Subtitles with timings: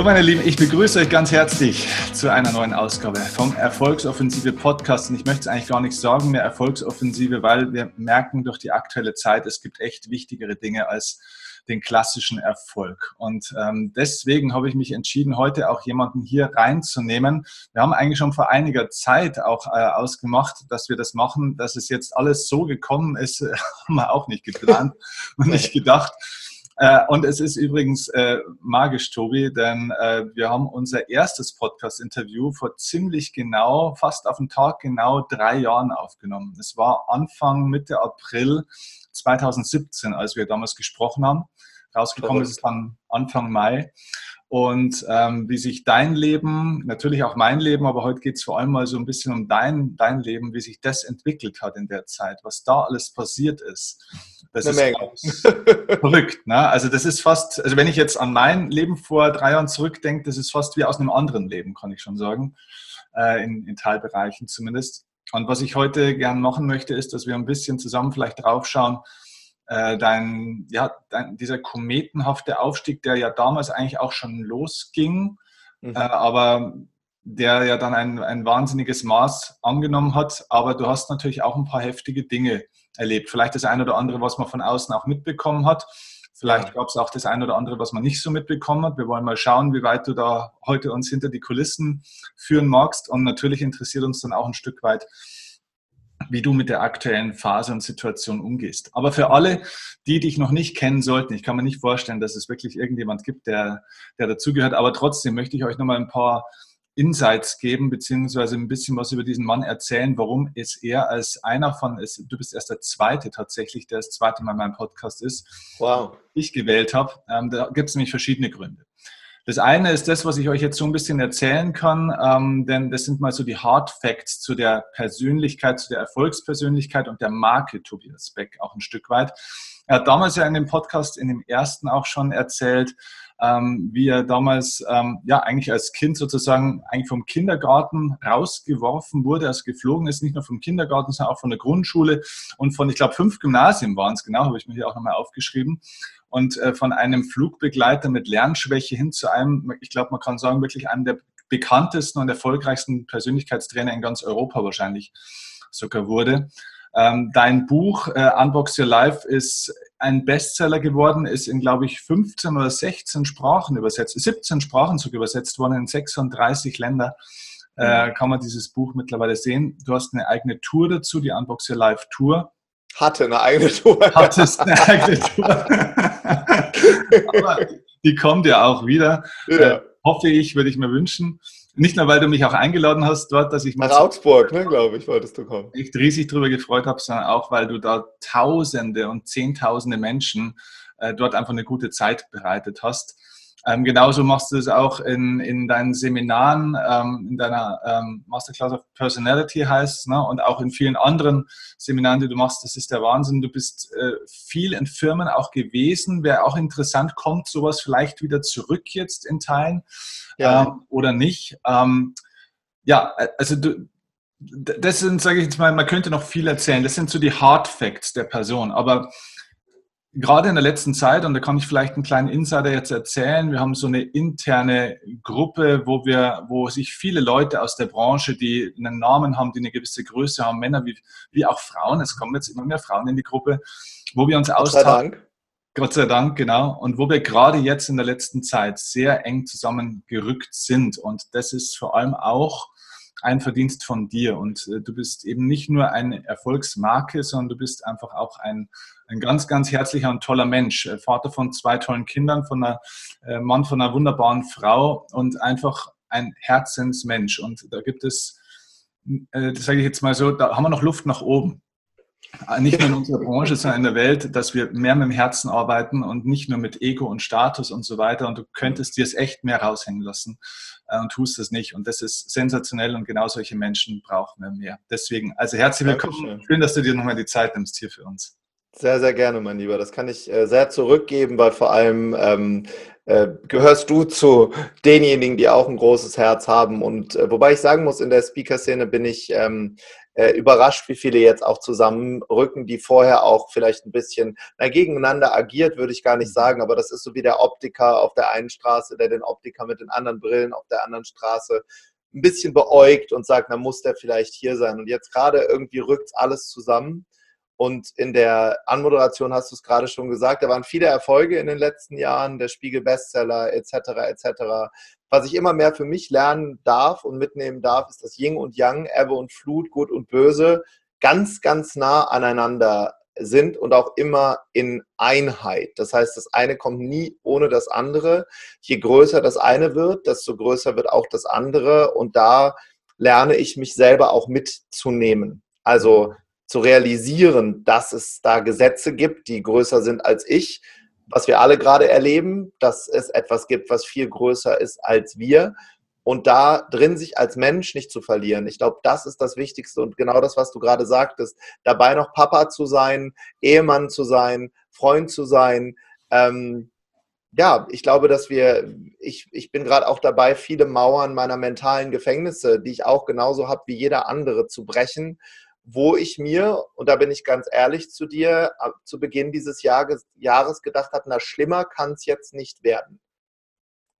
[0.00, 5.10] So, meine Lieben, ich begrüße euch ganz herzlich zu einer neuen Ausgabe vom Erfolgsoffensive Podcast.
[5.10, 8.72] Und ich möchte es eigentlich gar nicht sagen, mehr Erfolgsoffensive, weil wir merken durch die
[8.72, 11.20] aktuelle Zeit, es gibt echt wichtigere Dinge als
[11.68, 13.14] den klassischen Erfolg.
[13.18, 17.44] Und ähm, deswegen habe ich mich entschieden, heute auch jemanden hier reinzunehmen.
[17.74, 21.58] Wir haben eigentlich schon vor einiger Zeit auch äh, ausgemacht, dass wir das machen.
[21.58, 23.42] Dass es jetzt alles so gekommen ist,
[23.86, 24.94] haben wir auch nicht geplant
[25.36, 26.14] und nicht gedacht.
[26.80, 32.52] Äh, und es ist übrigens äh, magisch, Tobi, denn äh, wir haben unser erstes Podcast-Interview
[32.52, 36.56] vor ziemlich genau, fast auf den Tag genau drei Jahren aufgenommen.
[36.58, 38.64] Es war Anfang, Mitte April
[39.12, 41.44] 2017, als wir damals gesprochen haben.
[41.94, 43.92] Rausgekommen ist es dann Anfang Mai
[44.48, 48.58] und ähm, wie sich dein Leben, natürlich auch mein Leben, aber heute geht es vor
[48.58, 51.88] allem mal so ein bisschen um dein, dein Leben, wie sich das entwickelt hat in
[51.88, 54.02] der Zeit, was da alles passiert ist.
[54.52, 55.40] Das Eine ist
[56.00, 56.46] verrückt.
[56.46, 56.56] Ne?
[56.56, 60.24] Also das ist fast, also wenn ich jetzt an mein Leben vor drei Jahren zurückdenke,
[60.24, 62.56] das ist fast wie aus einem anderen Leben, kann ich schon sagen,
[63.14, 65.06] äh, in, in Teilbereichen zumindest.
[65.32, 68.98] Und was ich heute gern machen möchte, ist, dass wir ein bisschen zusammen vielleicht draufschauen,
[69.66, 75.36] äh, dein, ja, dein, dieser kometenhafte Aufstieg, der ja damals eigentlich auch schon losging,
[75.80, 75.94] mhm.
[75.94, 76.74] äh, aber
[77.22, 80.44] der ja dann ein, ein wahnsinniges Maß angenommen hat.
[80.48, 82.64] Aber du hast natürlich auch ein paar heftige Dinge
[82.96, 83.30] erlebt.
[83.30, 85.86] Vielleicht das eine oder andere, was man von außen auch mitbekommen hat.
[86.34, 88.96] Vielleicht gab es auch das eine oder andere, was man nicht so mitbekommen hat.
[88.96, 92.02] Wir wollen mal schauen, wie weit du da heute uns hinter die Kulissen
[92.36, 93.10] führen magst.
[93.10, 95.04] Und natürlich interessiert uns dann auch ein Stück weit,
[96.28, 98.90] wie du mit der aktuellen Phase und Situation umgehst.
[98.92, 99.62] Aber für alle,
[100.06, 103.24] die dich noch nicht kennen sollten, ich kann mir nicht vorstellen, dass es wirklich irgendjemand
[103.24, 103.82] gibt, der,
[104.18, 106.44] der dazugehört, aber trotzdem möchte ich euch nochmal ein paar
[107.00, 111.72] Insights geben, beziehungsweise ein bisschen was über diesen Mann erzählen, warum es er als einer
[111.72, 115.48] von, du bist erst der Zweite tatsächlich, der das zweite Mal in meinem Podcast ist,
[115.78, 116.14] wow.
[116.34, 117.14] ich gewählt habe.
[117.30, 118.84] Ähm, da gibt es nämlich verschiedene Gründe.
[119.46, 122.90] Das eine ist das, was ich euch jetzt so ein bisschen erzählen kann, ähm, denn
[122.90, 127.30] das sind mal so die Hard Facts zu der Persönlichkeit, zu der Erfolgspersönlichkeit und der
[127.30, 129.32] Marke Tobias Beck auch ein Stück weit.
[129.86, 132.94] Er hat damals ja in dem Podcast, in dem ersten auch schon erzählt,
[133.42, 139.46] ähm, wie er damals ähm, ja eigentlich als Kind sozusagen eigentlich vom Kindergarten rausgeworfen wurde,
[139.46, 142.22] also geflogen ist, nicht nur vom Kindergarten, sondern auch von der Grundschule
[142.58, 145.14] und von, ich glaube, fünf Gymnasien waren es genau, habe ich mir hier auch nochmal
[145.14, 145.80] aufgeschrieben
[146.28, 150.62] und äh, von einem Flugbegleiter mit Lernschwäche hin zu einem, ich glaube, man kann sagen,
[150.62, 151.18] wirklich einem der
[151.48, 155.12] bekanntesten und erfolgreichsten Persönlichkeitstrainer in ganz Europa wahrscheinlich
[155.70, 156.48] sogar wurde.
[156.94, 162.00] Ähm, dein Buch äh, Unbox Your Life ist ein Bestseller geworden, ist in, glaube ich,
[162.00, 167.14] 15 oder 16 Sprachen übersetzt, 17 Sprachen sogar übersetzt worden, in 36 Länder
[167.76, 168.14] äh, mhm.
[168.14, 169.78] kann man dieses Buch mittlerweile sehen.
[169.84, 172.52] Du hast eine eigene Tour dazu, die Unbox Your Life Tour.
[172.96, 173.98] Hatte eine eigene Tour.
[174.14, 175.48] Hattest eine eigene Tour.
[177.38, 177.66] Aber
[178.04, 179.24] die kommt ja auch wieder.
[179.46, 179.56] Ja.
[179.56, 181.40] Äh, hoffe ich, würde ich mir wünschen.
[181.76, 183.88] Nicht nur, weil du mich auch eingeladen hast dort, dass ich mal.
[183.88, 185.70] Nach Augsburg, ne, glaube ich, wolltest du kommen.
[185.72, 190.58] Ich riesig darüber gefreut habe, sondern auch, weil du da Tausende und Zehntausende Menschen
[190.98, 193.18] äh, dort einfach eine gute Zeit bereitet hast.
[193.66, 198.72] Ähm, genauso machst du es auch in, in deinen Seminaren, ähm, in deiner ähm, Masterclass
[198.72, 200.22] of Personality heißt ne?
[200.22, 202.64] und auch in vielen anderen Seminaren, die du machst.
[202.64, 203.42] Das ist der Wahnsinn.
[203.42, 206.22] Du bist äh, viel in Firmen auch gewesen.
[206.24, 209.82] Wäre auch interessant, kommt sowas vielleicht wieder zurück jetzt in Teilen
[210.38, 210.62] ja.
[210.62, 211.58] ähm, oder nicht?
[211.66, 212.14] Ähm,
[212.84, 213.88] ja, also du,
[214.40, 216.82] das sind, sage ich jetzt mal, man könnte noch viel erzählen.
[216.82, 218.72] Das sind so die Hard Facts der Person.
[218.72, 219.10] Aber
[220.12, 223.52] gerade in der letzten Zeit, und da kann ich vielleicht einen kleinen Insider jetzt erzählen,
[223.52, 228.36] wir haben so eine interne Gruppe, wo wir, wo sich viele Leute aus der Branche,
[228.36, 230.98] die einen Namen haben, die eine gewisse Größe haben, Männer wie,
[231.30, 233.60] wie auch Frauen, es kommen jetzt immer mehr Frauen in die Gruppe,
[234.14, 235.16] wo wir uns austauschen.
[235.74, 236.76] Gott sei Dank, genau.
[236.80, 240.98] Und wo wir gerade jetzt in der letzten Zeit sehr eng zusammengerückt sind.
[240.98, 242.70] Und das ist vor allem auch
[243.22, 244.38] ein Verdienst von dir.
[244.38, 248.68] Und äh, du bist eben nicht nur eine Erfolgsmarke, sondern du bist einfach auch ein,
[249.08, 250.86] ein ganz, ganz herzlicher und toller Mensch.
[250.86, 252.80] Äh, Vater von zwei tollen Kindern, von einer
[253.26, 257.38] äh, Mann von einer wunderbaren Frau und einfach ein Herzensmensch.
[257.38, 258.38] Und da gibt es,
[259.32, 261.62] das sage ich jetzt mal so, da haben wir noch Luft nach oben.
[262.60, 265.48] Nicht nur in unserer Branche, sondern in der Welt, dass wir mehr mit dem Herzen
[265.48, 268.28] arbeiten und nicht nur mit Ego und Status und so weiter.
[268.28, 270.38] Und du könntest dir es echt mehr raushängen lassen
[270.88, 271.74] äh, und tust es nicht.
[271.74, 274.78] Und das ist sensationell und genau solche Menschen brauchen wir mehr.
[274.90, 276.14] Deswegen, also herzlich willkommen.
[276.14, 276.46] Dankeschön.
[276.46, 278.36] Schön, dass du dir nochmal die Zeit nimmst hier für uns.
[278.76, 279.78] Sehr, sehr gerne, mein Lieber.
[279.78, 282.66] Das kann ich äh, sehr zurückgeben, weil vor allem ähm,
[283.04, 284.52] äh, gehörst du zu
[284.84, 286.82] denjenigen, die auch ein großes Herz haben.
[286.82, 289.76] Und äh, wobei ich sagen muss, in der Speaker-Szene bin ich ähm,
[290.20, 295.34] äh, überrascht, wie viele jetzt auch zusammenrücken, die vorher auch vielleicht ein bisschen na, gegeneinander
[295.34, 298.30] agiert, würde ich gar nicht sagen, aber das ist so wie der Optiker auf der
[298.30, 301.62] einen Straße, der den Optiker mit den anderen Brillen auf der anderen Straße
[302.12, 304.78] ein bisschen beäugt und sagt, na muss der vielleicht hier sein.
[304.78, 307.06] Und jetzt gerade irgendwie rückt alles zusammen.
[307.60, 311.46] Und in der Anmoderation hast du es gerade schon gesagt, da waren viele Erfolge in
[311.46, 313.74] den letzten Jahren, der Spiegel Bestseller etc.
[314.08, 314.70] etc.
[315.10, 318.56] Was ich immer mehr für mich lernen darf und mitnehmen darf, ist, dass Yin und
[318.56, 320.62] Yang, Ebbe und Flut, Gut und Böse
[321.00, 325.72] ganz, ganz nah aneinander sind und auch immer in Einheit.
[325.76, 328.26] Das heißt, das eine kommt nie ohne das andere.
[328.62, 331.92] Je größer das eine wird, desto größer wird auch das andere.
[331.92, 332.56] Und da
[332.96, 335.42] lerne ich mich selber auch mitzunehmen.
[335.62, 336.14] Also
[336.50, 340.60] zu realisieren, dass es da Gesetze gibt, die größer sind als ich,
[341.06, 345.54] was wir alle gerade erleben, dass es etwas gibt, was viel größer ist als wir
[346.02, 348.48] und da drin sich als Mensch nicht zu verlieren.
[348.48, 352.12] Ich glaube, das ist das Wichtigste und genau das, was du gerade sagtest, dabei noch
[352.14, 355.76] Papa zu sein, Ehemann zu sein, Freund zu sein.
[356.10, 356.72] Ähm,
[357.30, 361.92] ja, ich glaube, dass wir, ich, ich bin gerade auch dabei, viele Mauern meiner mentalen
[361.92, 365.16] Gefängnisse, die ich auch genauso habe wie jeder andere, zu brechen
[365.64, 368.52] wo ich mir, und da bin ich ganz ehrlich zu dir,
[368.84, 373.00] zu Beginn dieses Jahres, gedacht habe, na schlimmer kann es jetzt nicht werden.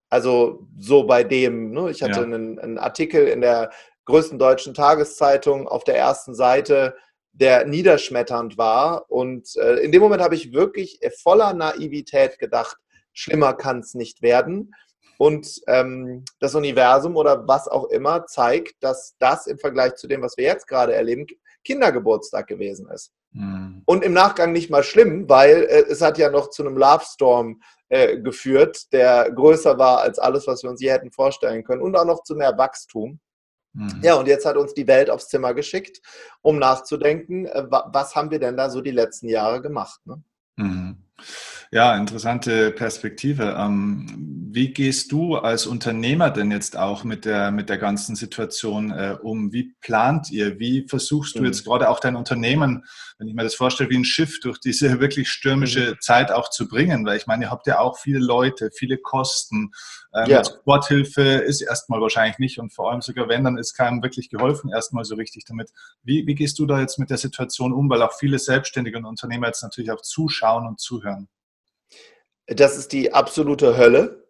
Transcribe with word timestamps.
Also 0.08 0.66
so 0.78 1.04
bei 1.04 1.22
dem, 1.22 1.70
ne, 1.70 1.90
ich 1.90 2.02
hatte 2.02 2.20
ja. 2.20 2.24
einen, 2.24 2.58
einen, 2.58 2.78
Artikel 2.78 3.28
in 3.28 3.40
der 3.40 3.70
größten 4.06 4.40
deutschen 4.40 4.74
Tageszeitung 4.74 5.68
auf 5.68 5.84
der 5.84 5.96
ersten 5.96 6.34
Seite, 6.34 6.96
der 7.32 7.64
niederschmetternd 7.64 8.58
war. 8.58 9.08
Und 9.08 9.54
äh, 9.56 9.76
in 9.76 9.92
dem 9.92 10.02
Moment 10.02 10.20
habe 10.20 10.34
ich 10.34 10.52
wirklich 10.52 10.98
voller 11.22 11.54
Naivität 11.54 12.40
gedacht, 12.40 12.76
schlimmer 13.12 13.54
kann 13.54 13.80
es 13.80 13.94
nicht 13.94 14.20
werden. 14.20 14.74
Und 15.16 15.60
ähm, 15.68 16.24
das 16.40 16.54
Universum 16.54 17.14
oder 17.16 17.46
was 17.46 17.68
auch 17.68 17.84
immer 17.90 18.26
zeigt, 18.26 18.82
dass 18.82 19.16
das 19.18 19.46
im 19.46 19.58
Vergleich 19.58 19.94
zu 19.94 20.08
dem, 20.08 20.22
was 20.22 20.36
wir 20.38 20.44
jetzt 20.44 20.66
gerade 20.66 20.94
erleben, 20.94 21.26
Kindergeburtstag 21.64 22.46
gewesen 22.46 22.88
ist. 22.90 23.12
Mhm. 23.32 23.82
Und 23.84 24.04
im 24.04 24.12
Nachgang 24.12 24.52
nicht 24.52 24.70
mal 24.70 24.82
schlimm, 24.82 25.28
weil 25.28 25.64
äh, 25.64 25.84
es 25.88 26.00
hat 26.00 26.18
ja 26.18 26.30
noch 26.30 26.50
zu 26.50 26.62
einem 26.62 26.76
Love 26.76 27.04
Storm 27.04 27.60
äh, 27.88 28.18
geführt, 28.18 28.92
der 28.92 29.30
größer 29.30 29.78
war 29.78 30.00
als 30.00 30.18
alles, 30.18 30.46
was 30.46 30.62
wir 30.62 30.70
uns 30.70 30.80
je 30.80 30.90
hätten 30.90 31.12
vorstellen 31.12 31.64
können 31.64 31.82
und 31.82 31.96
auch 31.96 32.04
noch 32.04 32.22
zu 32.22 32.34
mehr 32.34 32.56
Wachstum. 32.56 33.20
Mhm. 33.72 34.00
Ja, 34.02 34.14
und 34.14 34.26
jetzt 34.26 34.46
hat 34.46 34.56
uns 34.56 34.74
die 34.74 34.86
Welt 34.86 35.10
aufs 35.10 35.28
Zimmer 35.28 35.54
geschickt, 35.54 36.00
um 36.42 36.58
nachzudenken, 36.58 37.46
äh, 37.46 37.66
was 37.68 38.16
haben 38.16 38.30
wir 38.30 38.40
denn 38.40 38.56
da 38.56 38.70
so 38.70 38.80
die 38.80 38.90
letzten 38.90 39.28
Jahre 39.28 39.60
gemacht. 39.62 40.00
Ne? 40.04 40.22
Mhm. 40.56 41.04
Ja, 41.72 41.96
interessante 41.96 42.72
Perspektive. 42.72 43.54
Ähm, 43.56 44.40
wie 44.52 44.72
gehst 44.72 45.12
du 45.12 45.36
als 45.36 45.68
Unternehmer 45.68 46.30
denn 46.30 46.50
jetzt 46.50 46.76
auch 46.76 47.04
mit 47.04 47.24
der, 47.24 47.52
mit 47.52 47.68
der 47.68 47.78
ganzen 47.78 48.16
Situation 48.16 48.90
äh, 48.90 49.16
um? 49.22 49.52
Wie 49.52 49.76
plant 49.80 50.32
ihr? 50.32 50.58
Wie 50.58 50.88
versuchst 50.88 51.36
du 51.36 51.38
mhm. 51.38 51.46
jetzt 51.46 51.64
gerade 51.64 51.88
auch 51.88 52.00
dein 52.00 52.16
Unternehmen, 52.16 52.84
wenn 53.18 53.28
ich 53.28 53.34
mir 53.34 53.44
das 53.44 53.54
vorstelle, 53.54 53.88
wie 53.88 53.98
ein 53.98 54.04
Schiff 54.04 54.40
durch 54.40 54.58
diese 54.58 54.98
wirklich 55.00 55.30
stürmische 55.30 55.92
mhm. 55.92 56.00
Zeit 56.00 56.32
auch 56.32 56.50
zu 56.50 56.66
bringen? 56.66 57.06
Weil 57.06 57.18
ich 57.18 57.28
meine, 57.28 57.44
ihr 57.44 57.50
habt 57.52 57.68
ja 57.68 57.78
auch 57.78 57.96
viele 57.98 58.18
Leute, 58.18 58.70
viele 58.74 58.98
Kosten. 58.98 59.70
Ähm, 60.12 60.28
ja. 60.28 60.42
Sporthilfe 60.44 61.22
ist 61.22 61.60
erstmal 61.60 62.00
wahrscheinlich 62.00 62.40
nicht 62.40 62.58
und 62.58 62.72
vor 62.74 62.90
allem 62.90 63.00
sogar 63.00 63.28
wenn, 63.28 63.44
dann 63.44 63.58
ist 63.58 63.74
keinem 63.74 64.02
wirklich 64.02 64.28
geholfen 64.28 64.70
erstmal 64.70 65.04
so 65.04 65.14
richtig 65.14 65.44
damit. 65.44 65.70
Wie, 66.02 66.26
wie 66.26 66.34
gehst 66.34 66.58
du 66.58 66.66
da 66.66 66.80
jetzt 66.80 66.98
mit 66.98 67.10
der 67.10 67.18
Situation 67.18 67.72
um? 67.72 67.88
Weil 67.88 68.02
auch 68.02 68.14
viele 68.18 68.40
Selbstständige 68.40 68.98
und 68.98 69.04
Unternehmer 69.04 69.46
jetzt 69.46 69.62
natürlich 69.62 69.92
auch 69.92 70.02
zuschauen 70.02 70.66
und 70.66 70.80
zuhören. 70.80 71.28
Das 72.50 72.76
ist 72.76 72.92
die 72.92 73.14
absolute 73.14 73.76
Hölle. 73.76 74.26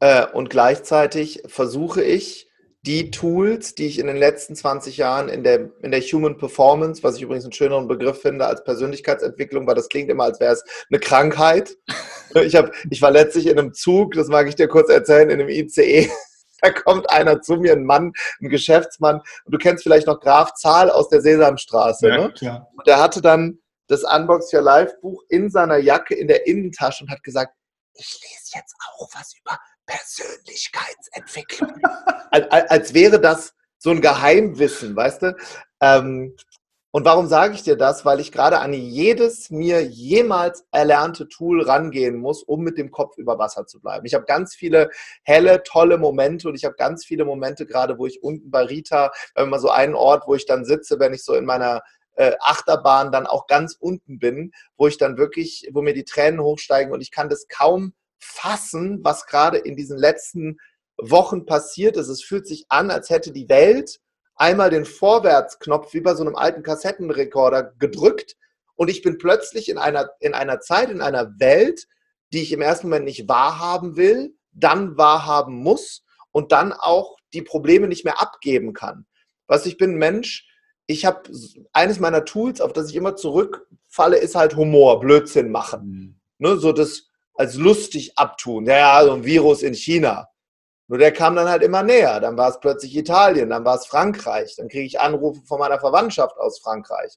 Äh, 0.00 0.26
und 0.26 0.50
gleichzeitig 0.50 1.42
versuche 1.46 2.02
ich, 2.02 2.46
die 2.86 3.10
Tools, 3.10 3.74
die 3.74 3.86
ich 3.86 3.98
in 3.98 4.06
den 4.06 4.16
letzten 4.16 4.54
20 4.54 4.96
Jahren 4.96 5.28
in 5.28 5.42
der, 5.42 5.70
in 5.82 5.90
der 5.90 6.00
Human 6.00 6.38
Performance, 6.38 7.02
was 7.02 7.16
ich 7.16 7.22
übrigens 7.22 7.44
einen 7.44 7.52
schöneren 7.52 7.88
Begriff 7.88 8.22
finde 8.22 8.46
als 8.46 8.62
Persönlichkeitsentwicklung, 8.62 9.66
weil 9.66 9.74
das 9.74 9.88
klingt 9.88 10.08
immer, 10.08 10.22
als 10.22 10.38
wäre 10.38 10.52
es 10.52 10.64
eine 10.90 11.00
Krankheit. 11.00 11.76
Ich, 12.34 12.54
hab, 12.54 12.70
ich 12.90 13.00
war 13.00 13.12
letztlich 13.12 13.46
in 13.46 13.58
einem 13.58 13.72
Zug, 13.72 14.12
das 14.12 14.28
mag 14.28 14.46
ich 14.46 14.56
dir 14.56 14.68
kurz 14.68 14.90
erzählen, 14.90 15.30
in 15.30 15.40
einem 15.40 15.48
ICE. 15.48 16.10
Da 16.60 16.70
kommt 16.70 17.08
einer 17.08 17.40
zu 17.40 17.56
mir, 17.56 17.72
ein 17.72 17.84
Mann, 17.84 18.12
ein 18.40 18.48
Geschäftsmann. 18.48 19.20
Und 19.44 19.54
du 19.54 19.58
kennst 19.58 19.84
vielleicht 19.84 20.06
noch 20.06 20.20
Graf 20.20 20.52
Zahl 20.54 20.90
aus 20.90 21.08
der 21.08 21.20
Sesamstraße. 21.20 22.08
Ja, 22.08 22.28
ne? 22.28 22.66
Der 22.86 23.00
hatte 23.00 23.22
dann 23.22 23.58
das 23.86 24.02
Unbox 24.02 24.52
Your 24.52 24.62
Life 24.62 24.96
Buch 25.00 25.22
in 25.28 25.50
seiner 25.50 25.78
Jacke 25.78 26.14
in 26.14 26.28
der 26.28 26.46
Innentasche 26.46 27.04
und 27.04 27.10
hat 27.10 27.22
gesagt, 27.22 27.54
ich 27.94 28.20
lese 28.22 28.58
jetzt 28.58 28.74
auch 28.88 29.08
was 29.14 29.34
über 29.38 29.58
Persönlichkeitsentwicklung. 29.86 31.80
als, 32.30 32.70
als, 32.70 32.94
wäre 32.94 33.20
das 33.20 33.54
so 33.78 33.90
ein 33.90 34.00
Geheimwissen, 34.00 34.94
weißt 34.94 35.22
du? 35.22 35.36
Ähm, 35.80 36.36
und 36.96 37.04
warum 37.04 37.26
sage 37.26 37.54
ich 37.54 37.62
dir 37.62 37.76
das? 37.76 38.06
Weil 38.06 38.20
ich 38.20 38.32
gerade 38.32 38.60
an 38.60 38.72
jedes 38.72 39.50
mir 39.50 39.84
jemals 39.84 40.64
erlernte 40.70 41.28
Tool 41.28 41.60
rangehen 41.60 42.16
muss, 42.16 42.42
um 42.42 42.62
mit 42.62 42.78
dem 42.78 42.90
Kopf 42.90 43.18
über 43.18 43.38
Wasser 43.38 43.66
zu 43.66 43.82
bleiben. 43.82 44.06
Ich 44.06 44.14
habe 44.14 44.24
ganz 44.24 44.54
viele 44.54 44.88
helle, 45.22 45.62
tolle 45.62 45.98
Momente 45.98 46.48
und 46.48 46.54
ich 46.54 46.64
habe 46.64 46.74
ganz 46.76 47.04
viele 47.04 47.26
Momente 47.26 47.66
gerade, 47.66 47.98
wo 47.98 48.06
ich 48.06 48.22
unten 48.22 48.50
bei 48.50 48.62
Rita, 48.62 49.12
immer 49.34 49.58
so 49.58 49.68
einen 49.68 49.94
Ort, 49.94 50.24
wo 50.26 50.34
ich 50.34 50.46
dann 50.46 50.64
sitze, 50.64 50.98
wenn 50.98 51.12
ich 51.12 51.22
so 51.22 51.34
in 51.34 51.44
meiner 51.44 51.82
äh, 52.16 52.32
Achterbahn 52.40 53.12
dann 53.12 53.26
auch 53.26 53.46
ganz 53.46 53.76
unten 53.78 54.18
bin, 54.18 54.52
wo 54.76 54.86
ich 54.86 54.98
dann 54.98 55.16
wirklich, 55.16 55.68
wo 55.72 55.82
mir 55.82 55.94
die 55.94 56.04
Tränen 56.04 56.40
hochsteigen 56.40 56.92
und 56.92 57.00
ich 57.00 57.10
kann 57.10 57.28
das 57.28 57.46
kaum 57.48 57.94
fassen, 58.18 59.00
was 59.02 59.26
gerade 59.26 59.58
in 59.58 59.76
diesen 59.76 59.98
letzten 59.98 60.58
Wochen 60.98 61.46
passiert 61.46 61.96
ist. 61.96 62.08
Es 62.08 62.22
fühlt 62.22 62.46
sich 62.46 62.66
an, 62.68 62.90
als 62.90 63.10
hätte 63.10 63.32
die 63.32 63.48
Welt 63.48 64.00
einmal 64.34 64.70
den 64.70 64.84
Vorwärtsknopf 64.84 65.92
wie 65.94 66.00
bei 66.00 66.14
so 66.14 66.22
einem 66.22 66.36
alten 66.36 66.62
Kassettenrekorder 66.62 67.74
gedrückt 67.78 68.36
und 68.76 68.88
ich 68.88 69.02
bin 69.02 69.18
plötzlich 69.18 69.68
in 69.68 69.78
einer, 69.78 70.10
in 70.20 70.34
einer 70.34 70.60
Zeit, 70.60 70.90
in 70.90 71.00
einer 71.00 71.38
Welt, 71.38 71.86
die 72.32 72.42
ich 72.42 72.52
im 72.52 72.60
ersten 72.60 72.88
Moment 72.88 73.06
nicht 73.06 73.28
wahrhaben 73.28 73.96
will, 73.96 74.36
dann 74.52 74.96
wahrhaben 74.96 75.56
muss 75.56 76.04
und 76.30 76.52
dann 76.52 76.72
auch 76.72 77.16
die 77.32 77.42
Probleme 77.42 77.88
nicht 77.88 78.04
mehr 78.04 78.20
abgeben 78.20 78.72
kann. 78.72 79.06
Was 79.46 79.66
ich 79.66 79.76
bin 79.76 79.96
Mensch, 79.96 80.46
ich 80.86 81.04
habe 81.04 81.30
eines 81.72 81.98
meiner 82.00 82.24
Tools, 82.24 82.60
auf 82.60 82.72
das 82.72 82.90
ich 82.90 82.96
immer 82.96 83.16
zurückfalle, 83.16 84.18
ist 84.18 84.34
halt 84.34 84.56
Humor, 84.56 85.00
Blödsinn 85.00 85.50
machen. 85.50 85.80
Mhm. 85.84 86.20
Ne, 86.38 86.56
so 86.56 86.72
das 86.72 87.08
als 87.34 87.54
lustig 87.54 88.16
abtun. 88.16 88.66
Ja, 88.66 88.78
ja, 88.78 89.04
so 89.04 89.12
ein 89.12 89.24
Virus 89.24 89.62
in 89.62 89.74
China. 89.74 90.28
Nur 90.88 90.98
der 90.98 91.12
kam 91.12 91.34
dann 91.34 91.48
halt 91.48 91.62
immer 91.62 91.82
näher. 91.82 92.20
Dann 92.20 92.36
war 92.36 92.48
es 92.50 92.60
plötzlich 92.60 92.96
Italien, 92.96 93.50
dann 93.50 93.64
war 93.64 93.76
es 93.76 93.86
Frankreich. 93.86 94.54
Dann 94.56 94.68
kriege 94.68 94.84
ich 94.84 95.00
Anrufe 95.00 95.42
von 95.44 95.58
meiner 95.58 95.80
Verwandtschaft 95.80 96.36
aus 96.38 96.60
Frankreich. 96.60 97.14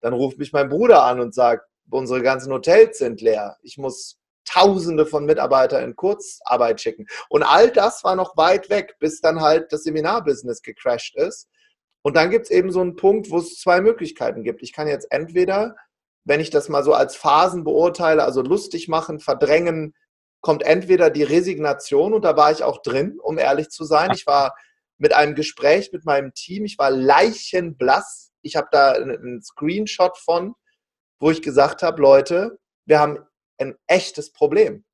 Dann 0.00 0.12
ruft 0.12 0.38
mich 0.38 0.52
mein 0.52 0.68
Bruder 0.68 1.04
an 1.04 1.20
und 1.20 1.34
sagt, 1.34 1.66
unsere 1.90 2.22
ganzen 2.22 2.52
Hotels 2.52 2.98
sind 2.98 3.20
leer. 3.20 3.56
Ich 3.62 3.76
muss 3.76 4.20
Tausende 4.46 5.06
von 5.06 5.26
Mitarbeitern 5.26 5.84
in 5.84 5.94
Kurzarbeit 5.94 6.80
schicken. 6.80 7.06
Und 7.28 7.42
all 7.42 7.70
das 7.70 8.02
war 8.02 8.16
noch 8.16 8.36
weit 8.36 8.68
weg, 8.68 8.96
bis 8.98 9.20
dann 9.20 9.40
halt 9.40 9.72
das 9.72 9.84
Seminarbusiness 9.84 10.62
gecrashed 10.62 11.14
ist. 11.16 11.48
Und 12.02 12.16
dann 12.16 12.30
gibt 12.30 12.46
es 12.46 12.50
eben 12.50 12.72
so 12.72 12.80
einen 12.80 12.96
Punkt, 12.96 13.30
wo 13.30 13.38
es 13.38 13.58
zwei 13.58 13.80
Möglichkeiten 13.80 14.42
gibt. 14.42 14.62
Ich 14.62 14.72
kann 14.72 14.88
jetzt 14.88 15.08
entweder, 15.10 15.76
wenn 16.24 16.40
ich 16.40 16.50
das 16.50 16.68
mal 16.68 16.82
so 16.82 16.94
als 16.94 17.16
Phasen 17.16 17.64
beurteile, 17.64 18.24
also 18.24 18.42
lustig 18.42 18.88
machen, 18.88 19.20
verdrängen, 19.20 19.94
kommt 20.40 20.62
entweder 20.62 21.10
die 21.10 21.22
Resignation 21.22 22.14
und 22.14 22.24
da 22.24 22.36
war 22.36 22.50
ich 22.50 22.62
auch 22.62 22.80
drin, 22.82 23.18
um 23.20 23.38
ehrlich 23.38 23.68
zu 23.68 23.84
sein. 23.84 24.10
Ich 24.14 24.26
war 24.26 24.54
mit 24.96 25.12
einem 25.14 25.34
Gespräch 25.34 25.92
mit 25.92 26.04
meinem 26.04 26.32
Team, 26.34 26.64
ich 26.64 26.78
war 26.78 26.90
leichenblass. 26.90 28.32
Ich 28.42 28.56
habe 28.56 28.68
da 28.70 28.92
einen 28.92 29.42
Screenshot 29.42 30.16
von, 30.16 30.54
wo 31.18 31.30
ich 31.30 31.42
gesagt 31.42 31.82
habe, 31.82 32.00
Leute, 32.00 32.58
wir 32.86 33.00
haben 33.00 33.18
ein 33.58 33.76
echtes 33.86 34.32
Problem. 34.32 34.84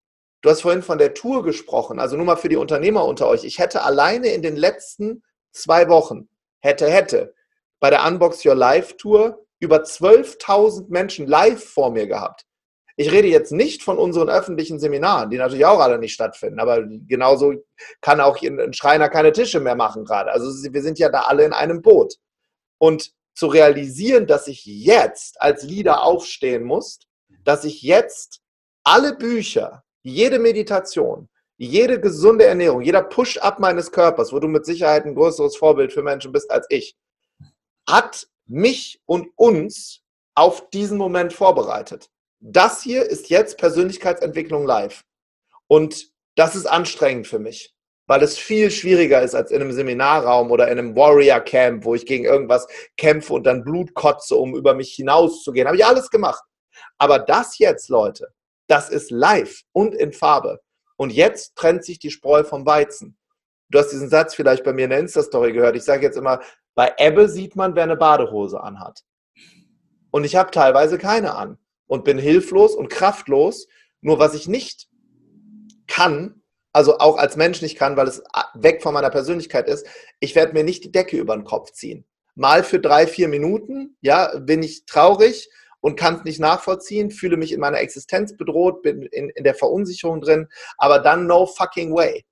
Du 0.43 0.51
hast 0.51 0.63
vorhin 0.63 0.83
von 0.83 0.99
der 0.99 1.15
Tour 1.15 1.45
gesprochen, 1.45 1.99
also 1.99 2.17
nur 2.17 2.27
mal 2.27 2.37
für 2.37 2.49
die 2.49 2.57
Unternehmer 2.57 3.05
unter 3.05 3.29
euch. 3.29 3.45
Ich 3.45 3.59
hätte 3.59 3.83
alleine 3.83 4.29
in 4.29 4.43
den 4.43 4.57
letzten 4.57 5.23
zwei 5.53 5.89
Wochen 5.89 6.29
hätte, 6.61 6.91
hätte, 6.91 7.35
bei 7.81 7.91
der 7.91 8.05
Unbox 8.07 8.45
Your 8.45 8.55
Life 8.55 8.97
Tour 8.97 9.47
über 9.61 9.83
12.000 9.83 10.87
Menschen 10.89 11.27
live 11.27 11.63
vor 11.63 11.91
mir 11.91 12.07
gehabt. 12.07 12.45
Ich 12.99 13.13
rede 13.13 13.29
jetzt 13.29 13.53
nicht 13.53 13.83
von 13.83 13.99
unseren 13.99 14.31
öffentlichen 14.31 14.79
Seminaren, 14.79 15.29
die 15.29 15.37
natürlich 15.37 15.67
auch 15.67 15.81
alle 15.81 15.99
nicht 15.99 16.15
stattfinden, 16.15 16.59
aber 16.59 16.83
genauso 16.83 17.53
kann 18.01 18.23
auch 18.23 18.41
ein 18.41 18.73
Schreiner 18.73 19.11
keine 19.11 19.33
Tische 19.33 19.61
mehr 19.61 19.75
machen 19.75 20.05
gerade. 20.05 20.33
Also 20.33 20.47
wir 20.73 20.83
sind 20.83 20.99
ja 20.99 21.11
da 21.11 21.23
alle 21.23 21.45
in 21.45 21.53
einem 21.53 21.83
Boot. 21.83 22.15
Und 22.79 23.13
zu 23.35 23.49
realisieren, 23.49 24.27
dass 24.27 24.49
ich 24.49 24.65
jetzt 24.65 25.41
als 25.41 25.63
Leader 25.63 26.03
aufstehen 26.03 26.65
muss, 26.65 27.01
dass 27.45 27.65
ich 27.65 27.83
jetzt 27.83 28.41
alle 28.83 29.15
Bücher, 29.15 29.85
jede 30.03 30.39
Meditation, 30.39 31.29
jede 31.57 32.01
gesunde 32.01 32.45
Ernährung, 32.45 32.83
jeder 32.83 33.03
Push-up 33.03 33.59
meines 33.59 33.91
Körpers, 33.91 34.33
wo 34.33 34.39
du 34.39 34.49
mit 34.49 34.67
Sicherheit 34.67 35.05
ein 35.05 35.15
größeres 35.15 35.57
Vorbild 35.57 35.93
für 35.93 36.03
Menschen 36.03 36.33
bist 36.33 36.51
als 36.51 36.67
ich, 36.69 36.97
hat 37.89 38.27
mich 38.47 39.01
und 39.07 39.29
uns 39.37 40.03
auf 40.35 40.69
diesen 40.71 40.99
Moment 40.99 41.33
vorbereitet. 41.33 42.11
Das 42.41 42.83
hier 42.83 43.05
ist 43.05 43.31
jetzt 43.31 43.59
Persönlichkeitsentwicklung 43.59 44.67
live. 44.67 45.05
Und 45.67 46.11
das 46.37 46.55
ist 46.55 46.67
anstrengend 46.67 47.27
für 47.27 47.39
mich, 47.39 47.75
weil 48.07 48.23
es 48.23 48.37
viel 48.37 48.71
schwieriger 48.71 49.23
ist 49.23 49.35
als 49.35 49.51
in 49.51 49.63
einem 49.63 49.73
Seminarraum 49.73 50.51
oder 50.51 50.69
in 50.69 50.79
einem 50.79 50.95
Warrior 50.95 51.41
Camp, 51.41 51.85
wo 51.85 51.95
ich 51.95 52.05
gegen 52.05 52.25
irgendwas 52.25 52.69
kämpfe 52.97 53.33
und 53.33 53.45
dann 53.45 53.65
Blut 53.65 53.95
kotze, 53.95 54.37
um 54.37 54.55
über 54.55 54.75
mich 54.75 54.93
hinauszugehen. 54.93 55.67
Habe 55.67 55.79
ich 55.79 55.87
alles 55.87 56.11
gemacht. 56.11 56.45
Aber 56.99 57.19
das 57.19 57.59
jetzt, 57.59 57.89
Leute, 57.89 58.29
das 58.69 58.91
ist 58.91 59.11
live 59.11 59.63
und 59.73 59.95
in 59.95 60.13
Farbe. 60.13 60.61
Und 60.97 61.13
jetzt 61.13 61.57
trennt 61.57 61.85
sich 61.85 61.99
die 61.99 62.11
Spreu 62.11 62.45
vom 62.45 62.67
Weizen. 62.67 63.17
Du 63.69 63.79
hast 63.79 63.91
diesen 63.91 64.09
Satz 64.09 64.35
vielleicht 64.35 64.65
bei 64.65 64.73
mir 64.73 64.85
in 64.85 64.91
der 64.91 65.01
Insta-Story 65.01 65.53
gehört. 65.53 65.77
Ich 65.77 65.85
sage 65.85 66.03
jetzt 66.03 66.17
immer, 66.17 66.41
bei 66.75 66.93
Ebbe 66.99 67.29
sieht 67.29 67.57
man, 67.57 67.75
wer 67.75 67.83
eine 67.83 67.97
Badehose 67.97 68.61
anhat. 68.61 69.03
Und 70.11 70.25
ich 70.25 70.37
habe 70.37 70.51
teilweise 70.51 70.99
keine 70.99 71.35
an 71.35 71.59
und 71.87 72.05
bin 72.05 72.19
hilflos 72.19 72.75
und 72.75 72.89
kraftlos. 72.89 73.67
Nur 74.01 74.19
was 74.19 74.35
ich 74.35 74.47
nicht 74.47 74.89
kann, 75.87 76.43
also 76.73 76.99
auch 76.99 77.17
als 77.17 77.37
Mensch 77.37 77.63
nicht 77.63 77.79
kann, 77.79 77.97
weil 77.97 78.07
es 78.07 78.23
weg 78.55 78.83
von 78.83 78.95
meiner 78.95 79.11
Persönlichkeit 79.11 79.69
ist, 79.69 79.87
ich 80.21 80.35
werde 80.35 80.53
mir 80.53 80.63
nicht 80.63 80.85
die 80.85 80.93
Decke 80.93 81.17
über 81.17 81.35
den 81.35 81.45
Kopf 81.45 81.73
ziehen. 81.73 82.07
Mal 82.35 82.63
für 82.63 82.79
drei, 82.79 83.07
vier 83.07 83.29
Minuten, 83.29 83.97
ja, 84.03 84.39
bin 84.39 84.63
ich 84.63 84.85
traurig 84.85 85.49
und 85.81 85.97
kann 85.97 86.17
es 86.17 86.25
nicht 86.25 86.41
nachvollziehen, 86.41 87.11
fühle 87.11 87.37
mich 87.37 87.53
in 87.53 87.61
meiner 87.61 87.81
Existenz 87.81 88.37
bedroht, 88.37 88.83
bin 88.83 89.03
in, 89.03 89.31
in 89.31 89.45
der 89.45 89.55
Verunsicherung 89.55 90.21
drin, 90.21 90.49
aber 90.79 90.99
dann 90.99 91.27
no 91.27 91.47
fucking 91.47 91.95
way. 91.95 92.25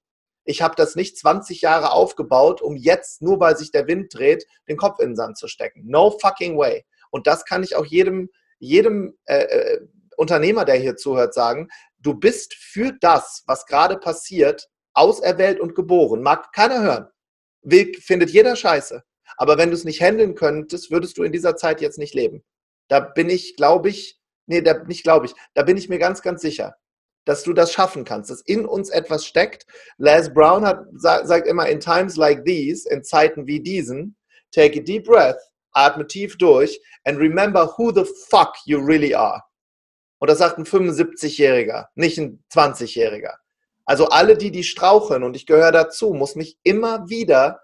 Ich 0.45 0.61
habe 0.61 0.75
das 0.77 0.95
nicht 0.95 1.17
20 1.19 1.63
Jahre 1.63 1.93
aufgebaut, 1.93 2.61
um 2.61 2.77
jetzt, 2.77 3.23
nur 3.23 3.41
weil 3.41 3.57
sich 3.57 3.71
der 3.71 3.87
Wind 3.87 4.13
dreht, 4.13 4.47
den 4.69 4.77
Kopf 4.77 5.01
in 5.01 5.11
den 5.11 5.17
Sand 5.17 5.39
zu 5.39 5.49
stecken. 5.49 5.85
No 5.87 6.11
fucking 6.11 6.59
way. 6.59 6.85
Und 7.11 7.27
das 7.27 7.45
kann 7.45 7.63
ich 7.63 7.77
auch 7.77 7.87
jedem, 7.87 8.29
jedem 8.59 9.17
äh, 9.25 9.45
äh, 9.45 9.81
Unternehmer, 10.17 10.65
der 10.65 10.77
hier 10.77 10.97
zuhört, 10.97 11.33
sagen. 11.33 11.69
Du 11.99 12.15
bist 12.15 12.55
für 12.55 12.93
das, 13.01 13.43
was 13.47 13.67
gerade 13.67 13.97
passiert, 13.97 14.69
auserwählt 14.93 15.61
und 15.61 15.75
geboren. 15.75 16.23
Mag 16.23 16.53
keiner 16.53 16.83
hören. 16.83 17.09
Will, 17.63 17.95
findet 18.01 18.31
jeder 18.31 18.55
scheiße. 18.55 19.03
Aber 19.37 19.57
wenn 19.59 19.71
du 19.71 19.75
es 19.75 19.85
nicht 19.85 20.03
handeln 20.03 20.35
könntest, 20.35 20.91
würdest 20.91 21.17
du 21.17 21.23
in 21.23 21.33
dieser 21.33 21.57
Zeit 21.57 21.81
jetzt 21.81 21.99
nicht 21.99 22.15
leben. 22.15 22.45
Da 22.95 23.01
bin 23.01 23.29
ich, 23.29 23.57
glaube 23.57 23.89
ich, 23.89 24.21
nee, 24.47 24.61
da, 24.61 24.85
nicht 24.85 25.03
glaube 25.03 25.27
ich, 25.27 25.35
da 25.55 25.65
bin 25.65 25.77
ich 25.77 25.89
mir 25.89 25.99
ganz, 25.99 26.23
ganz 26.23 26.43
sicher 26.43 26.77
dass 27.25 27.43
du 27.43 27.53
das 27.53 27.73
schaffen 27.73 28.05
kannst, 28.05 28.31
dass 28.31 28.43
in 28.43 28.67
uns 28.67 28.91
etwas 28.91 29.25
steckt. 29.25 29.67
Les 29.97 30.33
Brown 30.33 30.65
hat, 30.65 30.85
sagt 30.93 31.49
immer, 31.49 31.67
in 31.69 31.81
times 31.81 32.17
like 32.17 32.45
these, 32.45 32.89
in 32.89 33.03
Zeiten 33.03 33.47
wie 33.47 33.61
diesen, 33.61 34.15
take 34.53 34.79
a 34.79 34.83
deep 34.83 35.05
breath, 35.05 35.41
atme 35.73 36.07
tief 36.07 36.37
durch 36.37 36.79
and 37.05 37.19
remember 37.19 37.67
who 37.77 37.91
the 37.91 38.05
fuck 38.29 38.55
you 38.67 38.79
really 38.79 39.15
are. 39.15 39.43
Und 40.19 40.31
das 40.31 40.39
sagt 40.39 40.59
ein 40.59 40.67
75-Jähriger, 40.67 41.87
nicht 41.95 42.19
ein 42.19 42.45
20-Jähriger. 42.53 43.35
Also 43.87 44.09
alle, 44.09 44.37
die 44.37 44.51
die 44.51 44.65
straucheln 44.65 45.23
und 45.23 45.35
ich 45.35 45.47
gehöre 45.47 45.73
dazu, 45.73 46.13
muss 46.13 46.37
mich 46.37 46.59
immer 46.63 47.09
wieder 47.09 47.63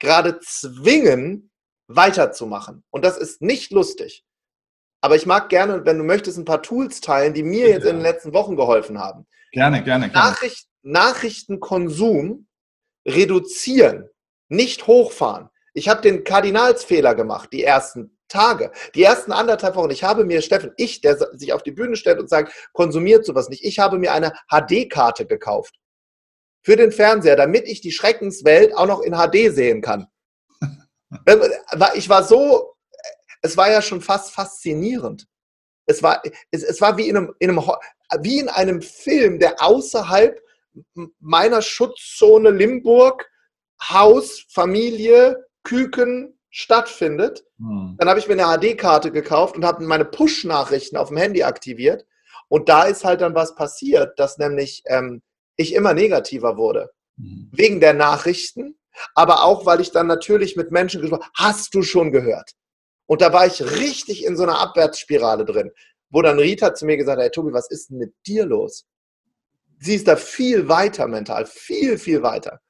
gerade 0.00 0.40
zwingen, 0.40 1.50
weiterzumachen. 1.86 2.84
Und 2.90 3.04
das 3.04 3.18
ist 3.18 3.42
nicht 3.42 3.70
lustig. 3.70 4.24
Aber 5.04 5.16
ich 5.16 5.26
mag 5.26 5.50
gerne, 5.50 5.84
wenn 5.84 5.98
du 5.98 6.04
möchtest, 6.04 6.38
ein 6.38 6.46
paar 6.46 6.62
Tools 6.62 7.02
teilen, 7.02 7.34
die 7.34 7.42
mir 7.42 7.68
jetzt 7.68 7.84
in 7.84 7.96
den 7.96 8.00
letzten 8.00 8.32
Wochen 8.32 8.56
geholfen 8.56 8.98
haben. 8.98 9.26
Gerne, 9.52 9.84
gerne. 9.84 10.08
gerne. 10.08 10.30
Nachricht, 10.30 10.66
Nachrichtenkonsum 10.80 12.46
reduzieren, 13.06 14.08
nicht 14.48 14.86
hochfahren. 14.86 15.50
Ich 15.74 15.90
habe 15.90 16.00
den 16.00 16.24
Kardinalsfehler 16.24 17.14
gemacht, 17.14 17.50
die 17.52 17.62
ersten 17.62 18.16
Tage, 18.28 18.72
die 18.94 19.02
ersten 19.02 19.32
anderthalb 19.32 19.76
Wochen. 19.76 19.90
Ich 19.90 20.04
habe 20.04 20.24
mir, 20.24 20.40
Steffen, 20.40 20.72
ich, 20.78 21.02
der 21.02 21.18
sich 21.36 21.52
auf 21.52 21.62
die 21.62 21.72
Bühne 21.72 21.96
stellt 21.96 22.18
und 22.18 22.30
sagt, 22.30 22.70
konsumiert 22.72 23.26
sowas 23.26 23.50
nicht. 23.50 23.62
Ich 23.62 23.78
habe 23.78 23.98
mir 23.98 24.10
eine 24.14 24.32
HD-Karte 24.48 25.26
gekauft. 25.26 25.74
Für 26.62 26.76
den 26.76 26.92
Fernseher, 26.92 27.36
damit 27.36 27.68
ich 27.68 27.82
die 27.82 27.92
Schreckenswelt 27.92 28.74
auch 28.74 28.86
noch 28.86 29.02
in 29.02 29.12
HD 29.12 29.54
sehen 29.54 29.82
kann. 29.82 30.06
Ich 31.94 32.08
war 32.08 32.24
so 32.24 32.73
es 33.44 33.58
war 33.58 33.70
ja 33.70 33.82
schon 33.82 34.00
fast 34.00 34.32
faszinierend. 34.32 35.26
Es 35.86 36.02
war, 36.02 36.22
es, 36.50 36.62
es 36.62 36.80
war 36.80 36.96
wie 36.96 37.08
in, 37.08 37.16
einem, 37.18 37.34
in 37.38 37.50
einem, 37.50 37.62
wie 38.20 38.38
in 38.38 38.48
einem 38.48 38.80
Film, 38.80 39.38
der 39.38 39.62
außerhalb 39.62 40.40
meiner 41.20 41.60
Schutzzone 41.60 42.50
Limburg, 42.50 43.30
Haus, 43.82 44.46
Familie, 44.48 45.44
Küken 45.62 46.40
stattfindet. 46.48 47.44
Hm. 47.58 47.96
Dann 47.98 48.08
habe 48.08 48.18
ich 48.18 48.28
mir 48.28 48.32
eine 48.32 48.58
HD-Karte 48.58 49.12
gekauft 49.12 49.56
und 49.56 49.64
habe 49.66 49.84
meine 49.84 50.06
Push-Nachrichten 50.06 50.96
auf 50.96 51.08
dem 51.08 51.18
Handy 51.18 51.42
aktiviert. 51.42 52.06
Und 52.48 52.70
da 52.70 52.84
ist 52.84 53.04
halt 53.04 53.20
dann 53.20 53.34
was 53.34 53.54
passiert, 53.54 54.18
dass 54.18 54.38
nämlich 54.38 54.82
ähm, 54.86 55.20
ich 55.56 55.74
immer 55.74 55.92
negativer 55.92 56.56
wurde. 56.56 56.92
Hm. 57.18 57.50
Wegen 57.52 57.80
der 57.80 57.92
Nachrichten, 57.92 58.78
aber 59.14 59.44
auch, 59.44 59.66
weil 59.66 59.82
ich 59.82 59.90
dann 59.90 60.06
natürlich 60.06 60.56
mit 60.56 60.70
Menschen 60.70 61.02
gesprochen 61.02 61.24
habe, 61.24 61.32
hast 61.34 61.74
du 61.74 61.82
schon 61.82 62.10
gehört? 62.10 62.54
Und 63.06 63.20
da 63.20 63.32
war 63.32 63.46
ich 63.46 63.62
richtig 63.62 64.24
in 64.24 64.36
so 64.36 64.44
einer 64.44 64.58
Abwärtsspirale 64.58 65.44
drin, 65.44 65.70
wo 66.10 66.22
dann 66.22 66.38
Rita 66.38 66.74
zu 66.74 66.86
mir 66.86 66.96
gesagt 66.96 67.18
hat, 67.18 67.24
hey 67.24 67.30
Tobi, 67.30 67.52
was 67.52 67.70
ist 67.70 67.90
denn 67.90 67.98
mit 67.98 68.14
dir 68.26 68.46
los? 68.46 68.86
Sie 69.78 69.94
ist 69.94 70.08
da 70.08 70.16
viel 70.16 70.68
weiter 70.68 71.06
mental, 71.06 71.46
viel, 71.46 71.98
viel 71.98 72.22
weiter. 72.22 72.60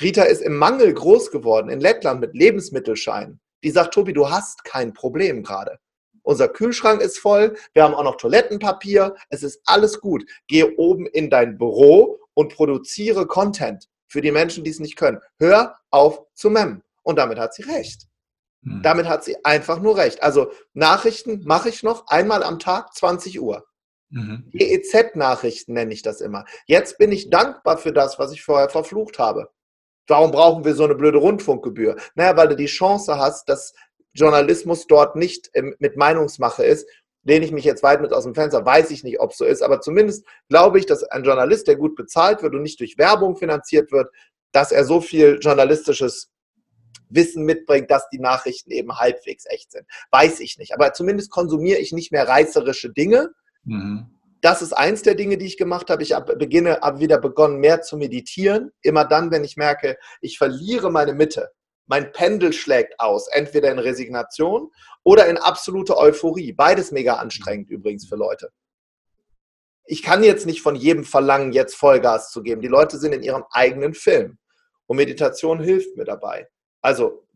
Rita 0.00 0.22
ist 0.22 0.42
im 0.42 0.56
Mangel 0.56 0.94
groß 0.94 1.30
geworden, 1.30 1.68
in 1.68 1.80
Lettland 1.80 2.20
mit 2.20 2.34
Lebensmittelscheinen. 2.34 3.40
Die 3.62 3.70
sagt, 3.70 3.94
Tobi, 3.94 4.12
du 4.12 4.30
hast 4.30 4.64
kein 4.64 4.92
Problem 4.94 5.42
gerade. 5.42 5.78
Unser 6.22 6.48
Kühlschrank 6.48 7.00
ist 7.00 7.18
voll, 7.18 7.56
wir 7.72 7.82
haben 7.82 7.94
auch 7.94 8.04
noch 8.04 8.16
Toilettenpapier, 8.16 9.14
es 9.30 9.42
ist 9.42 9.60
alles 9.64 10.00
gut. 10.00 10.24
Gehe 10.46 10.76
oben 10.76 11.06
in 11.06 11.30
dein 11.30 11.58
Büro 11.58 12.20
und 12.34 12.54
produziere 12.54 13.26
Content 13.26 13.88
für 14.06 14.20
die 14.20 14.32
Menschen, 14.32 14.64
die 14.64 14.70
es 14.70 14.80
nicht 14.80 14.96
können. 14.96 15.18
Hör 15.38 15.76
auf 15.90 16.22
zu 16.34 16.50
memmen. 16.50 16.82
Und 17.02 17.18
damit 17.18 17.38
hat 17.38 17.54
sie 17.54 17.62
recht. 17.62 18.09
Hm. 18.62 18.82
Damit 18.82 19.08
hat 19.08 19.24
sie 19.24 19.44
einfach 19.44 19.80
nur 19.80 19.96
recht. 19.96 20.22
Also 20.22 20.52
Nachrichten 20.74 21.42
mache 21.44 21.68
ich 21.68 21.82
noch 21.82 22.06
einmal 22.08 22.42
am 22.42 22.58
Tag, 22.58 22.94
20 22.94 23.40
Uhr. 23.40 23.66
Mhm. 24.10 24.50
GEZ-Nachrichten 24.52 25.72
nenne 25.72 25.92
ich 25.92 26.02
das 26.02 26.20
immer. 26.20 26.44
Jetzt 26.66 26.98
bin 26.98 27.12
ich 27.12 27.30
dankbar 27.30 27.78
für 27.78 27.92
das, 27.92 28.18
was 28.18 28.32
ich 28.32 28.42
vorher 28.42 28.68
verflucht 28.68 29.18
habe. 29.18 29.50
Warum 30.08 30.32
brauchen 30.32 30.64
wir 30.64 30.74
so 30.74 30.84
eine 30.84 30.96
blöde 30.96 31.18
Rundfunkgebühr? 31.18 31.96
Naja, 32.16 32.36
weil 32.36 32.48
du 32.48 32.56
die 32.56 32.66
Chance 32.66 33.18
hast, 33.18 33.48
dass 33.48 33.72
Journalismus 34.12 34.88
dort 34.88 35.14
nicht 35.14 35.50
mit 35.78 35.96
Meinungsmache 35.96 36.64
ist. 36.64 36.88
Lehne 37.22 37.44
ich 37.44 37.52
mich 37.52 37.64
jetzt 37.64 37.82
weit 37.82 38.00
mit 38.00 38.12
aus 38.12 38.24
dem 38.24 38.34
Fenster, 38.34 38.64
weiß 38.64 38.90
ich 38.90 39.04
nicht, 39.04 39.20
ob 39.20 39.30
es 39.30 39.38
so 39.38 39.44
ist, 39.44 39.62
aber 39.62 39.80
zumindest 39.80 40.26
glaube 40.48 40.78
ich, 40.78 40.86
dass 40.86 41.04
ein 41.04 41.22
Journalist, 41.22 41.68
der 41.68 41.76
gut 41.76 41.94
bezahlt 41.94 42.42
wird 42.42 42.54
und 42.54 42.62
nicht 42.62 42.80
durch 42.80 42.98
Werbung 42.98 43.36
finanziert 43.36 43.92
wird, 43.92 44.10
dass 44.52 44.72
er 44.72 44.84
so 44.84 45.00
viel 45.00 45.38
journalistisches 45.40 46.30
Wissen 47.10 47.44
mitbringt, 47.44 47.90
dass 47.90 48.08
die 48.08 48.18
Nachrichten 48.18 48.70
eben 48.70 48.98
halbwegs 48.98 49.44
echt 49.46 49.72
sind. 49.72 49.86
Weiß 50.10 50.40
ich 50.40 50.58
nicht. 50.58 50.74
Aber 50.74 50.92
zumindest 50.92 51.30
konsumiere 51.30 51.78
ich 51.78 51.92
nicht 51.92 52.12
mehr 52.12 52.26
reißerische 52.26 52.92
Dinge. 52.92 53.30
Mhm. 53.64 54.06
Das 54.40 54.62
ist 54.62 54.72
eins 54.72 55.02
der 55.02 55.14
Dinge, 55.14 55.36
die 55.36 55.46
ich 55.46 55.58
gemacht 55.58 55.90
habe. 55.90 56.02
Ich 56.02 56.12
habe 56.12 56.36
beginne, 56.36 56.80
habe 56.80 57.00
wieder 57.00 57.18
begonnen, 57.18 57.58
mehr 57.58 57.82
zu 57.82 57.96
meditieren. 57.96 58.72
Immer 58.80 59.04
dann, 59.04 59.30
wenn 59.30 59.44
ich 59.44 59.56
merke, 59.56 59.98
ich 60.22 60.38
verliere 60.38 60.90
meine 60.90 61.12
Mitte. 61.12 61.50
Mein 61.86 62.12
Pendel 62.12 62.52
schlägt 62.52 62.98
aus, 63.00 63.28
entweder 63.28 63.70
in 63.70 63.78
Resignation 63.78 64.70
oder 65.02 65.26
in 65.26 65.36
absolute 65.36 65.96
Euphorie. 65.96 66.52
Beides 66.52 66.92
mega 66.92 67.16
anstrengend 67.16 67.68
übrigens 67.68 68.06
für 68.06 68.16
Leute. 68.16 68.50
Ich 69.84 70.02
kann 70.02 70.22
jetzt 70.22 70.46
nicht 70.46 70.62
von 70.62 70.76
jedem 70.76 71.04
verlangen, 71.04 71.52
jetzt 71.52 71.74
Vollgas 71.74 72.30
zu 72.30 72.42
geben. 72.42 72.62
Die 72.62 72.68
Leute 72.68 72.96
sind 72.96 73.12
in 73.12 73.24
ihrem 73.24 73.44
eigenen 73.50 73.94
Film. 73.94 74.38
Und 74.86 74.98
Meditation 74.98 75.60
hilft 75.60 75.96
mir 75.96 76.04
dabei. 76.04 76.48
Also 76.80 77.26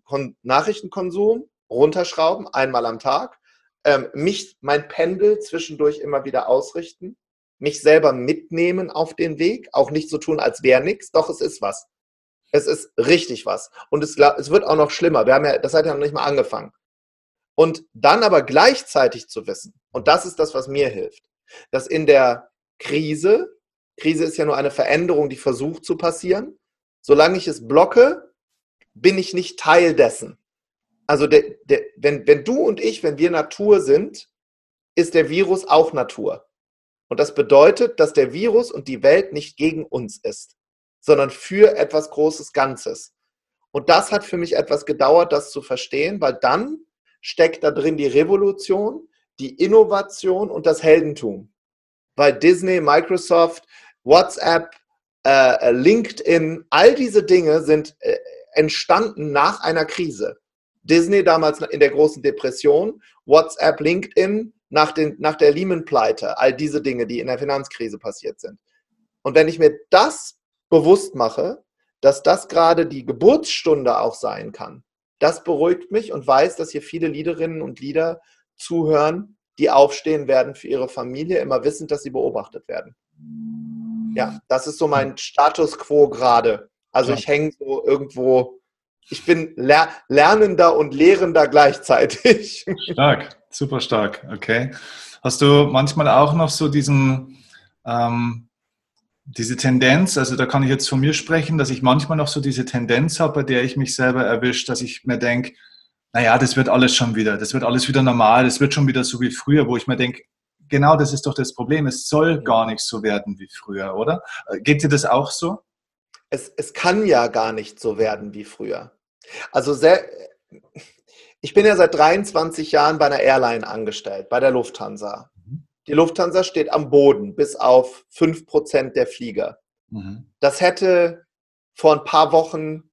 Nachrichtenkonsum 0.43 1.49
runterschrauben, 1.71 2.49
einmal 2.49 2.87
am 2.87 2.99
Tag, 2.99 3.39
ähm, 3.85 4.09
mich, 4.15 4.57
mein 4.61 4.89
Pendel 4.89 5.39
zwischendurch 5.41 5.99
immer 5.99 6.25
wieder 6.25 6.49
ausrichten, 6.49 7.17
mich 7.59 7.83
selber 7.83 8.13
mitnehmen 8.13 8.91
auf 8.91 9.15
den 9.15 9.39
Weg, 9.39 9.69
auch 9.73 9.91
nicht 9.91 10.11
so 10.11 10.19
tun, 10.19 10.41
als 10.41 10.63
wäre 10.63 10.83
nichts, 10.83 11.11
doch 11.11 11.29
es 11.31 11.41
ist 11.41 11.63
was. 11.63 11.87
Es 12.53 12.67
ist 12.67 12.93
richtig 12.97 13.47
was. 13.47 13.71
Und 13.91 14.05
es, 14.05 14.17
es 14.17 14.51
wird 14.51 14.65
auch 14.65 14.77
noch 14.77 14.91
schlimmer. 14.91 15.27
Wir 15.27 15.35
haben 15.35 15.45
ja, 15.45 15.59
das 15.59 15.75
hat 15.75 15.87
ja 15.87 15.93
noch 15.93 16.01
nicht 16.01 16.15
mal 16.15 16.25
angefangen. 16.25 16.73
Und 17.57 17.85
dann 17.93 18.23
aber 18.23 18.43
gleichzeitig 18.43 19.29
zu 19.29 19.47
wissen, 19.47 19.75
und 19.93 20.09
das 20.09 20.27
ist 20.27 20.39
das, 20.39 20.55
was 20.55 20.69
mir 20.69 20.89
hilft, 20.89 21.25
dass 21.71 21.87
in 21.87 22.07
der 22.07 22.51
Krise, 22.79 23.49
Krise 23.97 24.25
ist 24.25 24.37
ja 24.37 24.45
nur 24.45 24.57
eine 24.57 24.71
Veränderung, 24.71 25.29
die 25.29 25.37
versucht 25.37 25.85
zu 25.85 25.97
passieren, 25.97 26.59
solange 27.01 27.37
ich 27.37 27.47
es 27.47 27.67
blocke, 27.67 28.34
bin 28.95 29.19
ich 29.19 29.35
nicht 29.35 29.59
Teil 29.59 29.95
dessen. 29.95 30.39
Also 31.07 31.27
der, 31.27 31.43
der, 31.65 31.83
wenn, 31.97 32.27
wenn 32.27 32.45
du 32.45 32.59
und 32.61 32.81
ich, 32.81 33.03
wenn 33.03 33.19
wir 33.19 33.31
Natur 33.31 33.81
sind, 33.81 34.31
ist 34.95 35.15
der 35.15 35.29
Virus 35.29 35.67
auch 35.67 35.93
Natur. 35.93 36.47
Und 37.09 37.21
das 37.21 37.35
bedeutet, 37.35 38.01
dass 38.01 38.13
der 38.13 38.33
Virus 38.33 38.71
und 38.71 38.89
die 38.89 39.03
Welt 39.03 39.33
nicht 39.33 39.57
gegen 39.57 39.85
uns 39.85 40.19
ist, 40.19 40.57
sondern 41.01 41.31
für 41.31 41.77
etwas 41.77 42.11
Großes 42.11 42.53
Ganzes. 42.53 43.13
Und 43.73 43.89
das 43.89 44.13
hat 44.13 44.25
für 44.25 44.37
mich 44.37 44.57
etwas 44.57 44.87
gedauert, 44.87 45.33
das 45.33 45.51
zu 45.51 45.61
verstehen, 45.61 46.21
weil 46.21 46.35
dann 46.35 46.79
steckt 47.21 47.65
da 47.65 47.71
drin 47.71 47.97
die 47.97 48.07
Revolution, 48.07 49.09
die 49.41 49.55
Innovation 49.55 50.51
und 50.51 50.67
das 50.67 50.83
Heldentum. 50.83 51.53
Weil 52.17 52.39
Disney, 52.39 52.81
Microsoft, 52.81 53.67
WhatsApp, 54.05 54.71
äh, 55.27 55.73
LinkedIn, 55.73 56.65
all 56.71 56.95
diese 56.95 57.25
Dinge 57.25 57.63
sind 57.63 57.97
äh, 58.01 58.17
entstanden 58.55 59.33
nach 59.33 59.61
einer 59.61 59.85
Krise. 59.85 60.39
Disney 60.83 61.25
damals 61.25 61.61
in 61.61 61.81
der 61.81 61.91
großen 61.91 62.23
Depression, 62.23 63.03
WhatsApp, 63.25 63.81
LinkedIn 63.81 64.53
nach, 64.69 64.93
den, 64.93 65.17
nach 65.19 65.37
der 65.37 65.53
Lehman-Pleite, 65.53 66.39
all 66.39 66.53
diese 66.53 66.83
Dinge, 66.83 67.07
die 67.07 67.21
in 67.21 67.27
der 67.27 67.39
Finanzkrise 67.39 67.99
passiert 67.99 68.41
sind. 68.41 68.59
Und 69.23 69.35
wenn 69.35 69.49
ich 69.49 69.59
mir 69.59 69.79
das 69.91 70.39
bewusst 70.69 71.15
mache, 71.15 71.65
dass 72.01 72.23
das 72.23 72.49
gerade 72.49 72.87
die 72.87 73.07
Geburtsstunde 73.07 73.99
auch 73.99 74.15
sein 74.15 74.53
kann, 74.53 74.85
das 75.19 75.43
beruhigt 75.43 75.91
mich 75.91 76.13
und 76.13 76.27
weiß, 76.27 76.57
dass 76.57 76.71
hier 76.71 76.83
viele 76.83 77.09
Liederinnen 77.09 77.63
und 77.63 77.81
Lieder 77.81 78.21
zuhören, 78.57 79.39
die 79.59 79.71
aufstehen 79.71 80.29
werden 80.29 80.55
für 80.55 80.69
ihre 80.69 80.89
Familie, 80.89 81.39
immer 81.39 81.65
wissend, 81.65 81.91
dass 81.91 82.03
sie 82.03 82.11
beobachtet 82.11 82.69
werden. 82.69 82.95
Ja, 84.17 84.41
das 84.49 84.67
ist 84.67 84.79
so 84.79 84.87
mein 84.87 85.17
Status 85.17 85.79
quo 85.79 86.09
gerade. 86.09 86.69
Also 86.95 87.11
ja. 87.11 87.19
ich 87.19 87.27
hänge 87.27 87.51
so 87.59 87.85
irgendwo, 87.85 88.61
ich 89.11 89.25
bin 89.27 89.53
Ler 89.57 89.89
Lernender 90.09 90.77
und 90.77 90.95
Lehrender 90.95 91.49
gleichzeitig. 91.49 92.65
Stark, 92.93 93.37
super 93.51 93.81
stark, 93.81 94.27
okay. 94.33 94.71
Hast 95.23 95.43
du 95.43 95.67
manchmal 95.67 96.09
auch 96.09 96.35
noch 96.35 96.51
so 96.51 96.69
diesen, 96.69 97.45
ähm, 97.85 98.49
diese 99.25 99.57
Tendenz, 99.57 100.17
also 100.17 100.37
da 100.37 100.47
kann 100.47 100.63
ich 100.63 100.69
jetzt 100.69 100.89
von 100.89 101.01
mir 101.01 101.15
sprechen, 101.15 101.59
dass 101.59 101.71
ich 101.71 101.83
manchmal 101.83 102.17
noch 102.17 102.29
so 102.29 102.41
diese 102.41 102.65
Tendenz 102.65 103.19
habe, 103.19 103.41
bei 103.41 103.43
der 103.43 103.65
ich 103.65 103.77
mich 103.77 103.97
selber 103.97 104.25
erwische, 104.25 104.67
dass 104.67 104.81
ich 104.81 105.05
mir 105.05 105.19
denke, 105.19 105.53
naja, 106.13 106.39
das 106.39 106.57
wird 106.57 106.69
alles 106.69 106.95
schon 106.95 107.17
wieder, 107.17 107.39
das 107.39 107.55
wird 107.55 107.65
alles 107.65 107.89
wieder 107.89 108.03
normal, 108.03 108.45
das 108.45 108.61
wird 108.61 108.73
schon 108.73 108.87
wieder 108.87 109.03
so 109.03 109.21
wie 109.21 109.33
früher, 109.33 109.67
wo 109.67 109.77
ich 109.77 109.89
mir 109.89 109.97
denke, 109.97 110.23
genau 110.69 110.97
das 110.97 111.13
ist 111.13 111.27
doch 111.27 111.35
das 111.35 111.55
Problem, 111.55 111.89
es 111.89 112.07
soll 112.07 112.43
gar 112.43 112.67
nicht 112.67 112.81
so 112.81 113.03
werden 113.03 113.39
wie 113.41 113.49
früher, 113.53 113.97
oder? 113.97 114.23
Geht 114.63 114.85
dir 114.85 114.89
das 114.89 115.05
auch 115.07 115.33
so? 115.33 115.65
Es, 116.31 116.53
es 116.57 116.73
kann 116.73 117.07
ja 117.07 117.29
gar 117.29 117.53
nicht 117.53 117.81
so 117.81 117.99
werden 117.99 118.35
wie 118.35 118.45
früher. 118.45 118.93
Also 119.53 119.73
sehr, 119.73 120.05
ich 121.41 121.55
bin 121.55 121.67
ja 121.67 121.77
seit 121.77 121.95
23 121.95 122.73
Jahren 122.73 122.99
bei 122.99 123.07
einer 123.07 123.21
Airline 123.21 123.67
angestellt, 123.67 124.29
bei 124.29 124.41
der 124.41 124.51
Lufthansa. 124.51 125.31
Die 125.87 125.93
Lufthansa 125.93 126.45
steht 126.45 126.73
am 126.73 126.91
Boden, 126.91 127.35
bis 127.35 127.57
auf 127.57 128.05
5% 128.15 128.93
der 128.93 129.07
Flieger. 129.07 129.59
Mhm. 129.91 130.33
Das 130.41 130.61
hätte 130.61 131.27
vor 131.75 131.95
ein 131.95 132.05
paar 132.05 132.33
Wochen, 132.33 132.91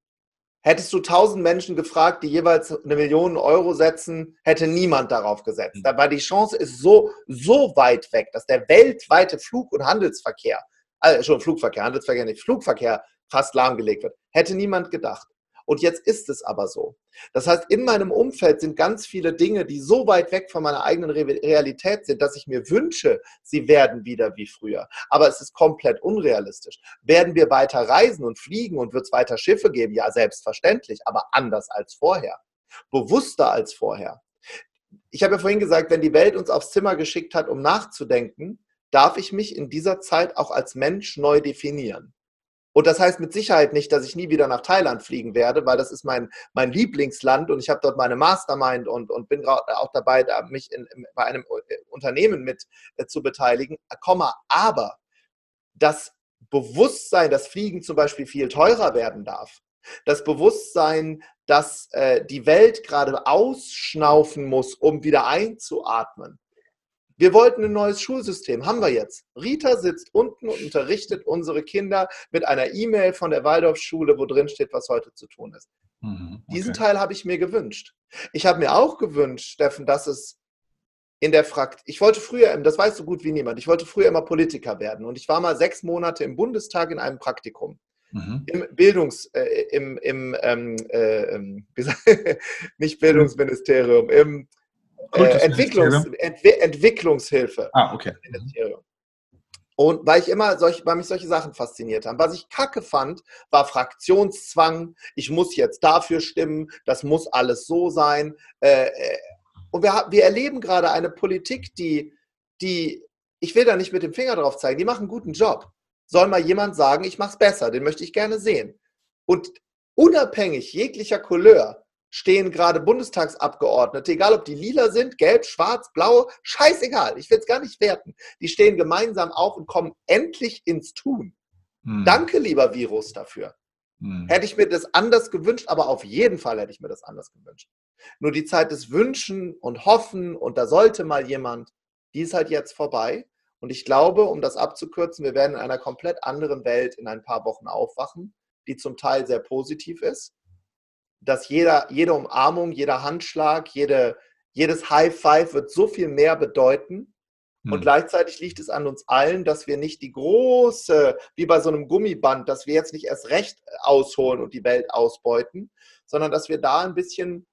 hättest 0.62 0.92
du 0.92 0.98
1000 0.98 1.42
Menschen 1.42 1.76
gefragt, 1.76 2.24
die 2.24 2.28
jeweils 2.28 2.72
eine 2.72 2.96
Million 2.96 3.38
Euro 3.38 3.74
setzen, 3.74 4.38
hätte 4.44 4.68
niemand 4.68 5.12
darauf 5.12 5.44
gesetzt. 5.44 5.77
Mhm. 5.77 5.84
Dabei 5.84 6.08
die 6.08 6.18
Chance 6.18 6.58
ist 6.58 6.79
so, 6.79 7.10
so 7.27 7.74
weit 7.75 8.12
weg, 8.12 8.27
dass 8.34 8.46
der 8.46 8.68
weltweite 8.68 9.40
Flug- 9.40 9.72
und 9.72 9.86
Handelsverkehr, 9.86 10.62
also 11.00 11.24
schon 11.24 11.42
Flugverkehr, 11.42 11.84
Handelsverkehr 11.84 12.25
nicht, 12.25 12.44
Flugverkehr 12.44 13.03
fast 13.31 13.55
lahmgelegt 13.55 14.03
wird. 14.03 14.15
Hätte 14.29 14.55
niemand 14.55 14.91
gedacht. 14.91 15.27
Und 15.65 15.81
jetzt 15.81 16.05
ist 16.05 16.27
es 16.29 16.44
aber 16.44 16.67
so. 16.67 16.98
Das 17.33 17.48
heißt, 17.48 17.65
in 17.70 17.85
meinem 17.85 18.11
Umfeld 18.11 18.61
sind 18.61 18.75
ganz 18.75 19.05
viele 19.05 19.33
Dinge, 19.33 19.65
die 19.65 19.79
so 19.79 20.07
weit 20.07 20.31
weg 20.31 20.51
von 20.51 20.63
meiner 20.63 20.83
eigenen 20.83 21.09
Realität 21.11 22.05
sind, 22.05 22.22
dass 22.22 22.35
ich 22.35 22.48
mir 22.48 22.70
wünsche, 22.70 23.22
sie 23.44 23.67
werden 23.67 24.03
wieder 24.03 24.35
wie 24.35 24.48
früher. 24.48 24.87
Aber 25.09 25.27
es 25.27 25.39
ist 25.39 25.53
komplett 25.53 26.01
unrealistisch. 26.01 26.79
Werden 27.03 27.35
wir 27.35 27.50
weiter 27.50 27.87
reisen 27.87 28.25
und 28.25 28.39
fliegen 28.39 28.77
und 28.77 28.94
wird 28.94 29.05
es 29.05 29.11
weiter 29.11 29.37
Schiffe 29.37 29.72
geben? 29.72 29.94
Ja, 29.94 30.11
selbstverständlich, 30.11 31.00
aber 31.05 31.25
anders 31.31 31.70
als 31.70 31.94
vorher. 31.94 32.37
Bewusster 32.91 33.51
als 33.51 33.74
vorher. 33.74 34.22
Ich 35.09 35.24
habe 35.24 35.35
ja 35.35 35.39
vorhin 35.39 35.59
gesagt, 35.59 35.89
wenn 35.91 36.01
die 36.01 36.13
Welt 36.13 36.35
uns 36.35 36.50
aufs 36.50 36.72
Zimmer 36.72 36.96
geschickt 36.96 37.33
hat, 37.33 37.48
um 37.48 37.61
nachzudenken, 37.61 38.65
darf 38.91 39.17
ich 39.17 39.31
mich 39.31 39.55
in 39.55 39.70
dieser 39.70 40.01
Zeit 40.01 40.35
auch 40.37 40.51
als 40.51 40.75
Mensch 40.75 41.17
neu 41.17 41.39
definieren. 41.39 42.13
Und 42.74 42.88
das 42.88 43.00
heißt 43.00 43.20
mit 43.20 43.34
Sicherheit 43.34 43.74
nicht, 43.74 43.92
dass 43.92 44.05
ich 44.05 44.16
nie 44.16 44.29
wieder 44.29 44.48
nach 44.48 44.62
Thailand 44.62 45.03
fliegen 45.03 45.36
werde, 45.36 45.66
weil 45.66 45.77
das 45.77 45.92
ist 45.92 46.05
mein, 46.05 46.29
mein 46.53 46.72
Lieblingsland 46.72 47.51
und 47.51 47.60
ich 47.60 47.70
habe 47.70 47.81
dort 47.84 47.98
meine 47.98 48.16
Mastermind 48.16 48.88
und, 48.88 49.12
und 49.12 49.27
bin 49.27 49.46
auch 49.46 49.92
dabei, 49.94 50.24
da 50.24 50.42
mich 50.44 50.72
in, 50.72 50.88
in, 50.96 51.05
bei 51.14 51.25
einem 51.25 51.44
äh, 51.68 51.75
Unternehmen 51.90 52.44
mit 52.44 52.64
äh, 52.98 53.05
zu 53.05 53.22
beteiligen. 53.22 53.77
Komma, 54.00 54.36
aber 54.48 54.98
das 55.74 56.14
Bewusstsein, 56.50 57.29
dass 57.29 57.48
Fliegen 57.48 57.81
zum 57.81 57.96
Beispiel 57.96 58.25
viel 58.25 58.48
teurer 58.48 58.94
werden 58.94 59.25
darf, 59.25 59.60
das 60.05 60.24
Bewusstsein, 60.24 61.24
dass 61.48 61.90
äh, 61.92 62.25
die 62.25 62.46
Welt 62.46 62.86
gerade 62.88 63.25
ausschnaufen 63.25 64.46
muss, 64.46 64.75
um 64.75 65.03
wieder 65.03 65.27
einzuatmen, 65.27 66.40
wir 67.22 67.34
wollten 67.34 67.64
ein 67.64 67.72
neues 67.72 68.01
Schulsystem, 68.01 68.66
haben 68.66 68.81
wir 68.81 68.90
jetzt. 68.90 69.25
Rita 69.36 69.77
sitzt 69.77 70.10
unten 70.12 70.50
und 70.50 70.60
unterrichtet 70.60 71.24
unsere 71.27 71.62
Kinder 71.62 72.10
mit 72.31 72.48
einer 72.48 72.74
E-Mail 72.74 73.14
von 73.14 73.29
der 73.29 73.44
Waldorfschule, 73.44 74.18
wo 74.18 74.25
drin 74.25 74.50
steht, 74.50 74.74
was 74.74 74.90
heute 74.90 75.14
zu 75.14 75.27
tun 75.27 75.53
ist. 75.53 75.70
Mhm, 76.00 76.42
okay. 76.48 76.57
Diesen 76.57 76.74
Teil 76.74 77.00
habe 77.00 77.14
ich 77.14 77.24
mir 77.24 77.38
gewünscht. 77.38 77.94
Ich 78.34 78.48
habe 78.48 78.57
mir 78.57 78.74
auch 78.74 78.98
gewünscht, 78.98 79.51
Steffen, 79.51 79.86
dass 79.86 80.07
es 80.07 80.40
in 81.20 81.31
der 81.31 81.44
Frakt. 81.44 81.81
Ich 81.86 82.01
wollte 82.01 82.20
früher, 82.20 82.57
das 82.57 82.79
weißt 82.79 83.00
du 83.00 83.05
gut 83.05 83.24
wie 83.24 83.31
niemand, 83.31 83.60
ich 83.60 83.68
wollte 83.68 83.86
früher 83.86 84.07
immer 84.07 84.24
Politiker 84.24 84.79
werden 84.79 85.05
und 85.05 85.16
ich 85.16 85.29
war 85.29 85.40
mal 85.42 85.55
sechs 85.55 85.84
Monate 85.84 86.24
im 86.24 86.36
Bundestag 86.36 86.90
in 86.90 86.98
einem 86.98 87.20
Praktikum. 87.20 87.79
Mhm. 88.14 88.44
Im 88.48 88.66
Bildungs, 88.75 89.27
äh, 89.34 89.68
im, 89.70 90.00
im 90.00 90.36
ähm, 90.42 90.75
äh, 90.90 91.36
ähm, 91.36 91.68
nicht 92.79 93.00
Bildungsministerium, 93.00 94.10
im 94.10 94.48
äh, 95.14 95.46
Entwicklungs, 95.46 96.05
Entwi 96.20 96.50
Entwicklungshilfe. 96.59 97.70
Ah, 97.74 97.94
okay. 97.94 98.14
Und 99.75 100.05
weil 100.05 100.22
ich 100.22 100.29
immer 100.29 100.59
solch, 100.59 100.85
weil 100.85 100.96
mich 100.96 101.07
solche 101.07 101.27
Sachen 101.27 101.53
fasziniert 101.53 102.05
haben. 102.05 102.20
Was 102.20 102.35
ich 102.35 102.50
kacke 102.50 102.81
fand, 102.81 103.24
war 103.50 103.66
Fraktionszwang. 103.66 104.96
Ich 105.16 105.29
muss 105.29 105.55
jetzt 105.55 105.83
dafür 105.83 106.22
stimmen. 106.22 106.70
Das 106.85 107.03
muss 107.03 107.27
alles 107.27 107.66
so 107.66 107.90
sein. 107.90 108.35
Äh, 108.59 108.87
äh, 108.90 109.18
und 109.72 109.83
wir, 109.83 110.05
wir 110.09 110.24
erleben 110.24 110.61
gerade 110.61 110.92
eine 110.92 111.09
Politik, 111.09 111.74
die, 111.75 112.14
die, 112.61 113.03
ich 113.40 113.55
will 113.55 113.66
da 113.66 113.75
nicht 113.75 113.94
mit 113.94 114.03
dem 114.03 114.14
Finger 114.14 114.35
drauf 114.35 114.57
zeigen, 114.57 114.77
die 114.77 114.85
machen 114.85 115.00
einen 115.00 115.07
guten 115.07 115.33
Job. 115.33 115.72
Soll 116.05 116.27
mal 116.27 116.42
jemand 116.42 116.75
sagen, 116.75 117.05
ich 117.05 117.18
mache 117.18 117.31
es 117.31 117.37
besser, 117.37 117.72
den 117.72 117.83
möchte 117.83 118.03
ich 118.03 118.14
gerne 118.14 118.37
sehen. 118.37 118.79
Und 119.25 119.51
unabhängig 119.96 120.74
jeglicher 120.74 121.20
Couleur 121.20 121.80
stehen 122.12 122.52
gerade 122.52 122.82
Bundestagsabgeordnete, 122.82 124.12
egal 124.12 124.34
ob 124.34 124.46
die 124.46 124.54
lila 124.54 124.92
sind, 124.92 125.18
gelb, 125.18 125.46
schwarz, 125.46 125.92
blau, 125.94 126.30
scheißegal, 126.44 127.18
ich 127.18 127.32
will 127.32 127.40
es 127.40 127.46
gar 127.46 127.62
nicht 127.62 127.80
werten. 127.80 128.14
Die 128.42 128.50
stehen 128.50 128.78
gemeinsam 128.78 129.32
auf 129.32 129.56
und 129.56 129.66
kommen 129.66 129.94
endlich 130.06 130.62
ins 130.66 130.94
Tun. 130.94 131.36
Hm. 131.84 132.04
Danke, 132.06 132.38
lieber 132.38 132.74
Virus, 132.76 133.14
dafür. 133.14 133.56
Hm. 134.02 134.28
Hätte 134.30 134.46
ich 134.46 134.58
mir 134.58 134.68
das 134.68 134.94
anders 134.94 135.32
gewünscht, 135.32 135.70
aber 135.70 135.88
auf 135.88 136.04
jeden 136.04 136.38
Fall 136.38 136.60
hätte 136.60 136.72
ich 136.72 136.82
mir 136.82 136.90
das 136.90 137.04
anders 137.04 137.32
gewünscht. 137.32 137.70
Nur 138.20 138.32
die 138.32 138.46
Zeit 138.46 138.72
des 138.72 138.92
Wünschen 138.92 139.56
und 139.56 139.86
Hoffen 139.86 140.36
und 140.36 140.58
da 140.58 140.68
sollte 140.68 141.06
mal 141.06 141.28
jemand, 141.28 141.72
die 142.14 142.22
ist 142.22 142.34
halt 142.34 142.50
jetzt 142.50 142.74
vorbei. 142.74 143.26
Und 143.60 143.70
ich 143.70 143.86
glaube, 143.86 144.24
um 144.24 144.42
das 144.42 144.58
abzukürzen, 144.58 145.24
wir 145.24 145.36
werden 145.36 145.54
in 145.54 145.62
einer 145.62 145.78
komplett 145.78 146.24
anderen 146.24 146.66
Welt 146.66 146.96
in 146.96 147.08
ein 147.08 147.24
paar 147.24 147.46
Wochen 147.46 147.68
aufwachen, 147.68 148.34
die 148.68 148.76
zum 148.76 148.98
Teil 148.98 149.28
sehr 149.28 149.40
positiv 149.40 150.02
ist 150.02 150.34
dass 151.22 151.48
jeder, 151.50 151.88
jede 151.92 152.14
Umarmung, 152.14 152.72
jeder 152.72 153.03
Handschlag, 153.03 153.70
jede, 153.70 154.18
jedes 154.51 154.90
High 154.90 155.16
Five 155.16 155.53
wird 155.53 155.72
so 155.72 155.88
viel 155.88 156.07
mehr 156.07 156.36
bedeuten. 156.36 157.14
Und 157.64 157.74
hm. 157.74 157.81
gleichzeitig 157.81 158.40
liegt 158.40 158.60
es 158.60 158.70
an 158.70 158.88
uns 158.88 159.07
allen, 159.07 159.46
dass 159.46 159.68
wir 159.68 159.77
nicht 159.77 160.01
die 160.01 160.12
große, 160.12 161.16
wie 161.36 161.46
bei 161.46 161.60
so 161.60 161.70
einem 161.70 161.88
Gummiband, 161.88 162.50
dass 162.50 162.66
wir 162.66 162.74
jetzt 162.74 162.92
nicht 162.92 163.05
erst 163.05 163.29
recht 163.29 163.60
ausholen 163.81 164.42
und 164.42 164.53
die 164.55 164.64
Welt 164.64 164.92
ausbeuten, 164.92 165.70
sondern 166.05 166.31
dass 166.31 166.50
wir 166.50 166.57
da 166.60 166.81
ein 166.81 166.96
bisschen 166.96 167.46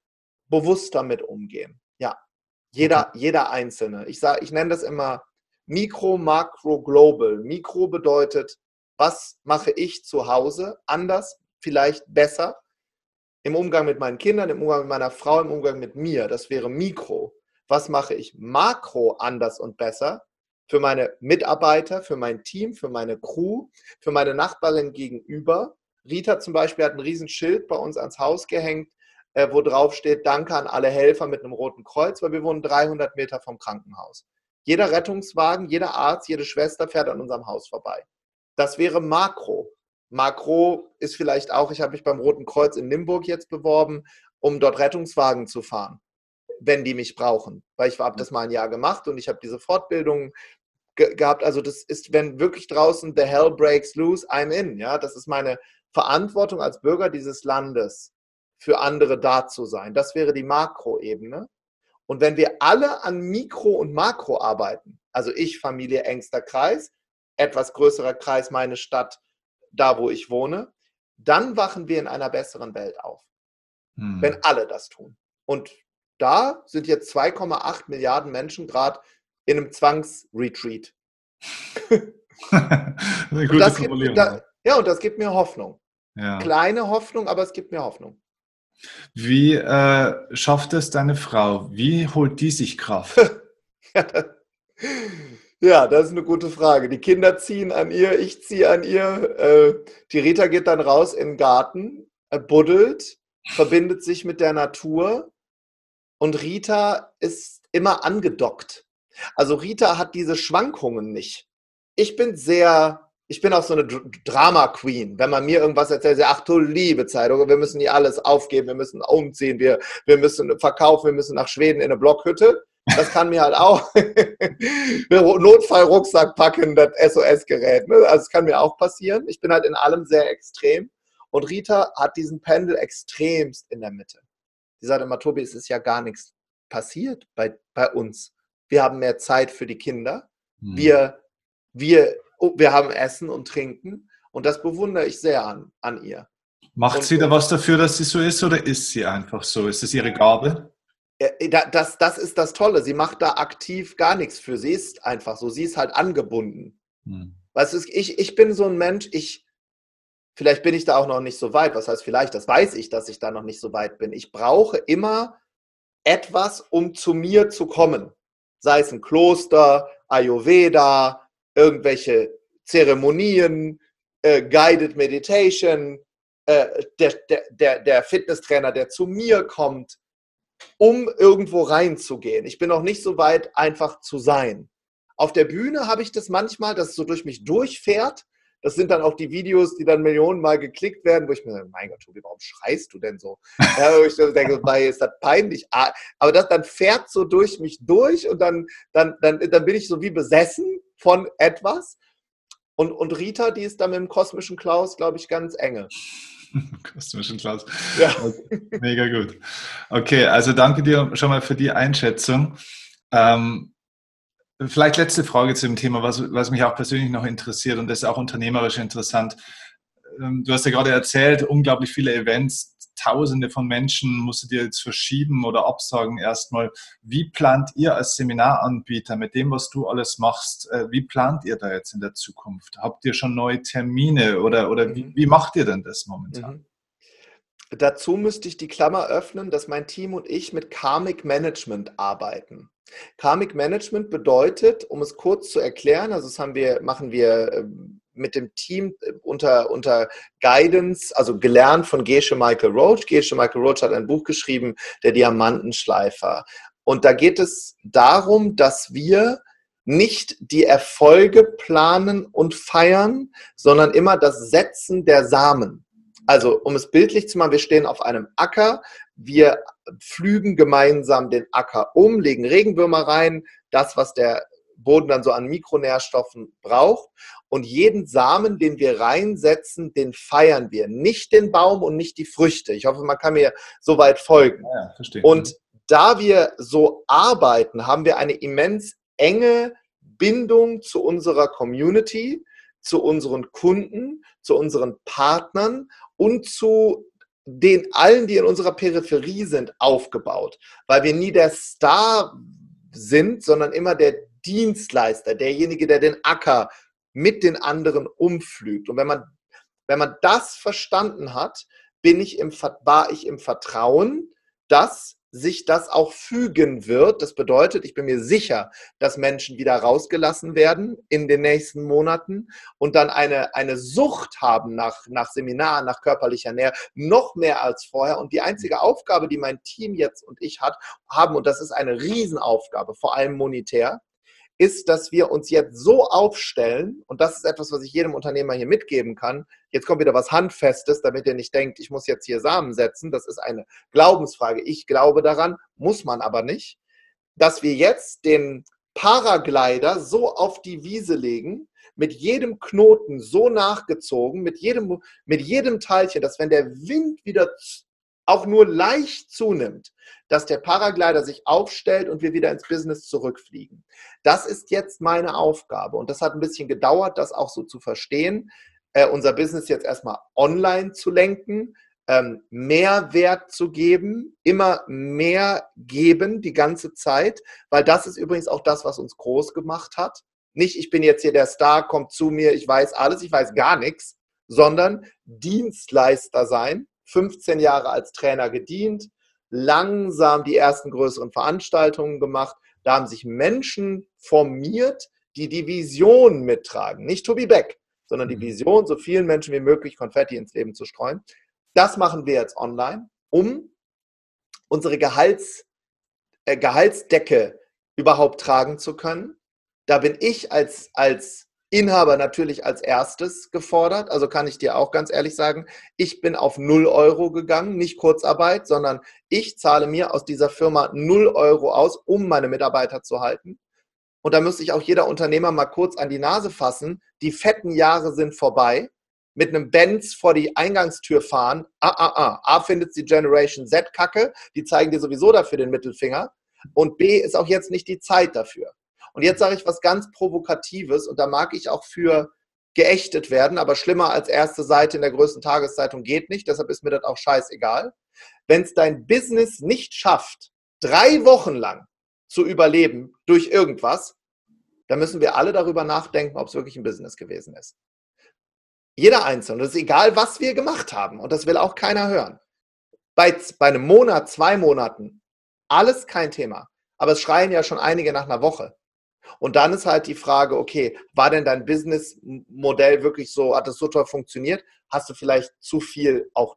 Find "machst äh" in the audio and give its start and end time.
230.18-230.90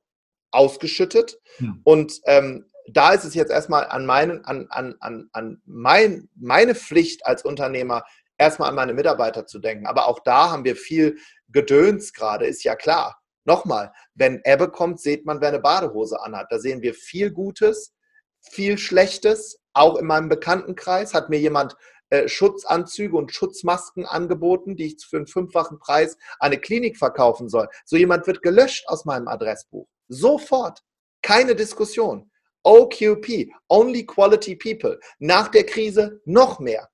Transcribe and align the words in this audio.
ausgeschüttet? 0.52 1.40
Hm. 1.58 1.82
Und 1.84 2.22
ähm, 2.26 2.66
da 2.90 3.14
ist 3.14 3.24
es 3.24 3.34
jetzt 3.34 3.52
erstmal 3.52 3.86
an, 3.88 4.06
meinen, 4.06 4.44
an, 4.46 4.68
an, 4.70 4.96
an, 5.00 5.30
an 5.32 5.62
mein, 5.66 6.30
meine 6.36 6.76
Pflicht 6.76 7.26
als 7.26 7.44
Unternehmer, 7.46 8.04
erstmal 8.38 8.70
an 8.70 8.76
meine 8.76 8.94
Mitarbeiter 8.94 9.46
zu 9.46 9.60
denken. 9.60 9.86
Aber 9.86 10.08
auch 10.08 10.20
da 10.20 10.50
haben 10.50 10.66
wir 10.66 10.76
viel 10.76 11.18
Gedöns 11.50 12.14
gerade, 12.14 12.46
ist 12.46 12.64
ja 12.64 12.76
klar. 12.76 13.22
Nochmal, 13.44 13.92
wenn 14.14 14.42
Ebbe 14.44 14.70
kommt, 14.70 15.00
sieht 15.00 15.26
man, 15.26 15.42
wer 15.42 15.50
eine 15.50 15.60
Badehose 15.60 16.22
anhat. 16.22 16.48
Da 16.52 16.60
sehen 16.60 16.82
wir 16.82 16.94
viel 16.94 17.32
Gutes, 17.32 17.94
viel 18.40 18.78
Schlechtes. 18.78 19.60
Auch 19.74 19.96
in 19.98 20.06
meinem 20.06 20.30
Bekanntenkreis 20.30 21.14
hat 21.14 21.30
mir 21.30 21.40
jemand 21.40 21.76
äh, 22.12 22.28
Schutzanzüge 22.28 23.16
und 23.16 23.34
Schutzmasken 23.34 24.06
angeboten, 24.06 24.76
die 24.76 24.88
ich 24.88 25.06
für 25.06 25.16
einen 25.16 25.28
fünffachen 25.28 25.80
Preis 25.80 26.18
an 26.40 26.52
eine 26.52 26.60
Klinik 26.60 26.98
verkaufen 26.98 27.48
soll. 27.48 27.70
So 27.86 27.96
jemand 27.96 28.28
wird 28.28 28.42
gelöscht 28.42 28.86
aus 28.88 29.06
meinem 29.06 29.30
Adressbuch. 29.30 29.88
Sofort. 30.10 30.84
Keine 31.22 31.56
Diskussion. 31.56 32.30
OQP, 32.64 33.50
Only 33.70 34.06
Quality 34.06 34.58
People. 34.58 35.00
Nach 35.20 35.48
der 35.48 35.66
Krise 35.66 36.22
noch 36.26 36.60
mehr. 36.60 36.90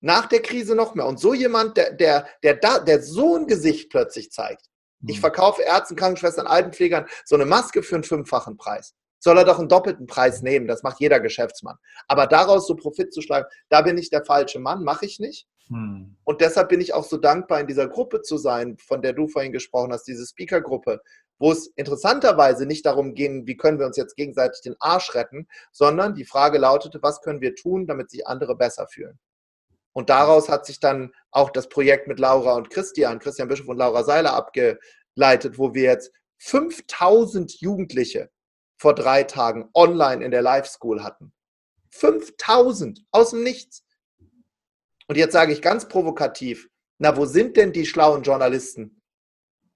Nach 0.00 0.26
der 0.26 0.40
Krise 0.40 0.74
noch 0.74 0.94
mehr. 0.94 1.04
Und 1.04 1.20
so 1.20 1.34
jemand, 1.34 1.76
der, 1.76 1.92
der, 1.92 2.26
der, 2.42 2.54
der 2.54 3.02
so 3.02 3.36
ein 3.36 3.46
Gesicht 3.46 3.90
plötzlich 3.90 4.32
zeigt. 4.32 4.64
Ich 5.06 5.16
hm. 5.16 5.20
verkaufe 5.20 5.60
Ärzten, 5.60 5.94
Krankenschwestern, 5.94 6.46
Altenpflegern 6.46 7.06
so 7.26 7.34
eine 7.34 7.44
Maske 7.44 7.82
für 7.82 7.96
einen 7.96 8.04
fünffachen 8.04 8.56
Preis 8.56 8.94
soll 9.20 9.38
er 9.38 9.44
doch 9.44 9.58
einen 9.58 9.68
doppelten 9.68 10.06
Preis 10.06 10.42
nehmen. 10.42 10.66
Das 10.66 10.82
macht 10.82 10.98
jeder 10.98 11.20
Geschäftsmann. 11.20 11.76
Aber 12.08 12.26
daraus 12.26 12.66
so 12.66 12.74
Profit 12.74 13.12
zu 13.12 13.20
schlagen, 13.20 13.46
da 13.68 13.82
bin 13.82 13.98
ich 13.98 14.10
der 14.10 14.24
falsche 14.24 14.58
Mann, 14.58 14.82
mache 14.82 15.06
ich 15.06 15.20
nicht. 15.20 15.46
Hm. 15.68 16.16
Und 16.24 16.40
deshalb 16.40 16.70
bin 16.70 16.80
ich 16.80 16.94
auch 16.94 17.04
so 17.04 17.16
dankbar, 17.16 17.60
in 17.60 17.68
dieser 17.68 17.86
Gruppe 17.86 18.22
zu 18.22 18.38
sein, 18.38 18.76
von 18.78 19.02
der 19.02 19.12
du 19.12 19.28
vorhin 19.28 19.52
gesprochen 19.52 19.92
hast, 19.92 20.04
diese 20.04 20.26
Speaker-Gruppe, 20.26 21.00
wo 21.38 21.52
es 21.52 21.68
interessanterweise 21.76 22.66
nicht 22.66 22.84
darum 22.84 23.14
ging, 23.14 23.46
wie 23.46 23.56
können 23.56 23.78
wir 23.78 23.86
uns 23.86 23.96
jetzt 23.96 24.16
gegenseitig 24.16 24.62
den 24.62 24.74
Arsch 24.80 25.14
retten, 25.14 25.46
sondern 25.70 26.14
die 26.14 26.24
Frage 26.24 26.58
lautete, 26.58 26.98
was 27.02 27.20
können 27.20 27.40
wir 27.40 27.54
tun, 27.54 27.86
damit 27.86 28.10
sich 28.10 28.26
andere 28.26 28.56
besser 28.56 28.88
fühlen. 28.88 29.18
Und 29.92 30.10
daraus 30.10 30.48
hat 30.48 30.66
sich 30.66 30.80
dann 30.80 31.12
auch 31.30 31.50
das 31.50 31.68
Projekt 31.68 32.08
mit 32.08 32.18
Laura 32.18 32.54
und 32.54 32.70
Christian, 32.70 33.18
Christian 33.18 33.48
Bischof 33.48 33.68
und 33.68 33.78
Laura 33.78 34.04
Seiler 34.04 34.34
abgeleitet, 34.34 35.58
wo 35.58 35.74
wir 35.74 35.84
jetzt 35.84 36.12
5000 36.38 37.60
Jugendliche 37.60 38.30
vor 38.80 38.94
drei 38.94 39.24
Tagen 39.24 39.68
online 39.74 40.24
in 40.24 40.30
der 40.30 40.40
Live 40.40 40.66
School 40.66 41.02
hatten. 41.02 41.34
5000 41.90 43.04
aus 43.10 43.30
dem 43.30 43.42
Nichts. 43.42 43.84
Und 45.06 45.16
jetzt 45.16 45.34
sage 45.34 45.52
ich 45.52 45.60
ganz 45.60 45.86
provokativ, 45.86 46.70
na, 46.98 47.14
wo 47.16 47.26
sind 47.26 47.58
denn 47.58 47.72
die 47.74 47.84
schlauen 47.84 48.22
Journalisten? 48.22 49.02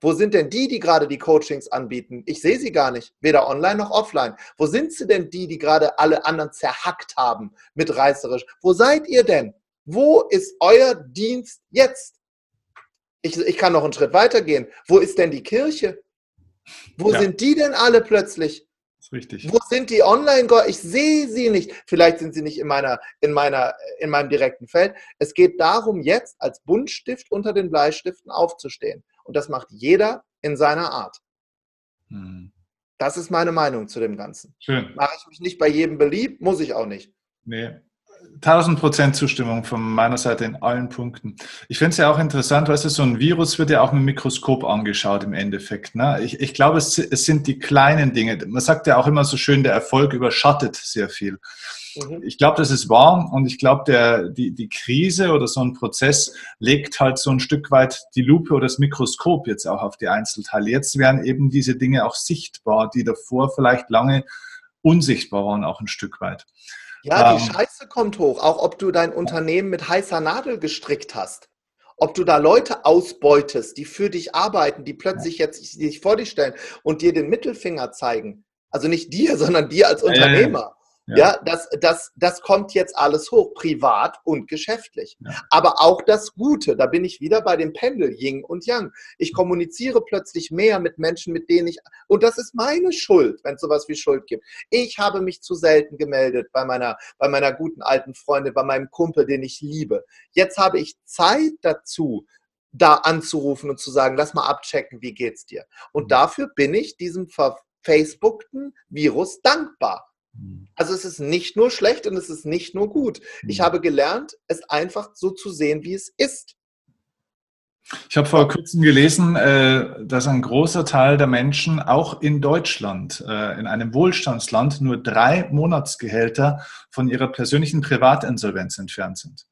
Wo 0.00 0.12
sind 0.14 0.32
denn 0.32 0.48
die, 0.48 0.68
die 0.68 0.80
gerade 0.80 1.06
die 1.06 1.18
Coachings 1.18 1.68
anbieten? 1.68 2.22
Ich 2.24 2.40
sehe 2.40 2.58
sie 2.58 2.72
gar 2.72 2.90
nicht, 2.90 3.14
weder 3.20 3.46
online 3.46 3.76
noch 3.76 3.90
offline. 3.90 4.36
Wo 4.56 4.66
sind 4.66 4.92
sie 4.92 5.06
denn 5.06 5.28
die, 5.28 5.48
die 5.48 5.58
gerade 5.58 5.98
alle 5.98 6.24
anderen 6.24 6.52
zerhackt 6.52 7.14
haben 7.16 7.54
mit 7.74 7.94
reißerisch? 7.94 8.46
Wo 8.62 8.72
seid 8.72 9.06
ihr 9.06 9.22
denn? 9.22 9.54
Wo 9.84 10.22
ist 10.30 10.56
euer 10.60 10.94
Dienst 10.94 11.62
jetzt? 11.70 12.20
Ich, 13.20 13.36
ich 13.36 13.58
kann 13.58 13.74
noch 13.74 13.84
einen 13.84 13.92
Schritt 13.92 14.14
weitergehen. 14.14 14.66
Wo 14.88 14.98
ist 14.98 15.18
denn 15.18 15.30
die 15.30 15.42
Kirche? 15.42 16.02
Wo 16.96 17.12
ja. 17.12 17.20
sind 17.20 17.40
die 17.40 17.54
denn 17.54 17.74
alle 17.74 18.00
plötzlich? 18.00 18.66
Richtig. 19.14 19.50
Wo 19.50 19.59
sind 19.68 19.90
die 19.90 20.03
online 20.03 20.48
-Go 20.48 20.66
Ich 20.66 20.79
sehe 20.79 21.29
sie 21.29 21.48
nicht. 21.48 21.72
Vielleicht 21.87 22.18
sind 22.18 22.35
sie 22.35 22.42
nicht 22.42 22.59
in 22.59 22.66
meiner, 22.66 22.98
in 23.20 23.33
meiner, 23.33 23.74
in 24.00 24.11
meinem 24.11 24.29
direkten 24.29 24.66
Feld. 24.66 24.94
Es 25.18 25.33
geht 25.35 25.61
darum, 25.61 26.03
jetzt 26.03 26.37
als 26.40 26.61
Buntstift 26.61 27.31
unter 27.31 27.53
den 27.53 27.70
Bleistiften 27.70 28.31
aufzustehen. 28.31 29.05
Und 29.22 29.37
das 29.37 29.48
macht 29.48 29.68
jeder 29.70 30.24
in 30.42 30.57
seiner 30.57 30.90
Art. 30.90 31.18
Hm. 32.09 32.53
Das 32.98 33.16
ist 33.16 33.31
meine 33.31 33.53
Meinung 33.53 33.88
zu 33.88 34.00
dem 34.00 34.16
Ganzen. 34.16 34.55
Schön. 34.59 34.92
Mache 34.96 35.14
ich 35.18 35.27
mich 35.29 35.40
nicht 35.40 35.59
bei 35.59 35.68
jedem 35.68 35.96
beliebt, 35.96 36.40
muss 36.40 36.61
ich 36.61 36.74
auch 36.74 36.87
nicht. 36.87 37.12
Nee, 37.44 37.81
1000 38.34 38.78
Prozent 38.78 39.16
Zustimmung 39.16 39.64
von 39.64 39.80
meiner 39.80 40.18
Seite 40.18 40.44
in 40.44 40.56
allen 40.56 40.88
Punkten. 40.88 41.36
Ich 41.68 41.78
finde 41.78 41.90
es 41.90 41.96
ja 41.96 42.10
auch 42.10 42.18
interessant, 42.18 42.68
weißt 42.68 42.84
du, 42.84 42.88
so 42.88 43.02
ein 43.02 43.18
Virus 43.18 43.58
wird 43.58 43.70
ja 43.70 43.80
auch 43.80 43.92
mit 43.92 44.00
dem 44.00 44.06
Mikroskop 44.06 44.64
angeschaut 44.64 45.24
im 45.24 45.32
Endeffekt. 45.32 45.94
Ne? 45.94 46.20
Ich, 46.22 46.40
ich 46.40 46.54
glaube, 46.54 46.78
es, 46.78 46.98
es 46.98 47.24
sind 47.24 47.46
die 47.46 47.58
kleinen 47.58 48.12
Dinge. 48.12 48.38
Man 48.46 48.60
sagt 48.60 48.86
ja 48.86 48.96
auch 48.96 49.06
immer 49.06 49.24
so 49.24 49.36
schön, 49.36 49.62
der 49.62 49.72
Erfolg 49.72 50.12
überschattet 50.12 50.76
sehr 50.76 51.08
viel. 51.08 51.38
Mhm. 51.96 52.22
Ich 52.22 52.38
glaube, 52.38 52.56
das 52.56 52.70
ist 52.70 52.88
wahr 52.88 53.30
und 53.32 53.46
ich 53.46 53.58
glaube, 53.58 54.32
die, 54.36 54.50
die 54.52 54.68
Krise 54.68 55.30
oder 55.32 55.46
so 55.46 55.60
ein 55.60 55.74
Prozess 55.74 56.34
legt 56.58 57.00
halt 57.00 57.18
so 57.18 57.30
ein 57.30 57.40
Stück 57.40 57.70
weit 57.70 58.02
die 58.14 58.22
Lupe 58.22 58.54
oder 58.54 58.66
das 58.66 58.78
Mikroskop 58.78 59.46
jetzt 59.46 59.66
auch 59.66 59.82
auf 59.82 59.96
die 59.96 60.08
Einzelteile. 60.08 60.70
Jetzt 60.70 60.98
werden 60.98 61.24
eben 61.24 61.50
diese 61.50 61.76
Dinge 61.76 62.04
auch 62.04 62.14
sichtbar, 62.14 62.90
die 62.92 63.04
davor 63.04 63.52
vielleicht 63.54 63.90
lange 63.90 64.24
unsichtbar 64.82 65.44
waren, 65.46 65.64
auch 65.64 65.80
ein 65.80 65.88
Stück 65.88 66.20
weit. 66.20 66.46
Ja, 67.04 67.34
die 67.34 67.42
ähm, 67.42 67.52
Scheiße 67.52 67.86
kommt 67.86 68.18
hoch, 68.18 68.42
auch 68.42 68.62
ob 68.62 68.78
du 68.78 68.90
dein 68.90 69.12
Unternehmen 69.12 69.68
mit 69.68 69.88
heißer 69.88 70.20
Nadel 70.20 70.58
gestrickt 70.58 71.14
hast. 71.14 71.50
Ob 71.98 72.14
du 72.14 72.24
da 72.24 72.38
Leute 72.38 72.86
ausbeutest, 72.86 73.76
die 73.76 73.84
für 73.84 74.08
dich 74.08 74.34
arbeiten, 74.34 74.84
die 74.84 74.94
plötzlich 74.94 75.36
jetzt 75.36 75.62
sich 75.62 76.00
vor 76.00 76.16
dich 76.16 76.30
stellen 76.30 76.54
und 76.82 77.02
dir 77.02 77.12
den 77.12 77.28
Mittelfinger 77.28 77.92
zeigen. 77.92 78.44
Also 78.70 78.88
nicht 78.88 79.12
dir, 79.12 79.36
sondern 79.38 79.68
dir 79.68 79.88
als 79.88 80.02
Unternehmer. 80.02 80.76
Ja, 81.06 81.16
ja 81.16 81.40
das, 81.44 81.68
das, 81.80 82.12
das 82.16 82.40
kommt 82.40 82.72
jetzt 82.72 82.96
alles 82.96 83.30
hoch, 83.30 83.54
privat 83.54 84.18
und 84.24 84.48
geschäftlich. 84.48 85.16
Ja. 85.20 85.32
Aber 85.50 85.80
auch 85.82 86.02
das 86.02 86.34
Gute, 86.34 86.76
da 86.76 86.86
bin 86.86 87.04
ich 87.04 87.20
wieder 87.20 87.42
bei 87.42 87.56
dem 87.56 87.72
Pendel, 87.72 88.12
Yin 88.12 88.44
und 88.44 88.66
Yang. 88.66 88.92
Ich 89.18 89.34
kommuniziere 89.34 90.02
plötzlich 90.02 90.50
mehr 90.50 90.78
mit 90.78 90.98
Menschen, 90.98 91.32
mit 91.32 91.50
denen 91.50 91.68
ich, 91.68 91.78
und 92.08 92.22
das 92.22 92.38
ist 92.38 92.54
meine 92.54 92.92
Schuld, 92.92 93.40
wenn 93.44 93.56
es 93.56 93.60
sowas 93.60 93.86
wie 93.88 93.96
Schuld 93.96 94.26
gibt. 94.26 94.44
Ich 94.70 94.98
habe 94.98 95.20
mich 95.20 95.42
zu 95.42 95.54
selten 95.54 95.98
gemeldet 95.98 96.48
bei 96.52 96.64
meiner, 96.64 96.96
bei 97.18 97.28
meiner 97.28 97.52
guten 97.52 97.82
alten 97.82 98.14
Freundin, 98.14 98.54
bei 98.54 98.64
meinem 98.64 98.90
Kumpel, 98.90 99.26
den 99.26 99.42
ich 99.42 99.60
liebe. 99.60 100.04
Jetzt 100.32 100.58
habe 100.58 100.78
ich 100.78 100.96
Zeit 101.04 101.52
dazu, 101.62 102.26
da 102.72 102.94
anzurufen 102.94 103.70
und 103.70 103.78
zu 103.78 103.90
sagen, 103.90 104.16
lass 104.16 104.34
mal 104.34 104.48
abchecken, 104.48 105.00
wie 105.00 105.14
geht's 105.14 105.46
dir? 105.46 105.64
Und 105.92 106.04
mhm. 106.04 106.08
dafür 106.08 106.48
bin 106.54 106.74
ich 106.74 106.96
diesem 106.96 107.28
verfacebookten 107.28 108.74
Virus 108.88 109.40
dankbar. 109.42 110.10
Mhm. 110.36 110.68
Also 110.74 110.94
es 110.94 111.04
ist 111.04 111.20
nicht 111.20 111.56
nur 111.56 111.70
schlecht 111.70 112.06
und 112.06 112.16
es 112.16 112.30
ist 112.30 112.46
nicht 112.46 112.74
nur 112.74 112.90
gut. 112.90 113.20
Ich 113.46 113.58
mhm. 113.58 113.62
habe 113.62 113.80
gelernt, 113.80 114.36
es 114.46 114.62
einfach 114.68 115.10
so 115.14 115.30
zu 115.30 115.50
sehen, 115.50 115.82
wie 115.82 115.94
es 115.94 116.12
ist. 116.16 116.56
Ich 118.08 118.16
habe 118.16 118.26
vor 118.26 118.48
kurzem 118.48 118.80
gelesen, 118.80 119.36
äh, 119.36 120.06
dass 120.06 120.26
ein 120.26 120.40
großer 120.40 120.86
Teil 120.86 121.18
der 121.18 121.26
Menschen 121.26 121.80
auch 121.80 122.22
in 122.22 122.40
Deutschland, 122.40 123.22
äh, 123.28 123.60
in 123.60 123.66
einem 123.66 123.92
Wohlstandsland, 123.92 124.80
nur 124.80 125.02
drei 125.02 125.50
Monatsgehälter 125.52 126.64
von 126.90 127.08
ihrer 127.08 127.28
persönlichen 127.28 127.82
Privatinsolvenz 127.82 128.78
entfernt 128.78 129.18
sind. 129.18 129.44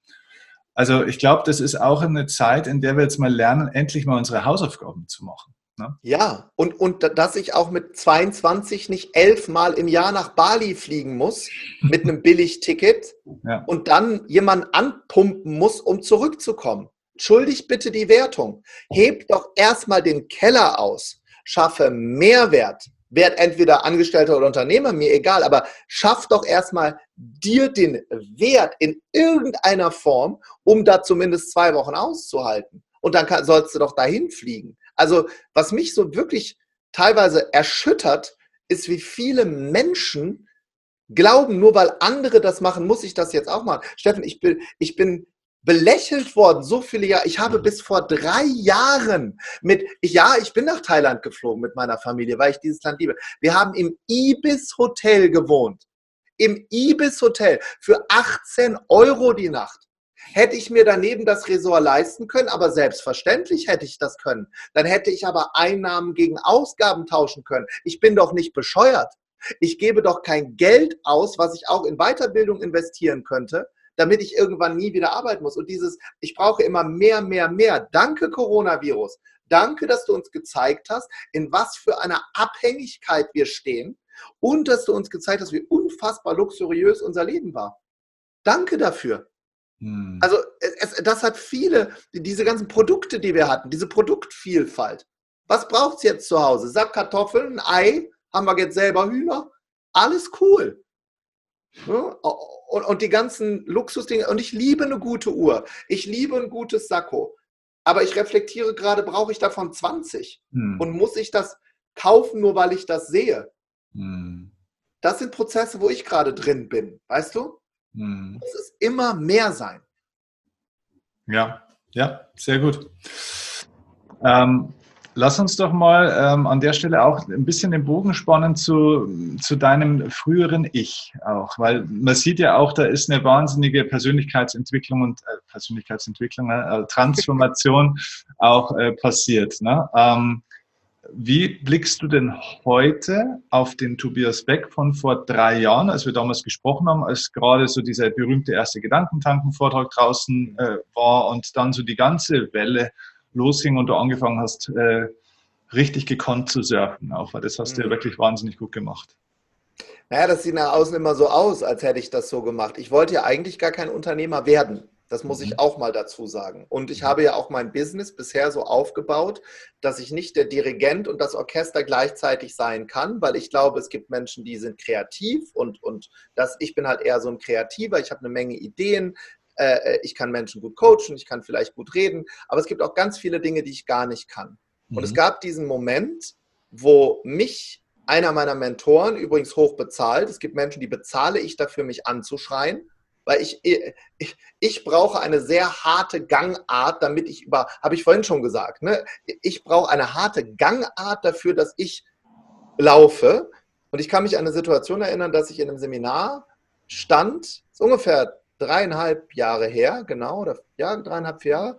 Also 0.75 1.05
ich 1.05 1.19
glaube, 1.19 1.43
das 1.45 1.61
ist 1.61 1.75
auch 1.75 2.01
eine 2.01 2.25
Zeit, 2.27 2.67
in 2.67 2.81
der 2.81 2.97
wir 2.97 3.03
jetzt 3.03 3.19
mal 3.19 3.33
lernen, 3.33 3.69
endlich 3.69 4.07
mal 4.07 4.17
unsere 4.17 4.47
Hausaufgaben 4.47 5.07
zu 5.09 5.25
machen. 5.27 5.53
Ne? 5.79 5.97
Ja, 6.03 6.51
und, 6.55 6.79
und 6.79 7.03
dass 7.17 7.35
ich 7.35 7.55
auch 7.55 7.71
mit 7.71 7.97
22 7.97 8.89
nicht 8.89 9.17
elfmal 9.17 9.75
im 9.75 9.89
Jahr 9.89 10.13
nach 10.13 10.31
Bali 10.35 10.75
fliegen 10.75 11.17
muss 11.17 11.49
mit 11.81 12.03
einem 12.03 12.23
Billigticket 12.23 13.15
ja. 13.45 13.65
und 13.67 13.89
dann 13.89 14.27
jemanden 14.29 14.67
anpumpen 14.73 15.59
muss, 15.59 15.81
um 15.81 16.03
zurückzukommen. 16.03 16.89
Schuldig 17.17 17.69
bitte 17.69 17.91
die 17.91 18.09
Wertung. 18.09 18.63
Heb 18.91 19.29
doch 19.29 19.51
erstmal 19.57 20.03
den 20.03 20.29
Keller 20.29 20.79
aus. 20.79 21.21
Schaffe 21.45 21.91
Mehrwert. 21.91 22.85
Werd 23.11 23.39
entweder 23.39 23.85
Angestellter 23.85 24.39
oder 24.39 24.47
Unternehmer, 24.47 24.93
mir 24.93 25.13
egal, 25.13 25.45
aber 25.45 25.67
schaff 25.87 26.29
doch 26.29 26.47
erstmal 26.47 26.99
dir 27.15 27.69
den 27.69 28.01
Wert 28.39 28.75
in 28.79 29.03
irgendeiner 29.13 29.91
Form, 29.91 30.43
um 30.65 30.83
da 30.83 31.03
zumindest 31.03 31.53
zwei 31.53 31.75
Wochen 31.75 31.95
auszuhalten. 31.95 32.83
Und 33.03 33.15
dann 33.15 33.27
kann, 33.27 33.45
sollst 33.45 33.75
du 33.75 33.79
doch 33.79 33.95
dahin 33.95 34.31
fliegen. 34.31 34.79
Also, 34.97 35.29
was 35.55 35.73
mich 35.73 35.95
so 35.95 36.15
wirklich 36.15 36.57
teilweise 36.93 37.53
erschüttert, 37.53 38.37
ist, 38.69 38.89
wie 38.89 39.01
viele 39.01 39.45
Menschen 39.45 40.49
glauben, 41.09 41.59
nur 41.59 41.75
weil 41.75 41.93
andere 42.01 42.41
das 42.41 42.61
machen, 42.61 42.87
muss 42.87 43.05
ich 43.05 43.15
das 43.15 43.33
jetzt 43.33 43.49
auch 43.49 43.65
machen. 43.65 43.87
Steffen, 43.97 44.25
ich 44.25 44.41
bin, 44.41 44.61
ich 44.79 44.97
bin 44.97 45.27
belächelt 45.63 46.35
worden, 46.37 46.63
so 46.63 46.81
viele 46.81 47.07
Jahre. 47.07 47.27
Ich 47.27 47.39
habe 47.39 47.61
bis 47.61 47.81
vor 47.81 48.07
drei 48.07 48.45
Jahren 48.45 49.39
mit, 49.61 49.85
ja, 50.03 50.35
ich 50.41 50.53
bin 50.53 50.65
nach 50.65 50.81
Thailand 50.81 51.23
geflogen 51.23 51.61
mit 51.61 51.77
meiner 51.77 51.99
Familie, 51.99 52.39
weil 52.39 52.53
ich 52.53 52.59
dieses 52.59 52.83
Land 52.83 53.01
liebe. 53.01 53.15
Wir 53.41 53.55
haben 53.55 53.75
im 53.75 53.97
Ibis 54.09 54.75
Hotel 54.77 55.31
gewohnt. 55.31 55.85
Im 56.37 56.67
Ibis 56.71 57.21
Hotel 57.23 57.61
für 57.81 58.05
18 58.09 58.79
Euro 58.89 59.33
die 59.33 59.51
Nacht. 59.51 59.87
Hätte 60.33 60.57
ich 60.57 60.71
mir 60.71 60.85
daneben 60.85 61.25
das 61.25 61.49
Resort 61.49 61.83
leisten 61.83 62.27
können, 62.27 62.49
aber 62.49 62.71
selbstverständlich 62.71 63.69
hätte 63.69 63.85
ich 63.85 63.99
das 63.99 64.17
können. 64.17 64.47
Dann 64.73 64.87
hätte 64.87 65.11
ich 65.11 65.27
aber 65.27 65.51
Einnahmen 65.55 66.15
gegen 66.15 66.39
Ausgaben 66.39 67.07
tauschen 67.07 67.45
können. 67.45 67.67
Ich 67.85 68.01
bin 68.01 68.17
doch 68.17 68.33
nicht 68.33 68.53
bescheuert. 68.53 69.13
Ich 69.61 69.79
gebe 69.79 70.03
doch 70.03 70.23
kein 70.23 70.57
Geld 70.57 70.97
aus, 71.03 71.39
was 71.39 71.55
ich 71.55 71.69
auch 71.69 71.85
in 71.85 71.97
Weiterbildung 71.97 72.63
investieren 72.63 73.25
könnte, 73.25 73.69
damit 73.97 74.23
ich 74.23 74.37
irgendwann 74.37 74.77
nie 74.77 74.93
wieder 74.93 75.13
arbeiten 75.13 75.43
muss. 75.43 75.57
Und 75.57 75.69
dieses, 75.69 75.99
ich 76.21 76.35
brauche 76.35 76.63
immer 76.63 76.85
mehr, 76.85 77.21
mehr, 77.21 77.51
mehr. 77.51 77.89
Danke, 77.93 78.31
Coronavirus. 78.31 79.19
Danke, 79.49 79.87
dass 79.87 80.07
du 80.07 80.15
uns 80.15 80.31
gezeigt 80.31 80.89
hast, 80.89 81.11
in 81.33 81.53
was 81.53 81.77
für 81.77 82.01
einer 82.01 82.23
Abhängigkeit 82.35 83.29
wir 83.35 83.47
stehen 83.47 83.99
und 84.41 84.69
dass 84.69 84.85
du 84.85 84.95
uns 84.95 85.11
gezeigt 85.11 85.43
hast, 85.43 85.53
wie 85.53 85.67
unfassbar 85.67 86.35
luxuriös 86.35 87.03
unser 87.03 87.25
Leben 87.25 87.53
war. 87.53 87.79
Danke 88.45 88.79
dafür. 88.79 89.32
Hm. 89.83 90.19
Also 90.23 90.39
es, 90.61 90.95
das 91.03 91.23
hat 91.25 91.37
viele, 91.37 91.91
diese 92.13 92.45
ganzen 92.45 92.69
Produkte, 92.69 93.19
die 93.19 93.35
wir 93.35 93.49
hatten, 93.49 93.69
diese 93.69 93.89
Produktvielfalt. 93.89 95.07
Was 95.49 95.67
braucht 95.67 95.99
es 95.99 96.03
jetzt 96.05 96.29
zu 96.29 96.41
Hause? 96.41 96.69
Sack 96.69 96.93
Kartoffeln, 96.93 97.61
Ei, 97.61 98.09
haben 98.33 98.47
wir 98.47 98.57
jetzt 98.57 98.75
selber 98.75 99.11
Hühner? 99.11 99.51
Alles 99.93 100.31
cool. 100.41 100.83
Ja? 101.87 102.17
Und, 102.69 102.85
und, 102.85 103.03
die 103.03 103.09
ganzen 103.09 103.67
Luxusdinge. 103.67 104.29
Und 104.29 104.41
ich 104.41 104.53
liebe 104.53 104.85
eine 104.85 104.99
gute 104.99 105.35
Uhr. 105.35 105.67
Ich 105.89 106.07
liebe 106.07 106.37
ein 106.37 106.49
gutes 106.49 106.87
Sakko. 106.87 107.37
Aber 107.85 108.05
ich 108.05 108.15
reflektiere 108.15 108.75
gerade, 108.75 109.03
brauche 109.03 109.33
ich 109.33 109.39
davon 109.39 109.73
20? 109.73 110.41
Hm. 110.53 110.81
Und 110.81 110.93
muss 110.93 111.17
ich 111.17 111.33
das 111.33 111.57
kaufen, 111.97 112.41
nur 112.41 112.55
weil 112.55 112.73
ich 112.73 112.87
das 112.87 113.09
sehe? 113.09 113.51
Hm. 113.95 114.53
Das 115.01 115.19
sind 115.19 115.33
Prozesse, 115.33 115.81
wo 115.81 115.91
ich 115.91 116.05
gerade 116.05 116.33
drin 116.33 116.69
bin. 116.69 117.01
Weißt 117.09 117.35
du? 117.35 117.59
Hm. 117.95 118.41
Es 118.43 118.55
ist 118.55 118.75
immer 118.81 119.15
mehr 119.15 119.53
sein. 119.53 119.81
Ja, 121.27 121.63
ja, 121.93 122.21
sehr 122.37 122.59
gut. 122.59 122.91
Ähm, 124.25 124.73
lass 125.15 125.39
uns 125.39 125.57
doch 125.57 125.73
mal 125.73 126.15
ähm, 126.19 126.47
an 126.47 126.61
der 126.61 126.73
Stelle 126.73 127.03
auch 127.05 127.29
ein 127.29 127.45
bisschen 127.45 127.71
den 127.71 127.85
Bogen 127.85 128.15
spannen 128.15 128.57
zu, 128.57 129.37
zu 129.41 129.57
deinem 129.57 130.11
früheren 130.11 130.69
Ich 130.73 131.13
auch, 131.25 131.59
weil 131.59 131.85
man 131.85 132.15
sieht 132.15 132.39
ja 132.39 132.57
auch, 132.57 132.73
da 132.73 132.85
ist 132.85 133.11
eine 133.11 133.23
wahnsinnige 133.25 133.85
Persönlichkeitsentwicklung 133.85 135.03
und 135.03 135.21
äh, 135.23 135.37
Persönlichkeitsentwicklung, 135.51 136.51
äh, 136.51 136.87
Transformation 136.89 137.99
auch 138.39 138.77
äh, 138.79 138.93
passiert. 138.93 139.61
Ne? 139.61 139.89
Ähm, 139.95 140.43
wie 141.11 141.59
blickst 141.59 142.01
du 142.01 142.07
denn 142.07 142.33
heute 142.65 143.43
auf 143.51 143.75
den 143.75 143.99
Tobias 143.99 144.45
Beck 144.45 144.73
von 144.73 144.95
vor 144.95 145.27
drei 145.27 145.59
Jahren, 145.59 145.91
als 145.91 146.07
wir 146.07 146.13
damals 146.13 146.45
gesprochen 146.45 146.89
haben, 146.89 147.03
als 147.03 147.33
gerade 147.33 147.67
so 147.67 147.81
dieser 147.81 148.11
berühmte 148.11 148.53
erste 148.53 148.81
Gedankentanken-Vortrag 148.81 149.91
draußen 149.91 150.57
äh, 150.59 150.77
war 150.95 151.29
und 151.29 151.57
dann 151.57 151.73
so 151.73 151.83
die 151.83 151.97
ganze 151.97 152.53
Welle 152.53 152.93
losging 153.35 153.79
und 153.79 153.87
du 153.87 153.95
angefangen 153.95 154.41
hast, 154.41 154.69
äh, 154.69 155.09
richtig 155.73 156.07
gekonnt 156.07 156.51
zu 156.51 156.63
surfen, 156.63 157.13
auch 157.13 157.35
weil 157.35 157.41
das 157.41 157.59
hast 157.59 157.77
du 157.77 157.83
ja 157.83 157.87
mhm. 157.89 157.93
wirklich 157.93 158.19
wahnsinnig 158.19 158.57
gut 158.57 158.73
gemacht. 158.73 159.17
Naja, 160.09 160.27
das 160.27 160.43
sieht 160.43 160.55
nach 160.55 160.75
außen 160.75 160.95
immer 160.95 161.15
so 161.15 161.29
aus, 161.29 161.63
als 161.63 161.83
hätte 161.83 161.99
ich 161.99 162.11
das 162.11 162.29
so 162.29 162.43
gemacht. 162.43 162.77
Ich 162.79 162.91
wollte 162.91 163.15
ja 163.15 163.25
eigentlich 163.25 163.59
gar 163.59 163.73
kein 163.73 163.89
Unternehmer 163.89 164.47
werden. 164.47 164.89
Das 165.13 165.25
muss 165.25 165.43
ich 165.43 165.51
mhm. 165.51 165.59
auch 165.59 165.77
mal 165.77 165.93
dazu 165.93 166.27
sagen. 166.27 166.65
Und 166.71 166.91
ich 166.91 167.03
mhm. 167.03 167.07
habe 167.07 167.23
ja 167.23 167.35
auch 167.35 167.51
mein 167.51 167.71
Business 167.71 168.17
bisher 168.17 168.51
so 168.51 168.63
aufgebaut, 168.63 169.43
dass 169.83 169.99
ich 169.99 170.11
nicht 170.11 170.37
der 170.37 170.47
Dirigent 170.47 171.07
und 171.07 171.21
das 171.21 171.35
Orchester 171.35 171.85
gleichzeitig 171.85 172.57
sein 172.57 172.87
kann, 172.87 173.21
weil 173.21 173.37
ich 173.37 173.51
glaube, 173.51 173.79
es 173.79 173.91
gibt 173.91 174.09
Menschen, 174.09 174.43
die 174.43 174.57
sind 174.57 174.81
kreativ 174.81 175.51
und, 175.53 175.83
und 175.83 176.09
das, 176.35 176.57
ich 176.61 176.75
bin 176.75 176.89
halt 176.89 177.03
eher 177.03 177.21
so 177.21 177.29
ein 177.29 177.39
Kreativer. 177.39 178.01
Ich 178.01 178.11
habe 178.11 178.21
eine 178.21 178.31
Menge 178.31 178.55
Ideen. 178.57 179.19
Äh, 179.57 179.99
ich 180.03 180.15
kann 180.15 180.31
Menschen 180.31 180.63
gut 180.63 180.77
coachen, 180.77 181.15
ich 181.15 181.27
kann 181.27 181.43
vielleicht 181.43 181.75
gut 181.75 181.95
reden, 181.95 182.25
aber 182.49 182.63
es 182.63 182.67
gibt 182.67 182.81
auch 182.81 182.95
ganz 182.95 183.19
viele 183.19 183.39
Dinge, 183.39 183.63
die 183.63 183.71
ich 183.71 183.85
gar 183.85 184.07
nicht 184.07 184.29
kann. 184.29 184.57
Mhm. 184.89 184.97
Und 184.97 185.05
es 185.05 185.11
mhm. 185.11 185.17
gab 185.17 185.43
diesen 185.43 185.67
Moment, 185.67 186.37
wo 186.71 187.21
mich 187.23 187.83
einer 188.07 188.33
meiner 188.33 188.55
Mentoren, 188.55 189.17
übrigens 189.17 189.57
hoch 189.57 189.77
bezahlt, 189.77 190.31
es 190.31 190.39
gibt 190.39 190.55
Menschen, 190.55 190.81
die 190.81 190.87
bezahle 190.87 191.39
ich 191.39 191.57
dafür, 191.57 191.85
mich 191.85 192.07
anzuschreien, 192.07 192.89
weil 193.25 193.41
ich, 193.41 193.61
ich, 193.63 194.37
ich 194.59 194.85
brauche 194.85 195.21
eine 195.21 195.41
sehr 195.41 195.85
harte 195.85 196.27
Gangart, 196.27 197.03
damit 197.03 197.29
ich 197.29 197.43
über, 197.43 197.67
habe 197.83 197.95
ich 197.95 198.05
vorhin 198.05 198.25
schon 198.25 198.43
gesagt, 198.43 198.83
ne? 198.83 199.05
ich 199.43 199.65
brauche 199.65 199.91
eine 199.91 200.15
harte 200.15 200.55
Gangart 200.55 201.25
dafür, 201.25 201.55
dass 201.55 201.75
ich 201.77 202.05
laufe. 202.79 203.51
Und 203.91 204.01
ich 204.01 204.09
kann 204.09 204.23
mich 204.23 204.37
an 204.37 204.47
eine 204.47 204.53
Situation 204.53 205.03
erinnern, 205.03 205.33
dass 205.33 205.51
ich 205.51 205.61
in 205.61 205.69
einem 205.69 205.79
Seminar 205.79 206.47
stand, 206.89 207.63
ungefähr 207.79 208.42
dreieinhalb 208.63 209.35
Jahre 209.35 209.67
her, 209.67 210.05
genau, 210.07 210.41
oder 210.41 210.59
ja, 210.77 210.97
dreieinhalb 210.97 211.45
Jahre, 211.45 211.77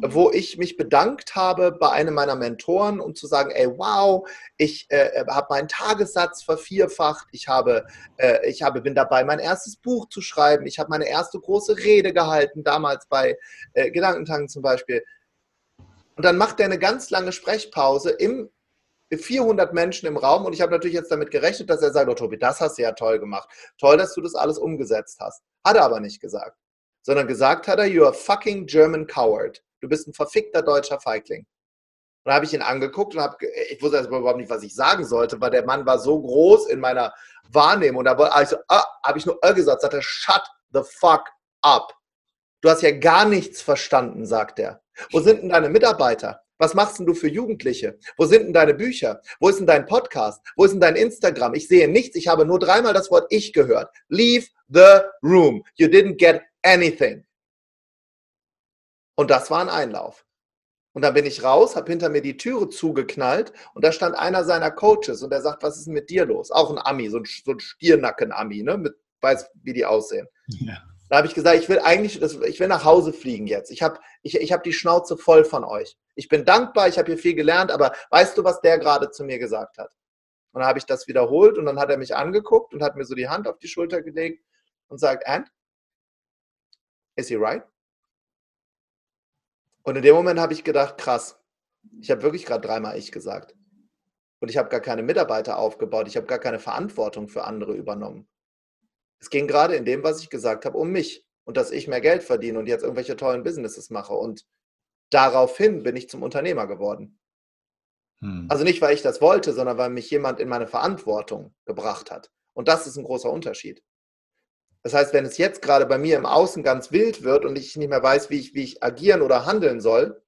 wo 0.00 0.30
ich 0.30 0.56
mich 0.56 0.76
bedankt 0.76 1.36
habe 1.36 1.72
bei 1.72 1.90
einem 1.90 2.14
meiner 2.14 2.34
Mentoren, 2.34 3.00
um 3.00 3.14
zu 3.14 3.26
sagen, 3.26 3.50
ey, 3.50 3.68
wow, 3.68 4.26
ich 4.56 4.86
äh, 4.90 5.08
äh 5.08 5.26
habe 5.28 5.48
meinen 5.50 5.68
Tagessatz 5.68 6.42
vervierfacht, 6.42 7.26
ich 7.32 7.48
habe, 7.48 7.86
äh, 8.16 8.48
ich 8.48 8.62
habe, 8.62 8.80
bin 8.80 8.94
dabei, 8.94 9.24
mein 9.24 9.38
erstes 9.38 9.76
Buch 9.76 10.08
zu 10.08 10.20
schreiben, 10.20 10.66
ich 10.66 10.78
habe 10.78 10.90
meine 10.90 11.08
erste 11.08 11.38
große 11.38 11.76
Rede 11.76 12.12
gehalten, 12.12 12.64
damals 12.64 13.06
bei 13.06 13.36
äh, 13.74 13.90
Gedankentagen 13.90 14.48
zum 14.48 14.62
Beispiel. 14.62 15.04
Und 16.16 16.24
dann 16.24 16.38
macht 16.38 16.60
er 16.60 16.66
eine 16.66 16.78
ganz 16.78 17.10
lange 17.10 17.32
Sprechpause 17.32 18.10
im 18.10 18.48
400 19.12 19.74
Menschen 19.74 20.06
im 20.06 20.16
Raum 20.16 20.44
und 20.44 20.52
ich 20.52 20.60
habe 20.60 20.72
natürlich 20.72 20.94
jetzt 20.94 21.10
damit 21.12 21.30
gerechnet, 21.30 21.70
dass 21.70 21.82
er 21.82 21.92
sagt, 21.92 22.08
oh 22.08 22.14
Tobi, 22.14 22.38
das 22.38 22.60
hast 22.60 22.78
du 22.78 22.82
ja 22.82 22.92
toll 22.92 23.18
gemacht. 23.18 23.48
Toll, 23.78 23.96
dass 23.96 24.14
du 24.14 24.20
das 24.20 24.34
alles 24.34 24.58
umgesetzt 24.58 25.18
hast. 25.20 25.42
Hat 25.64 25.76
er 25.76 25.84
aber 25.84 26.00
nicht 26.00 26.20
gesagt. 26.20 26.56
Sondern 27.02 27.26
gesagt 27.26 27.68
hat 27.68 27.78
er, 27.78 27.84
you're 27.84 28.08
a 28.08 28.12
fucking 28.12 28.66
German 28.66 29.06
coward. 29.06 29.62
Du 29.80 29.88
bist 29.88 30.08
ein 30.08 30.14
verfickter 30.14 30.62
deutscher 30.62 30.98
Feigling. 30.98 31.46
Und 32.24 32.30
da 32.30 32.36
habe 32.36 32.46
ich 32.46 32.54
ihn 32.54 32.62
angeguckt 32.62 33.14
und 33.14 33.20
habe, 33.20 33.36
ich 33.70 33.82
wusste 33.82 33.98
erst 33.98 34.08
überhaupt 34.08 34.38
nicht, 34.38 34.48
was 34.48 34.62
ich 34.62 34.74
sagen 34.74 35.04
sollte, 35.04 35.38
weil 35.40 35.50
der 35.50 35.66
Mann 35.66 35.84
war 35.84 35.98
so 35.98 36.20
groß 36.20 36.68
in 36.68 36.80
meiner 36.80 37.12
Wahrnehmung. 37.50 37.98
Und 37.98 38.06
da 38.06 38.16
habe 38.16 38.42
ich, 38.42 38.48
so, 38.48 38.56
ah, 38.68 38.84
habe 39.04 39.18
ich 39.18 39.26
nur 39.26 39.38
äh 39.42 39.52
gesagt, 39.52 39.82
sagt 39.82 39.92
er, 39.92 40.02
shut 40.02 40.42
the 40.72 40.80
fuck 40.82 41.28
up. 41.60 41.92
Du 42.62 42.70
hast 42.70 42.80
ja 42.80 42.98
gar 42.98 43.26
nichts 43.26 43.60
verstanden, 43.60 44.24
sagt 44.24 44.58
er. 44.58 44.82
Wo 45.12 45.20
sind 45.20 45.42
denn 45.42 45.50
deine 45.50 45.68
Mitarbeiter? 45.68 46.43
Was 46.58 46.74
machst 46.74 46.98
denn 46.98 47.06
du 47.06 47.14
für 47.14 47.28
Jugendliche? 47.28 47.98
Wo 48.16 48.26
sind 48.26 48.44
denn 48.44 48.52
deine 48.52 48.74
Bücher? 48.74 49.20
Wo 49.40 49.48
ist 49.48 49.58
denn 49.58 49.66
dein 49.66 49.86
Podcast? 49.86 50.40
Wo 50.56 50.64
ist 50.64 50.72
denn 50.72 50.80
dein 50.80 50.96
Instagram? 50.96 51.54
Ich 51.54 51.68
sehe 51.68 51.88
nichts. 51.88 52.16
Ich 52.16 52.28
habe 52.28 52.46
nur 52.46 52.58
dreimal 52.58 52.94
das 52.94 53.10
Wort 53.10 53.26
ich 53.30 53.52
gehört. 53.52 53.90
Leave 54.08 54.46
the 54.68 55.00
room. 55.22 55.64
You 55.76 55.88
didn't 55.88 56.16
get 56.16 56.42
anything. 56.62 57.24
Und 59.16 59.30
das 59.30 59.50
war 59.50 59.60
ein 59.60 59.68
Einlauf. 59.68 60.24
Und 60.92 61.02
dann 61.02 61.14
bin 61.14 61.26
ich 61.26 61.42
raus, 61.42 61.74
habe 61.74 61.90
hinter 61.90 62.08
mir 62.08 62.22
die 62.22 62.36
Türe 62.36 62.68
zugeknallt 62.68 63.52
und 63.74 63.84
da 63.84 63.90
stand 63.90 64.16
einer 64.16 64.44
seiner 64.44 64.70
Coaches 64.70 65.22
und 65.24 65.30
der 65.30 65.42
sagt, 65.42 65.64
was 65.64 65.76
ist 65.76 65.86
denn 65.86 65.94
mit 65.94 66.08
dir 66.08 66.24
los? 66.24 66.52
Auch 66.52 66.70
ein 66.70 66.78
Ami, 66.78 67.08
so 67.08 67.18
ein, 67.18 67.24
so 67.24 67.50
ein 67.50 67.58
Stiernacken-Ami, 67.58 68.62
ne? 68.62 68.78
Mit, 68.78 68.94
weiß, 69.20 69.50
wie 69.62 69.72
die 69.72 69.84
aussehen. 69.84 70.28
Ja. 70.46 70.80
Da 71.08 71.18
habe 71.18 71.26
ich 71.26 71.34
gesagt, 71.34 71.58
ich 71.58 71.68
will 71.68 71.80
eigentlich, 71.80 72.20
ich 72.22 72.60
will 72.60 72.68
nach 72.68 72.84
Hause 72.84 73.12
fliegen 73.12 73.46
jetzt. 73.46 73.70
Ich 73.70 73.82
habe 73.82 73.98
ich, 74.22 74.36
ich 74.36 74.52
hab 74.52 74.62
die 74.62 74.72
Schnauze 74.72 75.16
voll 75.16 75.44
von 75.44 75.64
euch. 75.64 75.96
Ich 76.14 76.28
bin 76.28 76.44
dankbar, 76.44 76.88
ich 76.88 76.98
habe 76.98 77.06
hier 77.12 77.18
viel 77.18 77.34
gelernt, 77.34 77.70
aber 77.70 77.92
weißt 78.10 78.38
du, 78.38 78.44
was 78.44 78.60
der 78.60 78.78
gerade 78.78 79.10
zu 79.10 79.24
mir 79.24 79.38
gesagt 79.38 79.78
hat? 79.78 79.94
Und 80.52 80.60
dann 80.60 80.68
habe 80.68 80.78
ich 80.78 80.86
das 80.86 81.06
wiederholt 81.08 81.58
und 81.58 81.66
dann 81.66 81.78
hat 81.78 81.90
er 81.90 81.98
mich 81.98 82.14
angeguckt 82.16 82.72
und 82.72 82.82
hat 82.82 82.96
mir 82.96 83.04
so 83.04 83.14
die 83.14 83.28
Hand 83.28 83.48
auf 83.48 83.58
die 83.58 83.68
Schulter 83.68 84.02
gelegt 84.02 84.44
und 84.88 84.98
sagt, 84.98 85.26
and? 85.26 85.50
Is 87.16 87.28
he 87.28 87.36
right? 87.36 87.64
Und 89.82 89.96
in 89.96 90.02
dem 90.02 90.14
Moment 90.14 90.40
habe 90.40 90.52
ich 90.52 90.64
gedacht, 90.64 90.96
krass, 90.96 91.38
ich 92.00 92.10
habe 92.10 92.22
wirklich 92.22 92.46
gerade 92.46 92.66
dreimal 92.66 92.96
ich 92.96 93.12
gesagt. 93.12 93.54
Und 94.40 94.48
ich 94.48 94.56
habe 94.56 94.68
gar 94.68 94.80
keine 94.80 95.02
Mitarbeiter 95.02 95.58
aufgebaut, 95.58 96.08
ich 96.08 96.16
habe 96.16 96.26
gar 96.26 96.38
keine 96.38 96.58
Verantwortung 96.58 97.28
für 97.28 97.44
andere 97.44 97.74
übernommen. 97.74 98.28
Es 99.24 99.30
ging 99.30 99.46
gerade 99.46 99.74
in 99.74 99.86
dem, 99.86 100.02
was 100.02 100.20
ich 100.20 100.28
gesagt 100.28 100.66
habe, 100.66 100.76
um 100.76 100.90
mich 100.90 101.24
und 101.44 101.56
dass 101.56 101.70
ich 101.70 101.88
mehr 101.88 102.02
Geld 102.02 102.22
verdiene 102.22 102.58
und 102.58 102.66
jetzt 102.66 102.82
irgendwelche 102.82 103.16
tollen 103.16 103.42
Businesses 103.42 103.88
mache. 103.88 104.12
Und 104.12 104.44
daraufhin 105.08 105.82
bin 105.82 105.96
ich 105.96 106.10
zum 106.10 106.22
Unternehmer 106.22 106.66
geworden. 106.66 107.18
Hm. 108.20 108.48
Also 108.50 108.64
nicht, 108.64 108.82
weil 108.82 108.92
ich 108.92 109.00
das 109.00 109.22
wollte, 109.22 109.54
sondern 109.54 109.78
weil 109.78 109.88
mich 109.88 110.10
jemand 110.10 110.40
in 110.40 110.48
meine 110.50 110.66
Verantwortung 110.66 111.54
gebracht 111.64 112.10
hat. 112.10 112.30
Und 112.52 112.68
das 112.68 112.86
ist 112.86 112.98
ein 112.98 113.04
großer 113.04 113.30
Unterschied. 113.30 113.82
Das 114.82 114.92
heißt, 114.92 115.14
wenn 115.14 115.24
es 115.24 115.38
jetzt 115.38 115.62
gerade 115.62 115.86
bei 115.86 115.96
mir 115.96 116.18
im 116.18 116.26
Außen 116.26 116.62
ganz 116.62 116.92
wild 116.92 117.22
wird 117.22 117.46
und 117.46 117.56
ich 117.56 117.78
nicht 117.78 117.88
mehr 117.88 118.02
weiß, 118.02 118.28
wie 118.28 118.40
ich, 118.40 118.54
wie 118.54 118.64
ich 118.64 118.82
agieren 118.82 119.22
oder 119.22 119.46
handeln 119.46 119.80
soll, 119.80 120.22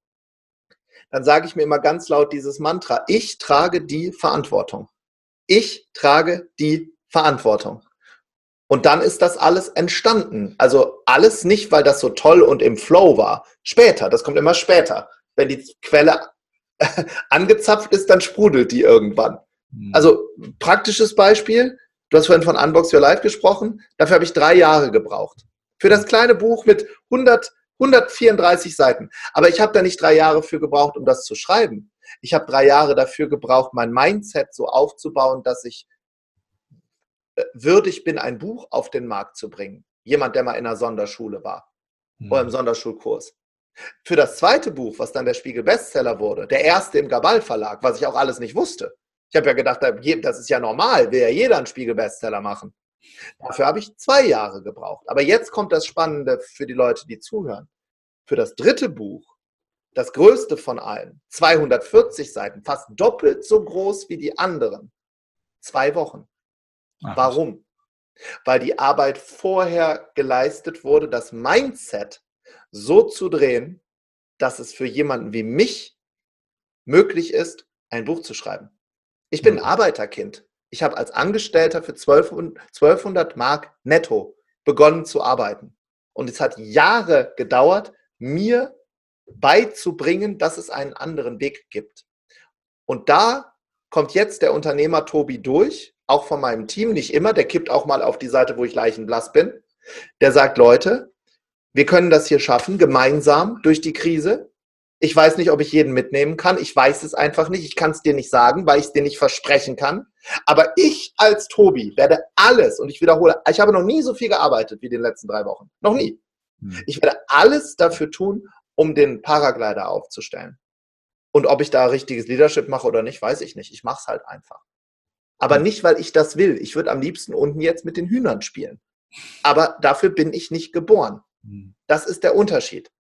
dann 1.10 1.22
sage 1.22 1.46
ich 1.46 1.54
mir 1.54 1.64
immer 1.64 1.80
ganz 1.80 2.08
laut 2.08 2.32
dieses 2.32 2.60
Mantra, 2.60 3.04
ich 3.08 3.36
trage 3.36 3.82
die 3.82 4.10
Verantwortung. 4.10 4.88
Ich 5.46 5.86
trage 5.92 6.48
die 6.58 6.96
Verantwortung. 7.10 7.85
Und 8.68 8.84
dann 8.84 9.00
ist 9.00 9.22
das 9.22 9.36
alles 9.36 9.68
entstanden. 9.68 10.54
Also 10.58 11.02
alles 11.06 11.44
nicht, 11.44 11.70
weil 11.70 11.84
das 11.84 12.00
so 12.00 12.08
toll 12.08 12.42
und 12.42 12.62
im 12.62 12.76
Flow 12.76 13.16
war. 13.16 13.46
Später, 13.62 14.08
das 14.08 14.24
kommt 14.24 14.38
immer 14.38 14.54
später. 14.54 15.08
Wenn 15.36 15.48
die 15.48 15.64
Quelle 15.82 16.20
angezapft 17.30 17.92
ist, 17.92 18.10
dann 18.10 18.20
sprudelt 18.20 18.72
die 18.72 18.82
irgendwann. 18.82 19.38
Mhm. 19.70 19.92
Also 19.94 20.28
praktisches 20.58 21.14
Beispiel, 21.14 21.78
du 22.10 22.18
hast 22.18 22.26
vorhin 22.26 22.44
von 22.44 22.56
Unbox 22.56 22.92
Your 22.92 23.00
Life 23.00 23.22
gesprochen, 23.22 23.80
dafür 23.98 24.14
habe 24.14 24.24
ich 24.24 24.32
drei 24.32 24.54
Jahre 24.54 24.90
gebraucht. 24.90 25.42
Für 25.78 25.88
das 25.88 26.06
kleine 26.06 26.34
Buch 26.34 26.64
mit 26.64 26.86
100, 27.10 27.52
134 27.78 28.74
Seiten. 28.74 29.10
Aber 29.32 29.48
ich 29.48 29.60
habe 29.60 29.72
da 29.72 29.82
nicht 29.82 30.00
drei 30.00 30.14
Jahre 30.14 30.42
für 30.42 30.58
gebraucht, 30.58 30.96
um 30.96 31.04
das 31.04 31.24
zu 31.24 31.34
schreiben. 31.34 31.92
Ich 32.20 32.34
habe 32.34 32.46
drei 32.46 32.66
Jahre 32.66 32.94
dafür 32.94 33.28
gebraucht, 33.28 33.74
mein 33.74 33.92
Mindset 33.92 34.54
so 34.54 34.66
aufzubauen, 34.66 35.42
dass 35.42 35.64
ich 35.64 35.86
würdig 37.54 38.04
bin, 38.04 38.18
ein 38.18 38.38
Buch 38.38 38.66
auf 38.70 38.90
den 38.90 39.06
Markt 39.06 39.36
zu 39.36 39.50
bringen. 39.50 39.84
Jemand, 40.04 40.34
der 40.36 40.42
mal 40.42 40.52
in 40.52 40.66
einer 40.66 40.76
Sonderschule 40.76 41.42
war 41.44 41.70
mhm. 42.18 42.32
oder 42.32 42.40
im 42.42 42.50
Sonderschulkurs. 42.50 43.34
Für 44.04 44.16
das 44.16 44.38
zweite 44.38 44.70
Buch, 44.70 44.98
was 44.98 45.12
dann 45.12 45.26
der 45.26 45.34
Spiegel 45.34 45.62
Bestseller 45.62 46.18
wurde, 46.18 46.46
der 46.46 46.64
erste 46.64 46.98
im 46.98 47.08
Gabal 47.08 47.42
Verlag, 47.42 47.82
was 47.82 47.98
ich 47.98 48.06
auch 48.06 48.14
alles 48.14 48.38
nicht 48.38 48.54
wusste. 48.54 48.96
Ich 49.30 49.36
habe 49.36 49.48
ja 49.48 49.52
gedacht, 49.52 49.80
das 49.82 50.38
ist 50.38 50.48
ja 50.48 50.60
normal, 50.60 51.10
will 51.10 51.20
ja 51.20 51.28
jeder 51.28 51.58
einen 51.58 51.66
Spiegel 51.66 51.94
Bestseller 51.94 52.40
machen. 52.40 52.74
Dafür 53.38 53.66
habe 53.66 53.78
ich 53.78 53.96
zwei 53.96 54.24
Jahre 54.24 54.62
gebraucht. 54.62 55.08
Aber 55.08 55.22
jetzt 55.22 55.50
kommt 55.50 55.72
das 55.72 55.86
Spannende 55.86 56.40
für 56.40 56.66
die 56.66 56.72
Leute, 56.72 57.06
die 57.06 57.18
zuhören. 57.18 57.68
Für 58.26 58.36
das 58.36 58.54
dritte 58.54 58.88
Buch, 58.88 59.36
das 59.94 60.12
größte 60.12 60.56
von 60.56 60.78
allen, 60.78 61.20
240 61.28 62.32
Seiten, 62.32 62.62
fast 62.62 62.88
doppelt 62.90 63.44
so 63.44 63.62
groß 63.64 64.08
wie 64.08 64.16
die 64.16 64.38
anderen, 64.38 64.92
zwei 65.60 65.94
Wochen. 65.94 66.28
Ach. 67.04 67.16
Warum? 67.16 67.64
Weil 68.44 68.60
die 68.60 68.78
Arbeit 68.78 69.18
vorher 69.18 70.10
geleistet 70.14 70.84
wurde, 70.84 71.08
das 71.08 71.32
Mindset 71.32 72.22
so 72.70 73.02
zu 73.02 73.28
drehen, 73.28 73.82
dass 74.38 74.58
es 74.58 74.72
für 74.72 74.86
jemanden 74.86 75.32
wie 75.32 75.42
mich 75.42 75.98
möglich 76.84 77.32
ist, 77.34 77.66
ein 77.90 78.04
Buch 78.04 78.22
zu 78.22 78.34
schreiben. 78.34 78.70
Ich 79.30 79.42
bin 79.42 79.54
ein 79.54 79.60
mhm. 79.60 79.66
Arbeiterkind. 79.66 80.46
Ich 80.70 80.82
habe 80.82 80.96
als 80.96 81.10
Angestellter 81.10 81.82
für 81.82 81.92
1200 81.92 83.36
Mark 83.36 83.74
netto 83.82 84.36
begonnen 84.64 85.04
zu 85.04 85.22
arbeiten. 85.22 85.76
Und 86.12 86.30
es 86.30 86.40
hat 86.40 86.58
Jahre 86.58 87.34
gedauert, 87.36 87.92
mir 88.18 88.74
beizubringen, 89.26 90.38
dass 90.38 90.58
es 90.58 90.70
einen 90.70 90.94
anderen 90.94 91.40
Weg 91.40 91.68
gibt. 91.70 92.04
Und 92.86 93.08
da 93.08 93.54
kommt 93.90 94.12
jetzt 94.12 94.42
der 94.42 94.54
Unternehmer 94.54 95.04
Tobi 95.04 95.38
durch 95.38 95.95
auch 96.06 96.26
von 96.26 96.40
meinem 96.40 96.66
Team, 96.66 96.92
nicht 96.92 97.12
immer, 97.12 97.32
der 97.32 97.46
kippt 97.46 97.70
auch 97.70 97.86
mal 97.86 98.02
auf 98.02 98.18
die 98.18 98.28
Seite, 98.28 98.56
wo 98.56 98.64
ich 98.64 98.74
leichenblass 98.74 99.32
bin. 99.32 99.52
Der 100.20 100.32
sagt, 100.32 100.58
Leute, 100.58 101.12
wir 101.72 101.86
können 101.86 102.10
das 102.10 102.26
hier 102.26 102.38
schaffen, 102.38 102.78
gemeinsam 102.78 103.60
durch 103.62 103.80
die 103.80 103.92
Krise. 103.92 104.50
Ich 104.98 105.14
weiß 105.14 105.36
nicht, 105.36 105.50
ob 105.50 105.60
ich 105.60 105.72
jeden 105.72 105.92
mitnehmen 105.92 106.36
kann. 106.36 106.58
Ich 106.58 106.74
weiß 106.74 107.02
es 107.02 107.12
einfach 107.12 107.50
nicht. 107.50 107.64
Ich 107.64 107.76
kann 107.76 107.90
es 107.90 108.00
dir 108.00 108.14
nicht 108.14 108.30
sagen, 108.30 108.66
weil 108.66 108.78
ich 108.78 108.86
es 108.86 108.92
dir 108.92 109.02
nicht 109.02 109.18
versprechen 109.18 109.76
kann. 109.76 110.06
Aber 110.46 110.72
ich 110.76 111.12
als 111.18 111.48
Tobi 111.48 111.92
werde 111.96 112.24
alles, 112.34 112.80
und 112.80 112.88
ich 112.88 113.00
wiederhole, 113.00 113.42
ich 113.48 113.60
habe 113.60 113.72
noch 113.72 113.82
nie 113.82 114.02
so 114.02 114.14
viel 114.14 114.28
gearbeitet 114.28 114.80
wie 114.80 114.86
in 114.86 114.92
den 114.92 115.02
letzten 115.02 115.28
drei 115.28 115.44
Wochen. 115.44 115.70
Noch 115.80 115.94
nie. 115.94 116.18
Hm. 116.60 116.82
Ich 116.86 117.02
werde 117.02 117.18
alles 117.28 117.76
dafür 117.76 118.10
tun, 118.10 118.48
um 118.74 118.94
den 118.94 119.20
Paraglider 119.20 119.88
aufzustellen. 119.88 120.58
Und 121.32 121.46
ob 121.46 121.60
ich 121.60 121.68
da 121.68 121.86
richtiges 121.86 122.26
Leadership 122.26 122.68
mache 122.68 122.86
oder 122.86 123.02
nicht, 123.02 123.20
weiß 123.20 123.42
ich 123.42 123.56
nicht. 123.56 123.70
Ich 123.72 123.84
mache 123.84 123.98
es 124.00 124.06
halt 124.06 124.26
einfach. 124.26 124.62
Aber 125.38 125.58
nicht, 125.58 125.84
weil 125.84 126.00
ich 126.00 126.12
das 126.12 126.36
will. 126.36 126.56
Ich 126.60 126.76
würde 126.76 126.90
am 126.90 127.00
liebsten 127.00 127.34
unten 127.34 127.60
jetzt 127.60 127.84
mit 127.84 127.96
den 127.96 128.08
Hühnern 128.08 128.42
spielen. 128.42 128.80
Aber 129.42 129.76
dafür 129.80 130.10
bin 130.10 130.32
ich 130.32 130.50
nicht 130.50 130.72
geboren. 130.72 131.20
Hm. 131.44 131.74
Das 131.86 132.06
ist 132.06 132.22
der 132.24 132.34
Unterschied. 132.34 132.90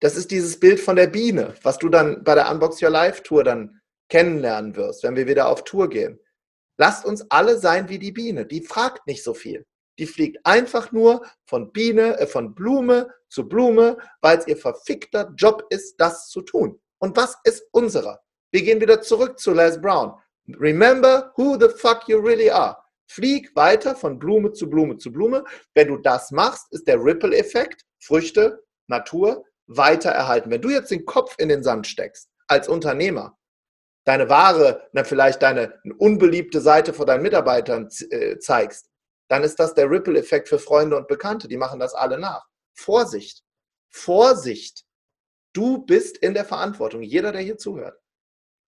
Das 0.00 0.16
ist 0.16 0.30
dieses 0.30 0.60
Bild 0.60 0.78
von 0.78 0.96
der 0.96 1.06
Biene, 1.06 1.54
was 1.62 1.78
du 1.78 1.88
dann 1.88 2.22
bei 2.22 2.34
der 2.34 2.50
Unbox 2.50 2.82
Your 2.82 2.90
Life 2.90 3.22
Tour 3.22 3.44
dann 3.44 3.80
kennenlernen 4.10 4.76
wirst, 4.76 5.02
wenn 5.02 5.16
wir 5.16 5.26
wieder 5.26 5.48
auf 5.48 5.64
Tour 5.64 5.88
gehen. 5.88 6.20
Lasst 6.78 7.06
uns 7.06 7.30
alle 7.30 7.58
sein 7.58 7.88
wie 7.88 7.98
die 7.98 8.12
Biene. 8.12 8.46
Die 8.46 8.60
fragt 8.60 9.06
nicht 9.06 9.24
so 9.24 9.32
viel. 9.32 9.66
Die 9.98 10.06
fliegt 10.06 10.44
einfach 10.44 10.92
nur 10.92 11.24
von 11.46 11.72
Biene, 11.72 12.18
äh, 12.18 12.26
von 12.26 12.54
Blume 12.54 13.10
zu 13.28 13.48
Blume, 13.48 13.96
weil 14.20 14.38
es 14.38 14.46
ihr 14.46 14.58
verfickter 14.58 15.32
Job 15.36 15.64
ist, 15.70 15.96
das 15.98 16.28
zu 16.28 16.42
tun. 16.42 16.78
Und 16.98 17.16
was 17.16 17.36
ist 17.44 17.66
unserer? 17.72 18.20
Wir 18.56 18.62
gehen 18.62 18.80
wieder 18.80 19.02
zurück 19.02 19.38
zu 19.38 19.52
Les 19.52 19.78
Brown. 19.78 20.14
Remember 20.48 21.30
who 21.36 21.58
the 21.60 21.68
fuck 21.68 22.08
you 22.08 22.18
really 22.18 22.48
are. 22.48 22.74
Flieg 23.06 23.54
weiter 23.54 23.94
von 23.94 24.18
Blume 24.18 24.50
zu 24.50 24.70
Blume 24.70 24.96
zu 24.96 25.12
Blume. 25.12 25.44
Wenn 25.74 25.88
du 25.88 25.98
das 25.98 26.30
machst, 26.30 26.72
ist 26.72 26.88
der 26.88 26.96
Ripple-Effekt, 27.04 27.84
Früchte, 27.98 28.64
Natur, 28.86 29.44
weiter 29.66 30.08
erhalten. 30.08 30.50
Wenn 30.50 30.62
du 30.62 30.70
jetzt 30.70 30.90
den 30.90 31.04
Kopf 31.04 31.34
in 31.36 31.50
den 31.50 31.62
Sand 31.62 31.86
steckst, 31.86 32.30
als 32.46 32.66
Unternehmer, 32.66 33.36
deine 34.06 34.30
Ware, 34.30 34.88
na, 34.92 35.04
vielleicht 35.04 35.42
deine 35.42 35.78
unbeliebte 35.98 36.62
Seite 36.62 36.94
vor 36.94 37.04
deinen 37.04 37.24
Mitarbeitern 37.24 37.90
äh, 38.08 38.38
zeigst, 38.38 38.88
dann 39.28 39.42
ist 39.42 39.56
das 39.56 39.74
der 39.74 39.90
Ripple-Effekt 39.90 40.48
für 40.48 40.58
Freunde 40.58 40.96
und 40.96 41.08
Bekannte. 41.08 41.46
Die 41.46 41.58
machen 41.58 41.78
das 41.78 41.92
alle 41.92 42.18
nach. 42.18 42.46
Vorsicht. 42.72 43.42
Vorsicht. 43.90 44.86
Du 45.52 45.84
bist 45.84 46.16
in 46.16 46.32
der 46.32 46.46
Verantwortung. 46.46 47.02
Jeder, 47.02 47.32
der 47.32 47.42
hier 47.42 47.58
zuhört. 47.58 48.00